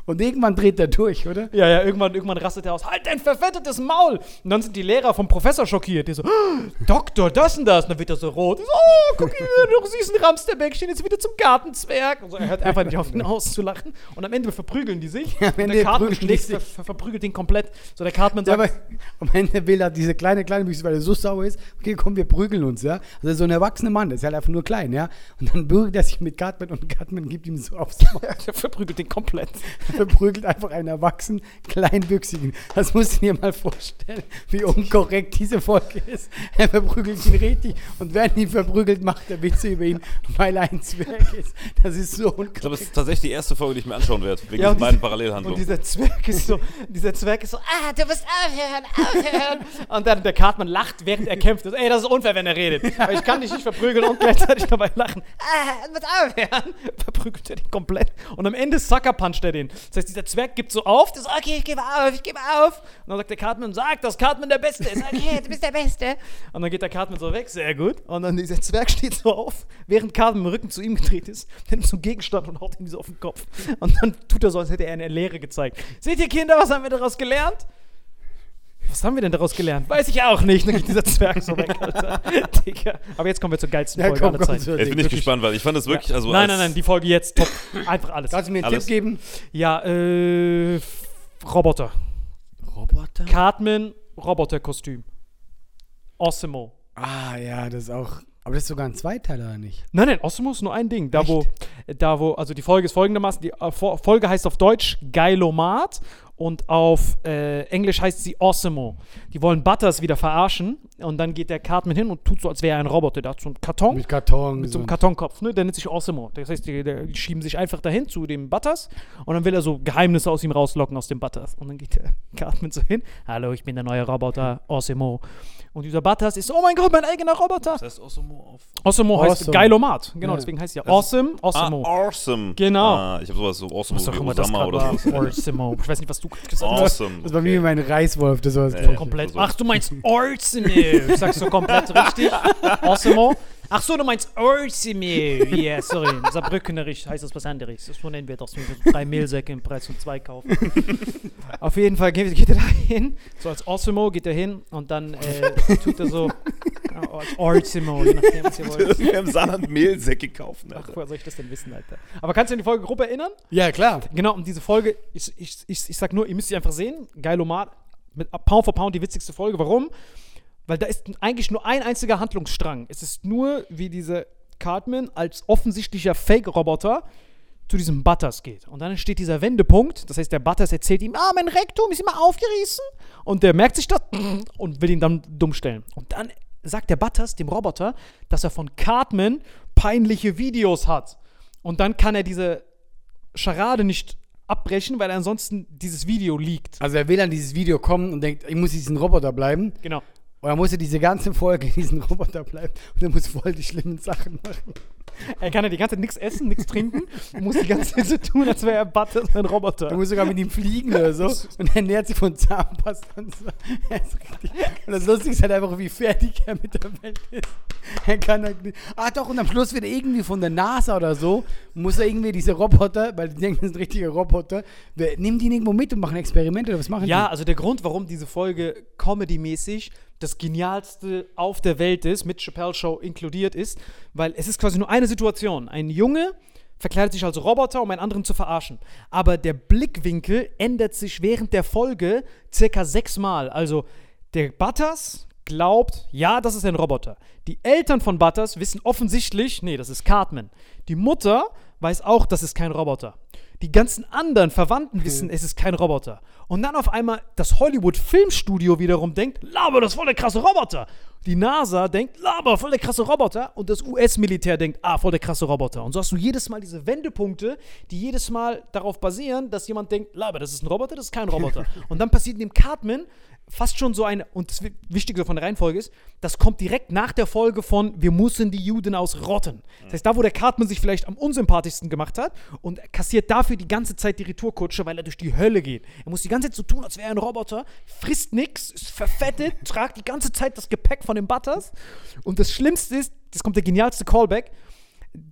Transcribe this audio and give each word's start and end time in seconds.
Und 0.11 0.21
irgendwann 0.21 0.55
dreht 0.55 0.79
er 0.79 0.87
durch, 0.87 1.27
oder? 1.27 1.49
ja, 1.53 1.67
ja, 1.67 1.83
irgendwann, 1.83 2.13
irgendwann 2.13 2.37
rastet 2.37 2.65
er 2.65 2.73
aus. 2.73 2.85
Halt 2.85 3.05
dein 3.05 3.19
verfettetes 3.19 3.79
Maul! 3.79 4.19
Und 4.43 4.49
dann 4.49 4.61
sind 4.61 4.75
die 4.75 4.81
Lehrer 4.81 5.13
vom 5.13 5.27
Professor 5.27 5.65
schockiert. 5.65 6.07
Die 6.07 6.13
so, 6.13 6.23
"Ah, 6.23 6.27
Doktor, 6.85 7.29
das 7.31 7.57
und 7.57 7.65
das. 7.65 7.85
Und 7.85 7.91
dann 7.91 7.99
wird 7.99 8.09
er 8.09 8.15
so 8.15 8.29
rot. 8.29 8.59
So, 8.59 8.63
oh, 8.65 9.15
guck 9.17 9.31
hier, 9.35 9.47
du 9.47 9.87
süßen 9.87 10.15
Ramsterbäckchen, 10.23 10.89
jetzt 10.89 11.03
wieder 11.03 11.17
zum 11.19 11.31
Gartenzwerg. 11.37 12.23
Und 12.23 12.31
so, 12.31 12.37
er 12.37 12.47
hört 12.49 12.63
einfach 12.63 12.83
nicht 12.83 12.97
auf 12.97 13.13
ihn 13.13 13.21
auszulachen. 13.21 13.93
Und 14.15 14.25
am 14.25 14.33
Ende 14.33 14.51
verprügeln 14.51 14.99
die 14.99 15.07
sich. 15.07 15.35
Ja, 15.41 15.47
am 15.49 15.53
Ende 15.57 15.75
der 15.75 15.83
Cartman 15.85 16.13
schlägt, 16.15 16.43
ver, 16.43 16.59
sich. 16.59 16.69
ver, 16.69 16.83
verprügelt 16.83 17.23
ihn 17.23 17.33
komplett. 17.33 17.71
So, 17.95 18.03
der 18.03 18.13
Cartman 18.13 18.45
Ja, 18.45 18.57
sagt, 18.57 18.71
aber 18.71 18.97
am 19.19 19.29
Ende 19.33 19.65
will 19.65 19.81
er 19.81 19.89
diese 19.89 20.13
kleine, 20.13 20.43
kleine 20.45 20.65
Büchse, 20.65 20.83
weil 20.83 20.93
er 20.93 21.01
so 21.01 21.13
sauer 21.13 21.45
ist, 21.45 21.57
okay, 21.79 21.95
komm, 21.95 22.15
wir 22.15 22.25
prügeln 22.25 22.63
uns, 22.63 22.81
ja. 22.83 22.99
Also 23.23 23.35
so 23.35 23.43
ein 23.45 23.49
erwachsener 23.51 23.89
Mann, 23.89 24.09
der 24.09 24.17
ist 24.17 24.23
halt 24.23 24.35
einfach 24.35 24.49
nur 24.49 24.63
klein, 24.63 24.93
ja. 24.93 25.09
Und 25.39 25.53
dann 25.53 25.67
bürgt 25.67 25.95
er 25.95 26.03
sich 26.03 26.21
mit 26.21 26.37
Cartman 26.37 26.69
und 26.69 26.89
Cartman 26.89 27.27
gibt 27.29 27.47
ihm 27.47 27.57
so 27.57 27.75
aufs 27.77 27.97
Maul. 28.13 28.21
er 28.23 28.53
verprügelt 28.53 28.99
ihn 28.99 29.09
komplett. 29.09 29.49
Er 30.01 30.07
verprügelt 30.07 30.45
einfach 30.45 30.71
einen 30.71 30.87
erwachsenen, 30.87 31.41
kleinwüchsigen. 31.67 32.53
Das 32.75 32.93
musst 32.93 33.17
du 33.17 33.19
dir 33.19 33.33
mal 33.39 33.53
vorstellen, 33.53 34.23
wie 34.49 34.63
unkorrekt 34.63 35.37
diese 35.39 35.61
Folge 35.61 36.01
ist. 36.07 36.29
Er 36.57 36.69
verprügelt 36.69 37.23
ihn 37.25 37.35
richtig 37.35 37.75
und 37.99 38.13
während 38.13 38.37
ihn 38.37 38.49
verprügelt, 38.49 39.03
macht 39.03 39.29
er 39.29 39.41
Witze 39.41 39.69
über 39.69 39.83
ihn, 39.85 39.99
weil 40.37 40.55
er 40.57 40.63
ein 40.63 40.81
Zwerg 40.81 41.33
ist. 41.33 41.53
Das 41.83 41.95
ist 41.95 42.11
so 42.15 42.29
Ich 42.29 42.35
glaube, 42.35 42.41
unkorrekt. 42.41 42.65
das 42.65 42.81
ist 42.81 42.93
tatsächlich 42.95 43.21
die 43.21 43.31
erste 43.31 43.55
Folge, 43.55 43.75
die 43.75 43.79
ich 43.81 43.85
mir 43.85 43.95
anschauen 43.95 44.23
werde. 44.23 44.41
Wegen 44.49 44.61
Ja, 44.63 44.69
diesen 44.69 44.79
beiden 44.79 44.95
diese- 44.95 44.95
Und 44.95 45.01
Parallelhandlungen. 45.01 45.59
dieser 45.59 45.81
Zwerg 45.81 46.27
ist 46.27 46.47
so, 46.47 46.59
dieser 46.87 47.13
Zwerg 47.13 47.43
ist 47.43 47.51
so, 47.51 47.57
ah, 47.57 47.93
du 47.95 48.05
musst 48.05 48.25
aufhören, 48.45 48.83
aufhören. 48.95 49.59
und 49.89 50.07
dann 50.07 50.23
der 50.23 50.33
Cartman 50.33 50.67
lacht, 50.67 51.05
während 51.05 51.27
er 51.27 51.37
kämpft. 51.37 51.65
Ey, 51.65 51.89
das 51.89 52.01
ist 52.03 52.09
unfair, 52.09 52.35
wenn 52.35 52.47
er 52.47 52.55
redet. 52.55 52.97
Weil 52.97 53.15
ich 53.15 53.23
kann 53.23 53.41
dich 53.41 53.51
nicht 53.51 53.63
verprügeln 53.63 54.03
und 54.05 54.19
gleichzeitig 54.19 54.65
dabei 54.65 54.89
lachen. 54.95 55.21
Ah, 55.39 55.85
du 55.85 55.91
musst 55.91 56.05
aufhören. 56.05 56.73
Verprügelt 57.03 57.49
er 57.49 57.55
den 57.57 57.69
komplett. 57.71 58.11
Und 58.35 58.45
am 58.47 58.53
Ende 58.53 58.79
Sucker 58.79 59.13
puncht 59.13 59.43
er 59.43 59.51
den. 59.51 59.69
Das 59.89 59.97
heißt, 59.97 60.09
dieser 60.09 60.25
Zwerg 60.25 60.55
gibt 60.55 60.71
so 60.71 60.83
auf, 60.83 61.11
der 61.13 61.21
so, 61.21 61.29
okay, 61.29 61.57
ich 61.57 61.63
gebe 61.63 61.81
auf, 61.81 62.13
ich 62.13 62.23
gebe 62.23 62.39
auf. 62.39 62.79
Und 62.79 63.09
dann 63.09 63.17
sagt 63.17 63.29
der 63.29 63.37
Cartman, 63.37 63.73
sag, 63.73 64.01
dass 64.01 64.17
Cartman 64.17 64.49
der 64.49 64.57
Beste 64.57 64.83
ist. 64.83 65.03
Okay, 65.03 65.39
du 65.41 65.49
bist 65.49 65.63
der 65.63 65.71
Beste. 65.71 66.17
Und 66.51 66.61
dann 66.61 66.71
geht 66.71 66.81
der 66.81 66.89
Cartman 66.89 67.19
so 67.19 67.31
weg, 67.31 67.49
sehr 67.49 67.73
gut. 67.73 68.01
Und 68.07 68.23
dann 68.23 68.35
dieser 68.35 68.59
Zwerg 68.59 68.91
steht 68.91 69.15
so 69.15 69.33
auf, 69.33 69.65
während 69.87 70.13
Cartman 70.13 70.41
dem 70.41 70.47
Rücken 70.47 70.69
zu 70.69 70.81
ihm 70.81 70.95
gedreht 70.95 71.27
ist, 71.27 71.49
nimmt 71.69 71.85
so 71.85 71.95
einen 71.95 72.01
Gegenstand 72.01 72.47
und 72.47 72.59
haut 72.59 72.79
ihm 72.79 72.87
so 72.87 72.99
auf 72.99 73.05
den 73.05 73.19
Kopf. 73.19 73.45
Und 73.79 73.93
dann 74.01 74.15
tut 74.27 74.43
er 74.43 74.51
so, 74.51 74.59
als 74.59 74.69
hätte 74.69 74.85
er 74.85 74.93
eine 74.93 75.07
Lehre 75.07 75.39
gezeigt. 75.39 75.77
Seht 75.99 76.19
ihr, 76.19 76.27
Kinder, 76.27 76.57
was 76.57 76.69
haben 76.69 76.83
wir 76.83 76.89
daraus 76.89 77.17
gelernt? 77.17 77.65
Was 78.91 79.03
haben 79.03 79.15
wir 79.15 79.21
denn 79.21 79.31
daraus 79.31 79.55
gelernt? 79.55 79.89
Weiß 79.89 80.07
ich 80.09 80.21
auch 80.21 80.41
nicht. 80.41 80.67
Dann 80.67 80.75
geht 80.75 80.87
dieser 80.87 81.03
Zwerg 81.03 81.41
so 81.41 81.55
weg, 81.57 81.73
Alter. 81.81 82.21
Digga. 82.65 82.99
Aber 83.17 83.27
jetzt 83.27 83.39
kommen 83.41 83.53
wir 83.53 83.57
zur 83.57 83.69
geilsten 83.69 84.01
Ja, 84.01 84.07
Folge 84.07 84.19
komm, 84.21 84.35
aller 84.35 84.45
komm, 84.45 84.59
Zeiten. 84.59 84.77
Jetzt 84.79 84.89
bin 84.89 84.99
ich 84.99 85.09
gespannt, 85.09 85.41
weil 85.41 85.55
ich 85.55 85.63
fand 85.63 85.77
das 85.77 85.87
wirklich, 85.87 86.13
also 86.13 86.31
nein, 86.31 86.41
als, 86.41 86.47
nein, 86.49 86.59
nein, 86.59 86.73
die 86.75 86.83
Folge 86.83 87.07
jetzt 87.07 87.37
top. 87.37 87.47
Einfach 87.87 88.09
alles. 88.11 88.31
Kannst 88.31 88.49
du 88.49 88.51
mir 88.53 88.59
einen 88.59 88.65
Alles. 88.65 88.85
Tipp 88.85 88.93
geben? 88.95 89.19
Ja, 89.51 89.79
äh, 89.83 90.75
F- 90.75 91.03
Roboter. 91.53 91.91
Roboter? 92.75 93.25
Cartman, 93.25 93.93
Roboterkostüm. 94.17 95.03
Osimo. 96.17 96.73
Ah, 96.95 97.37
ja, 97.37 97.69
das 97.69 97.83
ist 97.83 97.89
auch. 97.89 98.17
Aber 98.43 98.55
das 98.55 98.63
ist 98.63 98.69
sogar 98.69 98.87
ein 98.87 98.95
Zweiteiler, 98.95 99.45
oder 99.45 99.57
nicht? 99.59 99.85
Nein, 99.91 100.07
nein, 100.07 100.19
Osimo 100.21 100.51
ist 100.51 100.63
nur 100.63 100.73
ein 100.73 100.89
Ding. 100.89 101.11
Da 101.11 101.27
wo, 101.27 101.45
da 101.85 102.19
wo, 102.19 102.31
also 102.33 102.55
die 102.55 102.63
Folge 102.63 102.85
ist 102.87 102.91
folgendermaßen, 102.93 103.39
die 103.41 103.49
äh, 103.51 103.71
Fo- 103.71 103.97
Folge 103.97 104.27
heißt 104.27 104.47
auf 104.47 104.57
Deutsch 104.57 104.97
Geilomat 105.11 106.01
und 106.41 106.67
auf 106.69 107.19
äh, 107.23 107.67
Englisch 107.67 108.01
heißt 108.01 108.23
sie 108.23 108.35
Osimo. 108.39 108.97
Die 109.31 109.43
wollen 109.43 109.63
Butters 109.63 110.01
wieder 110.01 110.15
verarschen 110.15 110.79
und 110.97 111.19
dann 111.19 111.35
geht 111.35 111.51
der 111.51 111.59
Cartman 111.59 111.95
hin 111.95 112.09
und 112.09 112.25
tut 112.25 112.41
so, 112.41 112.49
als 112.49 112.63
wäre 112.63 112.77
er 112.77 112.79
ein 112.79 112.87
Roboter. 112.87 113.21
Da 113.21 113.29
hat 113.29 113.41
so 113.41 113.49
einen 113.49 113.61
Karton. 113.61 113.95
Mit 113.95 114.09
Karton. 114.09 114.61
Mit 114.61 114.71
so 114.71 114.79
einem 114.79 114.87
Kartonkopf, 114.87 115.43
ne? 115.43 115.53
Der 115.53 115.65
nennt 115.65 115.75
sich 115.75 115.87
Osimo. 115.87 116.31
Das 116.33 116.49
heißt, 116.49 116.65
die, 116.65 116.83
die 116.83 117.15
schieben 117.15 117.43
sich 117.43 117.59
einfach 117.59 117.79
dahin 117.79 118.07
zu 118.07 118.25
dem 118.25 118.49
Butters 118.49 118.89
und 119.25 119.35
dann 119.35 119.45
will 119.45 119.53
er 119.53 119.61
so 119.61 119.79
Geheimnisse 119.83 120.31
aus 120.31 120.43
ihm 120.43 120.51
rauslocken 120.51 120.97
aus 120.97 121.07
dem 121.07 121.19
Butters. 121.19 121.53
Und 121.59 121.67
dann 121.67 121.77
geht 121.77 121.95
der 121.95 122.15
Cartman 122.35 122.71
so 122.71 122.81
hin. 122.81 123.03
Hallo, 123.27 123.51
ich 123.51 123.63
bin 123.63 123.75
der 123.75 123.83
neue 123.83 124.01
Roboter 124.01 124.61
Osimo. 124.67 125.21
Und 125.73 125.83
dieser 125.83 126.01
Butters 126.01 126.35
ist, 126.35 126.51
oh 126.51 126.61
mein 126.61 126.75
Gott, 126.75 126.91
mein 126.91 127.05
eigener 127.05 127.31
Roboter. 127.33 127.71
Das 127.73 127.81
heißt 127.81 127.99
Osimo 128.01 128.55
auf. 128.55 128.61
Awesome 128.83 129.17
heißt 129.21 129.31
Awesome. 129.43 129.51
Geilomat. 129.53 130.11
Genau, 130.15 130.33
Ja. 130.33 130.37
deswegen 130.37 130.59
heißt 130.59 130.75
ja 130.75 130.85
Awesome, 130.85 131.35
Ah, 131.41 131.69
Awesome. 131.71 132.53
Genau. 132.55 132.95
Ah, 132.95 133.19
ich 133.23 133.29
habe 133.29 133.39
sowas 133.39 133.57
so 133.57 133.67
Awesome 133.67 133.97
was 133.99 134.09
auch 134.09 134.13
wie 134.13 134.17
immer 134.17 134.33
das 134.33 134.47
Osama 134.49 134.65
oder 134.65 134.77
war. 134.79 134.97
so. 134.97 135.09
Awesome. 135.13 135.77
Ich 135.81 135.87
weiß 135.87 135.99
nicht, 136.01 136.09
was 136.09 136.19
du 136.19 136.27
gesagt 136.27 136.51
hast. 136.51 136.63
Awesome. 136.63 137.21
Das 137.23 137.31
war 137.33 137.41
wie 137.45 137.57
mein 137.59 137.79
Reiswolf, 137.79 138.41
das 138.41 138.55
war 138.57 138.69
das 138.69 138.85
Ja, 138.85 138.93
Komplett. 138.95 139.31
Ach, 139.35 139.53
du 139.53 139.63
meinst 139.63 139.93
Awesome. 140.03 140.67
Ich 140.69 141.17
sag's 141.17 141.39
so 141.39 141.45
komplett 141.45 141.89
richtig. 141.95 142.29
Awesome. 142.81 143.35
Ach 143.73 143.81
so, 143.81 143.95
du 143.95 144.03
meinst 144.03 144.29
Awesome. 144.35 145.05
Yeah, 145.05 145.81
sorry. 145.81 146.13
Saarbrückenerisch 146.29 147.07
heißt 147.07 147.23
das 147.23 147.33
was 147.33 147.45
anderes. 147.45 147.85
So 147.85 148.09
nennen 148.09 148.27
wir 148.27 148.35
das. 148.35 148.53
wenn 148.53 148.67
wir 148.67 148.91
Drei 148.91 149.05
Mehlsäcke 149.05 149.53
im 149.53 149.61
Preis 149.61 149.85
von 149.85 149.97
zwei 149.97 150.19
kaufen. 150.19 150.49
Auf 151.61 151.77
jeden 151.77 151.95
Fall 151.95 152.11
geht, 152.11 152.35
geht 152.35 152.49
er 152.49 152.55
da 152.55 152.61
hin. 152.61 153.15
So 153.39 153.47
als 153.47 153.65
Awesome 153.65 154.11
geht 154.11 154.27
er 154.27 154.33
hin 154.33 154.63
und 154.71 154.91
dann 154.91 155.13
äh, 155.13 155.77
tut 155.81 155.97
er 156.01 156.07
so 156.07 156.29
als 157.37 157.73
je 157.73 158.13
nachdem, 158.13 158.43
was 158.43 158.59
ihr 158.59 158.67
wollt. 158.67 158.99
Wir 158.99 159.17
haben 159.17 159.31
Saarland 159.31 159.69
Mehlsäcke 159.69 160.27
kaufen, 160.27 160.71
Ach, 160.73 160.77
Alter. 160.77 160.95
woher 160.95 161.07
soll 161.07 161.15
ich 161.15 161.23
das 161.23 161.37
denn 161.37 161.49
wissen, 161.49 161.73
Alter? 161.73 161.97
Aber 162.21 162.33
kannst 162.33 162.51
du 162.51 162.55
an 162.55 162.57
die 162.59 162.65
Folge 162.65 162.83
grob 162.83 162.99
erinnern? 162.99 163.31
Ja, 163.51 163.71
klar. 163.71 164.01
Genau, 164.13 164.33
und 164.33 164.45
diese 164.45 164.59
Folge, 164.59 164.97
ich, 165.13 165.31
ich, 165.37 165.59
ich, 165.67 165.89
ich 165.89 165.97
sag 165.97 166.11
nur, 166.11 166.27
ihr 166.27 166.35
müsst 166.35 166.49
sie 166.49 166.57
einfach 166.57 166.73
sehen. 166.73 167.07
Geilomat, 167.21 167.71
mit 168.15 168.29
Pound 168.31 168.65
for 168.65 168.73
Pound 168.73 168.95
die 168.95 169.01
witzigste 169.01 169.31
Folge. 169.31 169.57
Warum? 169.57 169.89
Weil 170.67 170.77
da 170.77 170.85
ist 170.85 171.03
eigentlich 171.19 171.51
nur 171.51 171.65
ein 171.65 171.83
einziger 171.83 172.19
Handlungsstrang. 172.19 172.85
Es 172.89 173.03
ist 173.03 173.25
nur, 173.25 173.65
wie 173.69 173.89
diese 173.89 174.27
Cartman 174.59 175.09
als 175.15 175.43
offensichtlicher 175.47 176.15
Fake-Roboter 176.15 177.03
zu 177.67 177.77
diesem 177.77 178.03
Butters 178.03 178.43
geht. 178.43 178.67
Und 178.67 178.79
dann 178.79 178.91
entsteht 178.91 179.19
dieser 179.19 179.41
Wendepunkt. 179.41 180.09
Das 180.09 180.17
heißt, 180.17 180.31
der 180.31 180.39
Butters 180.39 180.71
erzählt 180.71 181.01
ihm, 181.01 181.15
ah, 181.15 181.31
mein 181.33 181.47
Rektum 181.47 181.91
ist 181.91 182.01
immer 182.01 182.21
aufgerissen. 182.21 182.83
Und 183.23 183.43
der 183.43 183.53
merkt 183.53 183.77
sich 183.77 183.87
das 183.87 184.01
und 184.57 184.81
will 184.81 184.89
ihn 184.89 184.99
dann 184.99 185.21
dumm 185.27 185.53
stellen. 185.53 185.83
Und 185.95 186.11
dann 186.11 186.31
sagt 186.63 186.89
der 186.89 186.95
Butters 186.95 187.35
dem 187.35 187.49
Roboter, 187.49 187.95
dass 188.29 188.43
er 188.43 188.49
von 188.49 188.75
Cartman 188.75 189.41
peinliche 189.73 190.37
Videos 190.37 190.87
hat. 190.87 191.17
Und 191.61 191.79
dann 191.79 191.97
kann 191.97 192.13
er 192.15 192.23
diese 192.23 192.63
Scharade 193.35 193.83
nicht 193.83 194.17
abbrechen, 194.47 194.99
weil 194.99 195.09
ansonsten 195.11 195.65
dieses 195.69 196.07
Video 196.07 196.37
liegt. 196.37 196.81
Also 196.81 196.97
er 196.97 197.07
will 197.07 197.21
an 197.21 197.29
dieses 197.29 197.55
Video 197.55 197.79
kommen 197.79 198.11
und 198.11 198.21
denkt, 198.21 198.43
ich 198.47 198.55
muss 198.55 198.71
diesen 198.71 198.97
Roboter 198.97 199.31
bleiben. 199.31 199.71
Genau. 199.81 200.03
Und 200.41 200.49
dann 200.49 200.57
muss 200.57 200.71
er 200.71 200.79
diese 200.79 200.99
ganze 200.99 201.33
Folge 201.33 201.67
in 201.67 201.73
diesen 201.73 202.01
Roboter 202.01 202.43
bleiben. 202.43 202.73
Und 202.95 203.03
er 203.03 203.09
muss 203.09 203.27
voll 203.27 203.53
die 203.53 203.63
schlimmen 203.63 203.99
Sachen 203.99 204.39
machen. 204.43 204.73
Er 205.39 205.51
kann 205.51 205.63
ja 205.63 205.69
die 205.69 205.77
ganze 205.77 205.95
Zeit 205.95 205.99
nichts 206.01 206.17
essen, 206.17 206.47
nichts 206.47 206.65
trinken 206.65 207.01
und 207.33 207.41
muss 207.43 207.57
die 207.59 207.67
ganze 207.67 207.93
Zeit 207.95 208.05
so 208.07 208.17
tun, 208.17 208.47
als 208.47 208.63
wäre 208.63 208.77
er 208.77 208.85
Butter, 208.85 209.21
ein 209.33 209.45
Er 209.45 209.49
Roboter. 209.49 209.93
muss 209.95 210.09
sogar 210.09 210.25
mit 210.25 210.37
ihm 210.39 210.49
fliegen 210.49 210.93
oder 210.93 211.13
so. 211.13 211.25
Und 211.57 211.69
er 211.69 211.75
ernährt 211.77 212.07
sich 212.07 212.15
von 212.17 212.35
Zahnpasta 212.35 213.07
und 213.17 213.35
so. 213.35 213.45
Und 214.87 214.93
das 214.93 215.05
Lustige 215.05 215.31
ist 215.31 215.41
halt 215.41 215.51
einfach, 215.51 215.77
wie 215.77 215.89
fertig 215.89 216.41
er 216.45 216.55
mit 216.55 216.73
der 216.73 216.91
Welt 217.01 217.19
ist. 217.31 217.43
Er 218.05 218.17
kann 218.17 218.43
halt 218.43 218.63
nicht. 218.63 218.77
Ah, 218.95 219.09
doch, 219.11 219.27
und 219.29 219.39
am 219.39 219.47
Schluss 219.47 219.73
wird 219.73 219.83
er 219.83 219.89
irgendwie 219.89 220.23
von 220.23 220.39
der 220.39 220.49
NASA 220.49 220.95
oder 220.95 221.15
so, 221.15 221.43
muss 221.73 221.97
er 221.99 222.07
irgendwie 222.07 222.31
diese 222.31 222.51
Roboter, 222.53 223.15
weil 223.17 223.29
die 223.29 223.35
denken, 223.35 223.59
das 223.61 223.71
sind 223.71 223.79
richtige 223.79 224.09
Roboter, 224.09 224.63
wer- 224.95 225.17
nimm 225.17 225.39
die 225.39 225.47
irgendwo 225.47 225.73
mit 225.73 225.91
und 225.93 225.99
machen 225.99 226.15
Experimente 226.17 226.71
oder 226.71 226.79
was 226.79 226.89
machen 226.89 227.07
Ja, 227.07 227.25
die? 227.25 227.31
also 227.31 227.43
der 227.43 227.55
Grund, 227.55 227.83
warum 227.83 228.05
diese 228.07 228.27
Folge 228.27 228.75
comedy-mäßig 228.97 229.91
das 230.19 230.37
genialste 230.37 231.25
auf 231.35 231.61
der 231.61 231.79
Welt 231.79 232.05
ist, 232.05 232.25
mit 232.25 232.39
Chappelle 232.39 232.75
Show 232.75 232.99
inkludiert 232.99 233.55
ist, 233.55 233.79
weil 234.13 234.33
es 234.37 234.47
ist 234.47 234.59
quasi 234.59 234.77
nur 234.77 234.87
eine 235.01 235.07
Situation. 235.07 235.67
Ein 235.67 235.89
Junge 235.89 236.33
verkleidet 236.77 237.13
sich 237.13 237.23
als 237.23 237.43
Roboter, 237.43 237.81
um 237.81 237.91
einen 237.91 237.99
anderen 237.99 238.23
zu 238.23 238.33
verarschen. 238.33 238.79
Aber 239.09 239.37
der 239.37 239.53
Blickwinkel 239.53 240.49
ändert 240.57 240.93
sich 240.93 241.21
während 241.21 241.53
der 241.53 241.63
Folge 241.63 242.23
circa 242.53 242.85
sechsmal. 242.85 243.49
Also 243.49 243.85
der 244.33 244.49
Butters 244.49 245.27
glaubt, 245.45 246.07
ja, 246.11 246.41
das 246.41 246.55
ist 246.55 246.65
ein 246.65 246.75
Roboter. 246.75 247.17
Die 247.47 247.59
Eltern 247.63 248.01
von 248.01 248.17
Butters 248.17 248.59
wissen 248.59 248.81
offensichtlich, 248.83 249.61
nee, 249.61 249.77
das 249.77 249.89
ist 249.89 250.05
Cartman. 250.05 250.49
Die 250.87 250.95
Mutter 250.95 251.45
weiß 251.79 252.01
auch, 252.01 252.25
das 252.25 252.43
ist 252.43 252.55
kein 252.55 252.71
Roboter. 252.71 253.15
Die 253.61 253.71
ganzen 253.71 254.05
anderen 254.11 254.49
Verwandten 254.49 255.03
wissen, 255.03 255.29
es 255.29 255.43
ist 255.43 255.55
kein 255.55 255.75
Roboter. 255.75 256.21
Und 256.47 256.63
dann 256.63 256.75
auf 256.75 256.89
einmal 256.89 257.21
das 257.35 257.59
Hollywood-Filmstudio 257.59 258.79
wiederum 258.79 259.13
denkt, 259.13 259.43
Laber, 259.43 259.81
das 259.81 259.91
ist 259.91 259.95
voll 259.95 260.07
der 260.07 260.15
krasse 260.15 260.39
Roboter. 260.39 260.87
Die 261.25 261.35
NASA 261.35 261.87
denkt, 261.87 262.17
Laber, 262.19 262.57
voll 262.57 262.71
der 262.71 262.79
krasse 262.79 263.03
Roboter. 263.03 263.55
Und 263.55 263.69
das 263.69 263.81
US-Militär 263.83 264.57
denkt, 264.57 264.79
ah, 264.81 264.97
voll 264.97 265.11
der 265.11 265.19
krasse 265.19 265.45
Roboter. 265.45 265.83
Und 265.83 265.93
so 265.93 265.99
hast 265.99 266.11
du 266.11 266.15
jedes 266.17 266.49
Mal 266.49 266.59
diese 266.61 266.85
Wendepunkte, 266.87 267.57
die 267.91 267.99
jedes 267.99 268.29
Mal 268.31 268.63
darauf 268.71 268.99
basieren, 268.99 269.49
dass 269.49 269.67
jemand 269.67 269.91
denkt, 269.91 270.15
Laber, 270.15 270.39
das 270.39 270.51
ist 270.53 270.63
ein 270.63 270.67
Roboter, 270.67 270.95
das 270.95 271.05
ist 271.05 271.11
kein 271.11 271.29
Roboter. 271.29 271.65
und 271.89 271.99
dann 271.99 272.09
passiert 272.09 272.35
in 272.35 272.39
dem 272.39 272.53
Cartman 272.53 273.05
fast 273.47 273.77
schon 273.77 273.93
so 273.93 274.05
eine, 274.05 274.25
und 274.33 274.49
das 274.49 274.63
Wi- 274.63 274.71
Wichtige 274.87 275.25
von 275.25 275.35
der 275.35 275.43
Reihenfolge 275.43 275.77
ist, 275.77 275.91
das 276.21 276.37
kommt 276.37 276.61
direkt 276.61 276.91
nach 276.91 277.11
der 277.11 277.25
Folge 277.25 277.61
von 277.63 278.01
Wir 278.01 278.11
müssen 278.11 278.49
die 278.49 278.63
Juden 278.63 278.95
ausrotten. 278.95 279.61
Das 279.83 279.93
heißt, 279.93 280.05
da, 280.05 280.15
wo 280.15 280.21
der 280.21 280.31
Cartman 280.31 280.69
sich 280.69 280.79
vielleicht 280.79 281.05
am 281.07 281.17
unsympathischsten 281.17 281.89
gemacht 281.89 282.17
hat 282.17 282.31
und 282.61 282.79
er 282.79 282.87
kassiert 282.87 283.29
dafür 283.29 283.57
die 283.57 283.67
ganze 283.67 283.95
Zeit 283.97 284.19
die 284.19 284.23
Retourkutsche, 284.23 284.85
weil 284.85 284.95
er 284.97 285.03
durch 285.03 285.17
die 285.17 285.35
Hölle 285.35 285.61
geht. 285.61 285.83
Er 286.05 286.09
muss 286.11 286.21
die 286.21 286.29
ganze 286.29 286.47
Zeit 286.49 286.55
so 286.55 286.63
tun, 286.63 286.83
als 286.85 286.95
wäre 286.97 287.07
er 287.07 287.11
ein 287.11 287.17
Roboter, 287.17 287.65
frisst 287.85 288.31
nichts, 288.31 288.71
ist 288.71 288.89
verfettet, 288.89 289.53
tragt 289.65 289.97
die 289.97 290.05
ganze 290.05 290.31
Zeit 290.31 290.57
das 290.57 290.69
Gepäck 290.69 291.03
von 291.03 291.10
den 291.15 291.27
Butters. 291.27 291.71
Und 292.23 292.39
das 292.39 292.51
Schlimmste 292.51 292.97
ist, 292.97 293.13
das 293.31 293.43
kommt 293.43 293.55
der 293.55 293.63
genialste 293.63 294.05
Callback, 294.05 294.51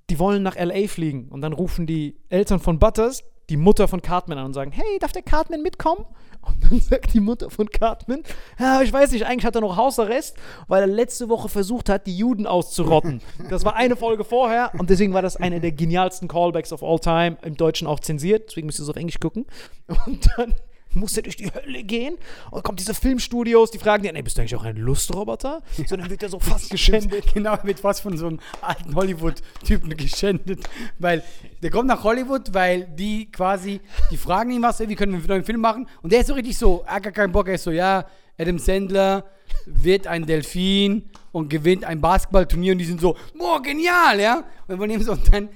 die 0.10 0.20
wollen 0.20 0.44
nach 0.44 0.56
L.A. 0.56 0.88
fliegen. 0.88 1.30
Und 1.30 1.42
dann 1.42 1.54
rufen 1.54 1.88
die 1.88 2.18
Eltern 2.30 2.60
von 2.60 2.80
Butters 2.80 3.24
die 3.50 3.58
Mutter 3.58 3.88
von 3.88 4.02
Cartman 4.02 4.38
an 4.38 4.46
und 4.46 4.54
sagen, 4.54 4.72
hey, 4.72 5.00
darf 5.00 5.12
der 5.12 5.24
Cartman 5.24 5.62
mitkommen? 5.62 6.06
Und 6.42 6.64
dann 6.64 6.80
sagt 6.82 7.14
die 7.14 7.20
Mutter 7.20 7.50
von 7.50 7.70
Cartman, 7.70 8.24
ja, 8.60 8.82
ich 8.82 8.94
weiß 8.94 9.12
nicht, 9.12 9.26
eigentlich 9.26 9.46
hat 9.46 9.56
er 9.56 9.62
noch 9.62 9.76
Hausarrest, 9.76 10.38
weil 10.68 10.82
er 10.82 10.88
letzte 10.88 11.30
Woche 11.30 11.50
versucht 11.50 11.90
hat, 11.90 12.08
die 12.08 12.18
Juden 12.18 12.48
auszurotten. 12.48 13.22
Das 13.50 13.66
war 13.66 13.76
eine 13.76 13.96
Folge 13.96 14.24
vorher 14.24 14.72
und 14.78 14.90
deswegen 14.90 15.14
war 15.14 15.22
das 15.22 15.36
einer 15.36 15.60
der 15.60 15.72
genialsten 15.72 16.28
Callbacks 16.28 16.72
of 16.72 16.84
all 16.84 17.00
time, 17.00 17.38
im 17.42 17.58
Deutschen 17.58 17.88
auch 17.88 18.00
zensiert, 18.00 18.50
deswegen 18.50 18.68
müsst 18.68 18.80
ihr 18.80 18.84
es 18.84 18.90
auf 18.90 18.96
Englisch 18.96 19.20
gucken. 19.20 19.46
Und 20.06 20.30
dann 20.38 20.54
muss 20.94 21.16
er 21.18 21.24
durch 21.24 21.36
die 21.36 21.52
Hölle 21.52 21.84
gehen 21.84 22.18
und 22.52 22.64
kommt 22.64 22.80
diese 22.80 22.94
Filmstudios, 22.94 23.72
die 23.72 23.78
fragen 23.78 24.06
ihn, 24.06 24.16
ey, 24.16 24.24
bist 24.24 24.38
du 24.38 24.42
eigentlich 24.42 24.56
auch 24.56 24.64
ein 24.64 24.78
Lustroboter? 24.78 25.62
So, 25.88 25.96
dann 25.96 26.10
wird 26.10 26.24
er 26.24 26.30
so 26.30 26.40
fast 26.40 26.70
geschändet. 26.72 27.34
Genau, 27.34 27.54
er 27.54 27.64
wird 27.64 27.80
fast 27.80 28.02
von 28.02 28.18
so 28.18 28.28
einem 28.28 28.40
alten 28.62 28.96
Hollywood-Typen 28.96 29.96
geschändet. 29.98 30.68
Weil 30.98 31.24
der 31.62 31.70
kommt 31.70 31.88
nach 31.88 32.04
Hollywood, 32.04 32.54
weil 32.54 32.86
die 32.86 33.32
quasi, 33.32 33.82
die 34.12 34.18
fragen 34.18 34.52
ihn 34.52 34.62
was, 34.62 34.80
wie 34.80 34.96
können 34.96 35.12
wir 35.12 35.20
einen 35.20 35.28
neuen 35.28 35.44
Film 35.44 35.62
machen? 35.62 35.88
Und 36.02 36.12
der 36.12 36.22
ist 36.22 36.28
so 36.28 36.34
richtig 36.34 36.58
so, 36.58 36.84
er 36.88 36.96
hat 36.96 37.04
gar 37.04 37.14
keinen 37.14 37.32
Bock, 37.32 37.48
er 37.48 37.56
ist 37.56 37.64
so, 37.64 37.72
ja, 37.72 38.06
Adam 38.38 38.58
Sandler 38.58 39.26
wird 39.66 40.08
ein 40.08 40.26
Delfin 40.26 41.10
und 41.32 41.50
gewinnt 41.50 41.84
ein 41.84 42.02
Basketballturnier 42.02 42.72
und 42.72 42.80
die 42.80 42.86
sind 42.86 43.02
so, 43.02 43.16
boah, 43.38 43.62
genial, 43.62 44.20
ja? 44.20 44.44
Und 44.68 45.04
so, 45.04 45.12
und 45.12 45.34
dann, 45.34 45.50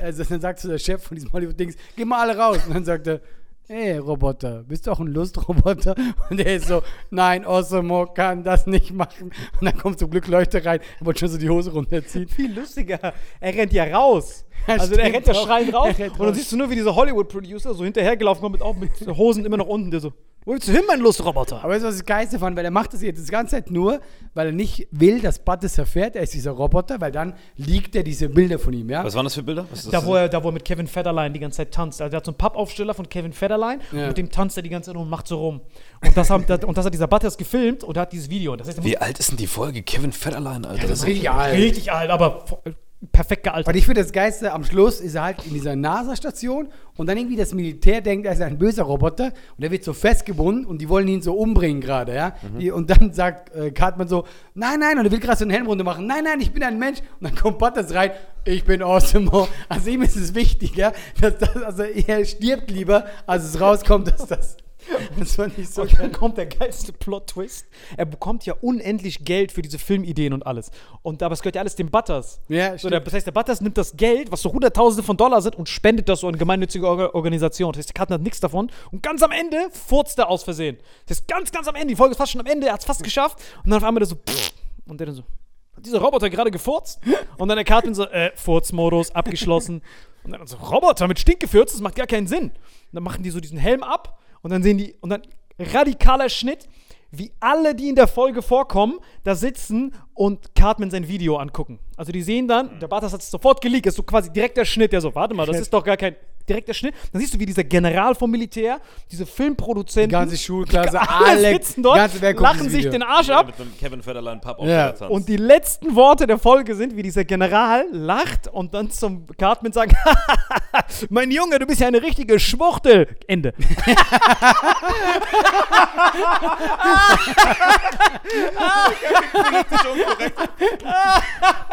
also 0.00 0.24
dann 0.24 0.40
sagt 0.40 0.60
so 0.60 0.68
der 0.68 0.78
Chef 0.78 1.02
von 1.02 1.14
diesem 1.14 1.32
Hollywood-Dings, 1.32 1.76
geh 1.96 2.04
mal 2.04 2.28
alle 2.28 2.38
raus. 2.38 2.58
Und 2.66 2.74
dann 2.74 2.84
sagt 2.84 3.06
er, 3.06 3.20
Ey, 3.66 3.96
Roboter, 3.96 4.62
bist 4.62 4.86
du 4.86 4.90
auch 4.90 5.00
ein 5.00 5.06
Lustroboter? 5.06 5.94
Und 6.30 6.36
der 6.36 6.56
ist 6.56 6.68
so, 6.68 6.82
nein, 7.08 7.46
Osimo 7.46 8.04
kann 8.04 8.44
das 8.44 8.66
nicht 8.66 8.92
machen. 8.92 9.32
Und 9.58 9.64
dann 9.64 9.78
kommt 9.78 9.98
zum 9.98 10.10
Glück 10.10 10.28
Leuchte 10.28 10.62
rein, 10.62 10.80
er 11.00 11.06
wollte 11.06 11.20
schon 11.20 11.28
so 11.30 11.38
die 11.38 11.48
Hose 11.48 11.72
runterziehen. 11.72 12.28
viel 12.28 12.54
lustiger. 12.54 13.14
Er 13.40 13.54
rennt 13.54 13.72
ja 13.72 13.84
raus. 13.84 14.44
Ja, 14.66 14.74
also 14.74 14.94
er 14.96 15.10
rennt 15.10 15.26
ja 15.26 15.32
schreiend 15.32 15.72
raus. 15.72 15.94
Er 15.98 16.10
Und 16.12 16.20
dann 16.20 16.34
siehst 16.34 16.52
du 16.52 16.58
nur, 16.58 16.68
wie 16.68 16.74
dieser 16.74 16.94
Hollywood-Producer 16.94 17.72
so 17.72 17.84
hinterhergelaufen 17.84 18.42
kommt 18.42 18.52
mit, 18.52 18.62
auch 18.62 18.76
mit 18.76 18.90
Hosen 19.16 19.46
immer 19.46 19.56
noch 19.56 19.66
unten. 19.66 19.90
Der 19.90 20.00
so, 20.00 20.12
wo 20.44 20.52
willst 20.52 20.68
du 20.68 20.72
hin, 20.72 20.82
mein 20.86 21.00
Lustroboter? 21.00 21.62
Aber 21.62 21.72
weißt 21.72 21.82
du, 21.84 21.88
was 21.88 21.94
ich 21.94 22.00
das 22.02 22.06
Geiste 22.06 22.38
fand? 22.38 22.56
Weil 22.56 22.64
er 22.66 22.70
macht 22.70 22.92
das 22.92 23.00
jetzt 23.02 23.26
die 23.26 23.30
ganze 23.32 23.56
Zeit 23.56 23.70
nur, 23.70 24.00
weil 24.34 24.46
er 24.48 24.52
nicht 24.52 24.86
will, 24.90 25.20
dass 25.20 25.38
Butters 25.38 25.78
erfährt, 25.78 26.16
er 26.16 26.22
ist 26.22 26.34
dieser 26.34 26.50
Roboter, 26.50 27.00
weil 27.00 27.12
dann 27.12 27.34
liegt 27.56 27.96
er 27.96 28.02
diese 28.02 28.28
Bilder 28.28 28.58
von 28.58 28.72
ihm, 28.74 28.90
ja? 28.90 29.02
Was 29.04 29.14
waren 29.14 29.24
das 29.24 29.34
für 29.34 29.42
Bilder? 29.42 29.66
Was 29.70 29.80
ist 29.84 29.86
Da 29.92 29.98
das? 29.98 30.06
wo, 30.06 30.14
er, 30.16 30.28
da, 30.28 30.42
wo 30.44 30.48
er 30.48 30.52
mit 30.52 30.64
Kevin 30.64 30.86
Federline 30.86 31.32
die 31.32 31.40
ganze 31.40 31.56
Zeit 31.58 31.72
tanzt. 31.72 32.02
Also, 32.02 32.14
er 32.14 32.18
hat 32.18 32.24
so 32.26 32.30
einen 32.32 32.38
Pappaufsteller 32.38 32.94
von 32.94 33.08
Kevin 33.08 33.32
Federline 33.32 33.80
Ja. 33.92 34.02
und 34.02 34.08
mit 34.08 34.18
dem 34.18 34.30
tanzt 34.30 34.56
er 34.56 34.62
die 34.62 34.68
ganze 34.70 34.90
Zeit 34.90 34.96
rum 34.96 35.04
und 35.04 35.10
macht 35.10 35.26
so 35.28 35.38
rum. 35.38 35.60
Und 36.04 36.16
das, 36.16 36.28
haben, 36.30 36.44
und 36.66 36.76
das 36.78 36.84
hat 36.84 36.92
dieser 36.92 37.08
Butters 37.08 37.36
gefilmt 37.38 37.82
und 37.84 37.96
hat 37.96 38.12
dieses 38.12 38.28
Video. 38.28 38.52
Und 38.52 38.58
Das 38.60 38.68
heißt, 38.68 38.78
er 38.78 38.82
muss 38.82 38.90
Wie 38.90 38.98
alt 38.98 39.18
ist 39.18 39.30
denn 39.30 39.38
die 39.38 39.46
Folge? 39.46 39.82
Kevin 39.82 40.12
Federline, 40.12 40.68
Alter. 40.68 40.88
das 40.88 40.98
ist 41.00 41.06
richtig 41.06 41.30
alt. 41.30 41.56
richtig 41.56 41.90
alt, 41.92 42.10
aber 42.10 42.44
perfekt 43.12 43.44
gealtert. 43.44 43.68
Und 43.68 43.78
ich 43.78 43.86
finde 43.86 44.02
das 44.02 44.12
Geiste, 44.12 44.52
am 44.52 44.64
Schluss 44.64 45.00
ist 45.00 45.14
er 45.14 45.24
halt 45.24 45.46
in 45.46 45.54
dieser 45.54 45.76
NASA-Station 45.76 46.68
und 46.96 47.06
dann 47.08 47.16
irgendwie 47.16 47.36
das 47.36 47.52
Militär 47.54 48.00
denkt, 48.00 48.26
er 48.26 48.32
ist 48.32 48.42
ein 48.42 48.58
böser 48.58 48.84
Roboter 48.84 49.32
und 49.56 49.64
er 49.64 49.70
wird 49.70 49.84
so 49.84 49.92
festgebunden 49.92 50.64
und 50.64 50.80
die 50.80 50.88
wollen 50.88 51.08
ihn 51.08 51.22
so 51.22 51.34
umbringen 51.34 51.80
gerade, 51.80 52.14
ja. 52.14 52.34
Die, 52.58 52.70
und 52.70 52.90
dann 52.90 53.12
sagt 53.12 53.54
äh, 53.54 53.70
Cartman 53.70 54.08
so, 54.08 54.24
nein, 54.54 54.80
nein, 54.80 54.98
und 54.98 55.04
er 55.04 55.12
will 55.12 55.20
gerade 55.20 55.38
so 55.38 55.44
eine 55.44 55.54
Helmrunde 55.54 55.84
machen, 55.84 56.06
nein, 56.06 56.24
nein, 56.24 56.40
ich 56.40 56.52
bin 56.52 56.62
ein 56.62 56.78
Mensch. 56.78 57.00
Und 57.20 57.28
dann 57.28 57.34
kommt 57.34 57.58
Butters 57.58 57.94
rein, 57.94 58.10
ich 58.44 58.64
bin 58.64 58.82
Osimo. 58.82 59.48
Also 59.68 59.90
ihm 59.90 60.02
ist 60.02 60.16
es 60.16 60.34
wichtig, 60.34 60.76
ja. 60.76 60.92
Dass 61.20 61.38
das, 61.38 61.56
also 61.62 61.82
er 61.82 62.24
stirbt 62.24 62.70
lieber, 62.70 63.06
als 63.26 63.44
es 63.44 63.60
rauskommt, 63.60 64.08
dass 64.08 64.26
das 64.26 64.56
Das 65.18 65.36
fand 65.36 65.58
ich 65.58 65.68
so 65.68 65.82
Und 65.82 65.98
dann 65.98 66.12
kommt 66.12 66.36
der 66.36 66.46
geilste 66.46 66.92
Plot-Twist. 66.92 67.66
Er 67.96 68.04
bekommt 68.04 68.46
ja 68.46 68.54
unendlich 68.60 69.24
Geld 69.24 69.52
für 69.52 69.62
diese 69.62 69.78
Filmideen 69.78 70.32
und 70.32 70.46
alles. 70.46 70.70
Und 71.02 71.22
aber 71.22 71.34
es 71.34 71.42
gehört 71.42 71.56
ja 71.56 71.60
alles 71.60 71.76
dem 71.76 71.90
Butters. 71.90 72.40
Ja, 72.48 72.76
so, 72.78 72.90
der, 72.90 73.00
das 73.00 73.14
heißt, 73.14 73.26
der 73.26 73.32
Butters 73.32 73.60
nimmt 73.60 73.78
das 73.78 73.96
Geld, 73.96 74.30
was 74.30 74.42
so 74.42 74.52
Hunderttausende 74.52 75.02
von 75.02 75.16
Dollar 75.16 75.42
sind, 75.42 75.56
und 75.56 75.68
spendet 75.68 76.08
das 76.08 76.20
so 76.20 76.28
an 76.28 76.38
gemeinnützige 76.38 76.86
Orga 76.86 77.10
Organisation. 77.14 77.72
Das 77.72 77.78
heißt, 77.78 77.90
der 77.90 77.94
Karten 77.94 78.14
hat 78.14 78.20
nichts 78.22 78.40
davon. 78.40 78.70
Und 78.90 79.02
ganz 79.02 79.22
am 79.22 79.30
Ende 79.30 79.68
furzt 79.70 80.18
er 80.18 80.28
aus 80.28 80.42
Versehen. 80.42 80.78
Das 81.06 81.18
ist 81.18 81.28
ganz, 81.28 81.52
ganz 81.52 81.68
am 81.68 81.74
Ende. 81.74 81.88
Die 81.88 81.96
Folge 81.96 82.12
ist 82.12 82.18
fast 82.18 82.32
schon 82.32 82.40
am 82.40 82.46
Ende. 82.46 82.66
Er 82.66 82.74
hat 82.74 82.80
es 82.80 82.86
fast 82.86 83.02
geschafft. 83.02 83.38
Und 83.64 83.70
dann 83.70 83.78
auf 83.78 83.84
einmal 83.84 84.00
der 84.00 84.08
so, 84.08 84.16
pff, 84.16 84.52
und 84.86 84.98
der 84.98 85.06
dann 85.06 85.16
so, 85.16 85.22
hat 85.76 85.84
dieser 85.84 86.00
Roboter 86.00 86.30
gerade 86.30 86.50
gefurzt? 86.50 87.00
Und 87.36 87.48
dann 87.48 87.56
der 87.56 87.64
Cartman 87.64 87.94
so, 87.94 88.04
äh, 88.04 88.32
Furzmodus, 88.34 89.10
abgeschlossen. 89.12 89.82
Und 90.24 90.32
dann 90.32 90.46
so, 90.46 90.56
Roboter 90.56 91.08
mit 91.08 91.18
Stinkgefürz, 91.18 91.72
das 91.72 91.80
macht 91.80 91.96
gar 91.96 92.06
keinen 92.06 92.26
Sinn. 92.26 92.44
Und 92.44 92.52
dann 92.92 93.02
machen 93.02 93.22
die 93.22 93.30
so 93.30 93.40
diesen 93.40 93.58
Helm 93.58 93.82
ab 93.82 94.18
und 94.44 94.50
dann 94.50 94.62
sehen 94.62 94.78
die, 94.78 94.94
und 95.00 95.10
dann 95.10 95.22
radikaler 95.58 96.28
Schnitt, 96.28 96.68
wie 97.10 97.32
alle, 97.40 97.74
die 97.74 97.88
in 97.88 97.94
der 97.94 98.06
Folge 98.06 98.42
vorkommen, 98.42 98.98
da 99.22 99.34
sitzen 99.34 99.94
und 100.12 100.54
Cartman 100.54 100.90
sein 100.90 101.08
Video 101.08 101.36
angucken. 101.36 101.78
Also 101.96 102.12
die 102.12 102.22
sehen 102.22 102.46
dann, 102.46 102.78
der 102.78 102.88
Bartas 102.88 103.12
hat 103.12 103.22
es 103.22 103.30
sofort 103.30 103.60
geleakt, 103.60 103.86
ist 103.86 103.96
so 103.96 104.02
quasi 104.02 104.30
direkter 104.30 104.64
Schnitt, 104.64 104.92
der 104.92 105.00
so, 105.00 105.14
warte 105.14 105.34
mal, 105.34 105.46
das 105.46 105.58
ist 105.58 105.72
doch 105.72 105.82
gar 105.82 105.96
kein 105.96 106.16
direkter 106.48 106.74
Schnitt. 106.74 106.94
Dann 107.12 107.20
siehst 107.20 107.34
du, 107.34 107.38
wie 107.38 107.46
dieser 107.46 107.64
General 107.64 108.14
vom 108.14 108.30
Militär, 108.30 108.78
diese 109.10 109.26
Filmproduzenten, 109.26 110.08
Die 110.08 110.12
ganze 110.12 110.36
Schulklasse, 110.36 111.00
alle 111.00 111.52
sitzen 111.54 111.82
dort, 111.82 112.20
lachen 112.38 112.68
sich 112.68 112.88
den 112.88 113.02
Arsch 113.02 113.28
Ja, 113.28 113.40
ab 113.40 113.46
mit 113.46 113.60
einem 113.60 113.76
Kevin 113.78 114.02
Federline 114.02 114.40
Papp 114.40 114.58
Ja. 114.62 114.92
der 114.92 115.10
und 115.10 115.28
die 115.28 115.36
letzten 115.36 115.94
Worte 115.94 116.26
der 116.26 116.38
Folge 116.38 116.74
sind, 116.74 116.96
wie 116.96 117.02
dieser 117.02 117.24
General 117.24 117.84
lacht 117.92 118.48
und 118.48 118.74
dann 118.74 118.90
zum 118.90 119.26
Cartman 119.36 119.72
sagt, 119.72 119.94
mein 121.10 121.30
Junge, 121.30 121.58
du 121.58 121.66
bist 121.66 121.80
ja 121.80 121.88
eine 121.88 122.02
richtige 122.02 122.38
Schwuchtel. 122.38 123.08
Ende. 123.26 123.54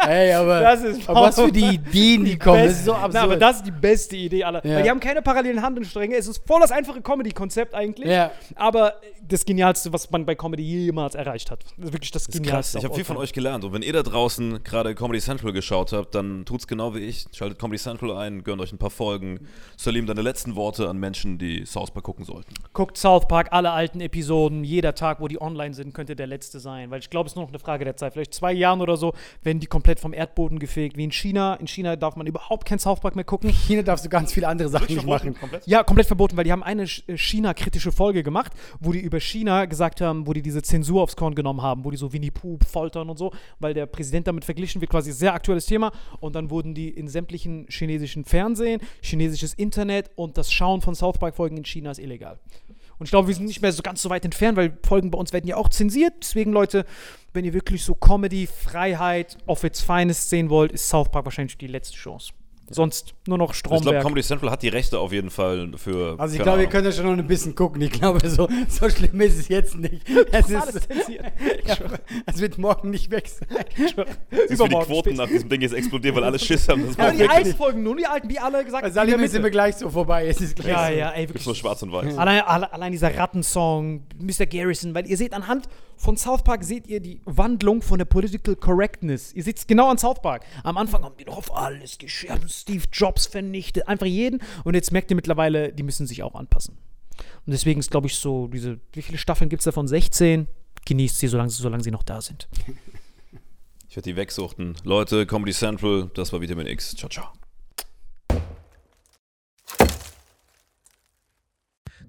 Ey, 0.06 0.32
aber, 0.32 0.60
Das 0.60 0.82
ist 0.82 1.08
aber 1.08 1.20
was 1.22 1.34
für 1.40 1.52
die 1.52 1.74
Ideen, 1.74 2.24
die 2.24 2.38
kommen. 2.38 2.64
Das 2.64 2.72
ist 2.72 2.84
so 2.84 2.92
absurd. 2.94 3.12
Na, 3.14 3.22
aber 3.22 3.36
das 3.36 3.56
ist 3.56 3.66
die 3.66 3.70
beste 3.70 4.16
Idee 4.16 4.44
aller. 4.44 4.61
Ja. 4.62 4.76
Weil 4.76 4.82
die 4.84 4.90
haben 4.90 5.00
keine 5.00 5.22
parallelen 5.22 5.62
Handlungsstränge. 5.62 6.16
Es 6.16 6.26
ist 6.28 6.46
voll 6.46 6.60
das 6.60 6.70
einfache 6.72 7.00
Comedy-Konzept 7.02 7.74
eigentlich. 7.74 8.08
Ja. 8.08 8.30
Aber 8.54 8.94
das 9.26 9.44
Genialste, 9.44 9.92
was 9.92 10.10
man 10.10 10.26
bei 10.26 10.34
Comedy 10.34 10.62
jemals 10.62 11.14
erreicht 11.14 11.50
hat. 11.50 11.64
Das 11.76 11.86
ist 11.88 11.92
wirklich 11.92 12.10
das 12.10 12.24
Das 12.26 12.34
ist 12.34 12.40
Genialste. 12.42 12.72
krass. 12.78 12.82
Ich 12.82 12.84
habe 12.84 12.94
viel 12.94 13.04
von 13.04 13.16
euch 13.16 13.32
gelernt. 13.32 13.64
Und 13.64 13.72
wenn 13.72 13.82
ihr 13.82 13.92
da 13.92 14.02
draußen 14.02 14.62
gerade 14.62 14.94
Comedy 14.94 15.20
Central 15.20 15.52
geschaut 15.52 15.92
habt, 15.92 16.14
dann 16.14 16.44
tut's 16.44 16.66
genau 16.66 16.94
wie 16.94 17.00
ich. 17.00 17.26
Schaltet 17.32 17.58
Comedy 17.58 17.78
Central 17.78 18.16
ein, 18.16 18.44
gönnt 18.44 18.60
euch 18.60 18.72
ein 18.72 18.78
paar 18.78 18.90
Folgen. 18.90 19.40
Salim, 19.76 20.06
deine 20.06 20.22
letzten 20.22 20.56
Worte 20.56 20.88
an 20.88 20.98
Menschen, 20.98 21.38
die 21.38 21.64
South 21.66 21.90
Park 21.90 22.04
gucken 22.04 22.24
sollten. 22.24 22.54
Guckt 22.72 22.96
South 22.96 23.26
Park, 23.28 23.48
alle 23.50 23.70
alten 23.70 24.00
Episoden, 24.00 24.64
jeder 24.64 24.94
Tag, 24.94 25.20
wo 25.20 25.28
die 25.28 25.40
online 25.40 25.74
sind, 25.74 25.94
könnte 25.94 26.16
der 26.16 26.26
letzte 26.26 26.60
sein. 26.60 26.90
Weil 26.90 27.00
ich 27.00 27.10
glaube, 27.10 27.26
es 27.26 27.32
ist 27.32 27.36
nur 27.36 27.44
noch 27.44 27.50
eine 27.50 27.58
Frage 27.58 27.84
der 27.84 27.96
Zeit. 27.96 28.12
Vielleicht 28.12 28.34
zwei 28.34 28.52
Jahren 28.52 28.80
oder 28.80 28.96
so 28.96 29.12
werden 29.42 29.60
die 29.60 29.66
komplett 29.66 30.00
vom 30.00 30.12
Erdboden 30.12 30.58
gefegt. 30.58 30.96
Wie 30.96 31.04
in 31.04 31.12
China. 31.12 31.54
In 31.54 31.66
China 31.66 31.96
darf 31.96 32.16
man 32.16 32.26
überhaupt 32.26 32.66
kein 32.66 32.78
South 32.78 33.00
Park 33.00 33.16
mehr 33.16 33.24
gucken. 33.24 33.50
China 33.50 33.82
darfst 33.82 34.04
du 34.04 34.08
ganz 34.08 34.32
viele 34.32 34.48
andere 34.52 34.68
Sachen 34.68 34.94
nicht 34.94 35.06
machen. 35.06 35.38
Komplett? 35.38 35.66
Ja, 35.66 35.82
komplett 35.82 36.06
verboten, 36.06 36.36
weil 36.36 36.44
die 36.44 36.52
haben 36.52 36.62
eine 36.62 36.84
äh, 36.84 37.16
China-kritische 37.16 37.92
Folge 37.92 38.22
gemacht, 38.22 38.52
wo 38.80 38.92
die 38.92 39.00
über 39.00 39.20
China 39.20 39.64
gesagt 39.64 40.00
haben, 40.00 40.26
wo 40.26 40.32
die 40.32 40.42
diese 40.42 40.62
Zensur 40.62 41.02
aufs 41.02 41.16
Korn 41.16 41.34
genommen 41.34 41.62
haben, 41.62 41.84
wo 41.84 41.90
die 41.90 41.96
so 41.96 42.12
Winnie 42.12 42.30
Pooh 42.30 42.58
foltern 42.66 43.10
und 43.10 43.18
so, 43.18 43.32
weil 43.58 43.74
der 43.74 43.86
Präsident 43.86 44.26
damit 44.26 44.44
verglichen 44.44 44.80
wird, 44.80 44.90
quasi 44.90 45.12
sehr 45.12 45.34
aktuelles 45.34 45.66
Thema. 45.66 45.92
Und 46.20 46.34
dann 46.36 46.50
wurden 46.50 46.74
die 46.74 46.88
in 46.88 47.08
sämtlichen 47.08 47.66
chinesischen 47.68 48.24
Fernsehen, 48.24 48.80
chinesisches 49.02 49.54
Internet 49.54 50.10
und 50.14 50.38
das 50.38 50.52
Schauen 50.52 50.80
von 50.80 50.94
South 50.94 51.18
Park-Folgen 51.18 51.56
in 51.56 51.64
China 51.64 51.90
ist 51.90 51.98
illegal. 51.98 52.38
Und 52.98 53.06
ich 53.06 53.10
glaube, 53.10 53.26
wir 53.26 53.34
sind 53.34 53.46
nicht 53.46 53.62
mehr 53.62 53.72
so 53.72 53.82
ganz 53.82 54.00
so 54.00 54.10
weit 54.10 54.24
entfernt, 54.24 54.56
weil 54.56 54.78
Folgen 54.84 55.10
bei 55.10 55.18
uns 55.18 55.32
werden 55.32 55.48
ja 55.48 55.56
auch 55.56 55.68
zensiert. 55.68 56.14
Deswegen, 56.20 56.52
Leute, 56.52 56.84
wenn 57.32 57.44
ihr 57.44 57.52
wirklich 57.52 57.82
so 57.82 57.96
Comedy, 57.96 58.46
Freiheit 58.46 59.38
auf 59.46 59.64
its 59.64 59.80
finest 59.80 60.30
sehen 60.30 60.50
wollt, 60.50 60.70
ist 60.70 60.88
South 60.88 61.10
Park 61.10 61.24
wahrscheinlich 61.24 61.58
die 61.58 61.66
letzte 61.66 61.96
Chance. 61.96 62.32
Sonst 62.72 63.14
nur 63.26 63.38
noch 63.38 63.54
Ich 63.54 63.62
glaube, 63.62 63.78
Stromberg. 63.82 64.02
Comedy 64.02 64.22
Central 64.22 64.50
hat 64.50 64.62
die 64.62 64.68
Rechte 64.68 64.98
auf 64.98 65.12
jeden 65.12 65.30
Fall 65.30 65.70
für. 65.76 66.16
Also 66.18 66.36
ich 66.36 66.42
glaube, 66.42 66.62
ihr 66.62 66.68
könnt 66.68 66.86
ja 66.86 66.92
schon 66.92 67.04
noch 67.06 67.12
ein 67.12 67.26
bisschen 67.26 67.54
gucken. 67.54 67.80
Ich 67.82 67.92
glaube, 67.92 68.28
so, 68.28 68.48
so 68.68 68.88
schlimm 68.88 69.20
ist 69.20 69.38
es 69.38 69.48
jetzt 69.48 69.76
nicht. 69.76 70.02
Es, 70.32 70.52
alles 70.54 70.74
ist, 70.76 70.88
zensiert. 70.90 71.24
ja, 71.66 71.76
es 72.26 72.40
wird 72.40 72.56
morgen 72.58 72.90
nicht 72.90 73.10
weg 73.10 73.28
sein. 73.28 73.48
Wie 74.30 74.36
die 74.48 74.52
Übermorgen 74.54 74.86
Quoten 74.86 75.10
spät. 75.10 75.18
nach 75.18 75.28
diesem 75.28 75.48
Ding 75.48 75.60
jetzt 75.60 75.74
explodieren, 75.74 76.16
weil 76.16 76.24
alle 76.24 76.38
Schiss 76.38 76.68
haben. 76.68 76.86
Das 76.86 76.98
Aber 76.98 77.08
war 77.08 77.12
die 77.12 77.28
alten 77.28 77.54
Folgen, 77.54 77.82
nur 77.82 77.96
die 77.96 78.06
alten, 78.06 78.28
wie 78.28 78.38
alle 78.38 78.64
gesagt 78.64 78.84
der 78.84 78.92
Salim 78.92 79.26
sind 79.26 79.42
wir 79.42 79.50
gleich 79.50 79.76
so 79.76 79.90
vorbei. 79.90 80.26
Es 80.26 80.40
ist 80.40 80.56
gleich 80.56 80.68
Ja, 80.72 80.88
so. 80.88 80.94
ja, 80.94 81.10
ey, 81.10 81.20
Gibt's 81.26 81.34
wirklich. 81.34 81.46
nur 81.46 81.54
schwarz 81.56 81.82
und 81.82 81.92
weiß. 81.92 82.16
Allein, 82.16 82.40
alle, 82.42 82.72
allein 82.72 82.92
dieser 82.92 83.14
Rattensong, 83.16 84.02
Mr. 84.18 84.46
Garrison, 84.46 84.94
weil 84.94 85.06
ihr 85.06 85.16
seht 85.16 85.34
anhand 85.34 85.68
von 86.02 86.16
South 86.16 86.42
Park, 86.42 86.64
seht 86.64 86.88
ihr 86.88 87.00
die 87.00 87.20
Wandlung 87.24 87.80
von 87.80 87.98
der 87.98 88.04
Political 88.04 88.56
Correctness. 88.56 89.32
Ihr 89.32 89.44
seht 89.44 89.58
es 89.58 89.66
genau 89.66 89.88
an 89.88 89.98
South 89.98 90.20
Park. 90.20 90.44
Am 90.64 90.76
Anfang 90.76 91.04
haben 91.04 91.16
die 91.16 91.24
noch 91.24 91.38
auf 91.38 91.56
alles 91.56 91.96
gescherbt, 91.96 92.50
Steve 92.50 92.84
Jobs 92.92 93.26
vernichtet, 93.26 93.86
einfach 93.86 94.06
jeden. 94.06 94.42
Und 94.64 94.74
jetzt 94.74 94.90
merkt 94.90 95.10
ihr 95.10 95.14
mittlerweile, 95.14 95.72
die 95.72 95.84
müssen 95.84 96.06
sich 96.06 96.22
auch 96.22 96.34
anpassen. 96.34 96.76
Und 97.46 97.52
deswegen 97.52 97.78
ist, 97.78 97.90
glaube 97.90 98.08
ich, 98.08 98.16
so, 98.16 98.48
diese, 98.48 98.80
wie 98.92 99.02
viele 99.02 99.18
Staffeln 99.18 99.48
gibt 99.48 99.60
es 99.60 99.64
davon? 99.64 99.86
16? 99.86 100.48
Genießt 100.84 101.18
sie, 101.18 101.28
solange, 101.28 101.50
solange 101.50 101.84
sie 101.84 101.92
noch 101.92 102.02
da 102.02 102.20
sind. 102.20 102.48
Ich 103.88 103.96
werde 103.96 104.10
die 104.10 104.16
wegsuchten. 104.16 104.74
Leute, 104.84 105.26
Comedy 105.26 105.52
Central, 105.52 106.10
das 106.14 106.32
war 106.32 106.40
Vitamin 106.40 106.66
X. 106.66 106.96
Ciao, 106.96 107.10
ciao. 107.10 107.41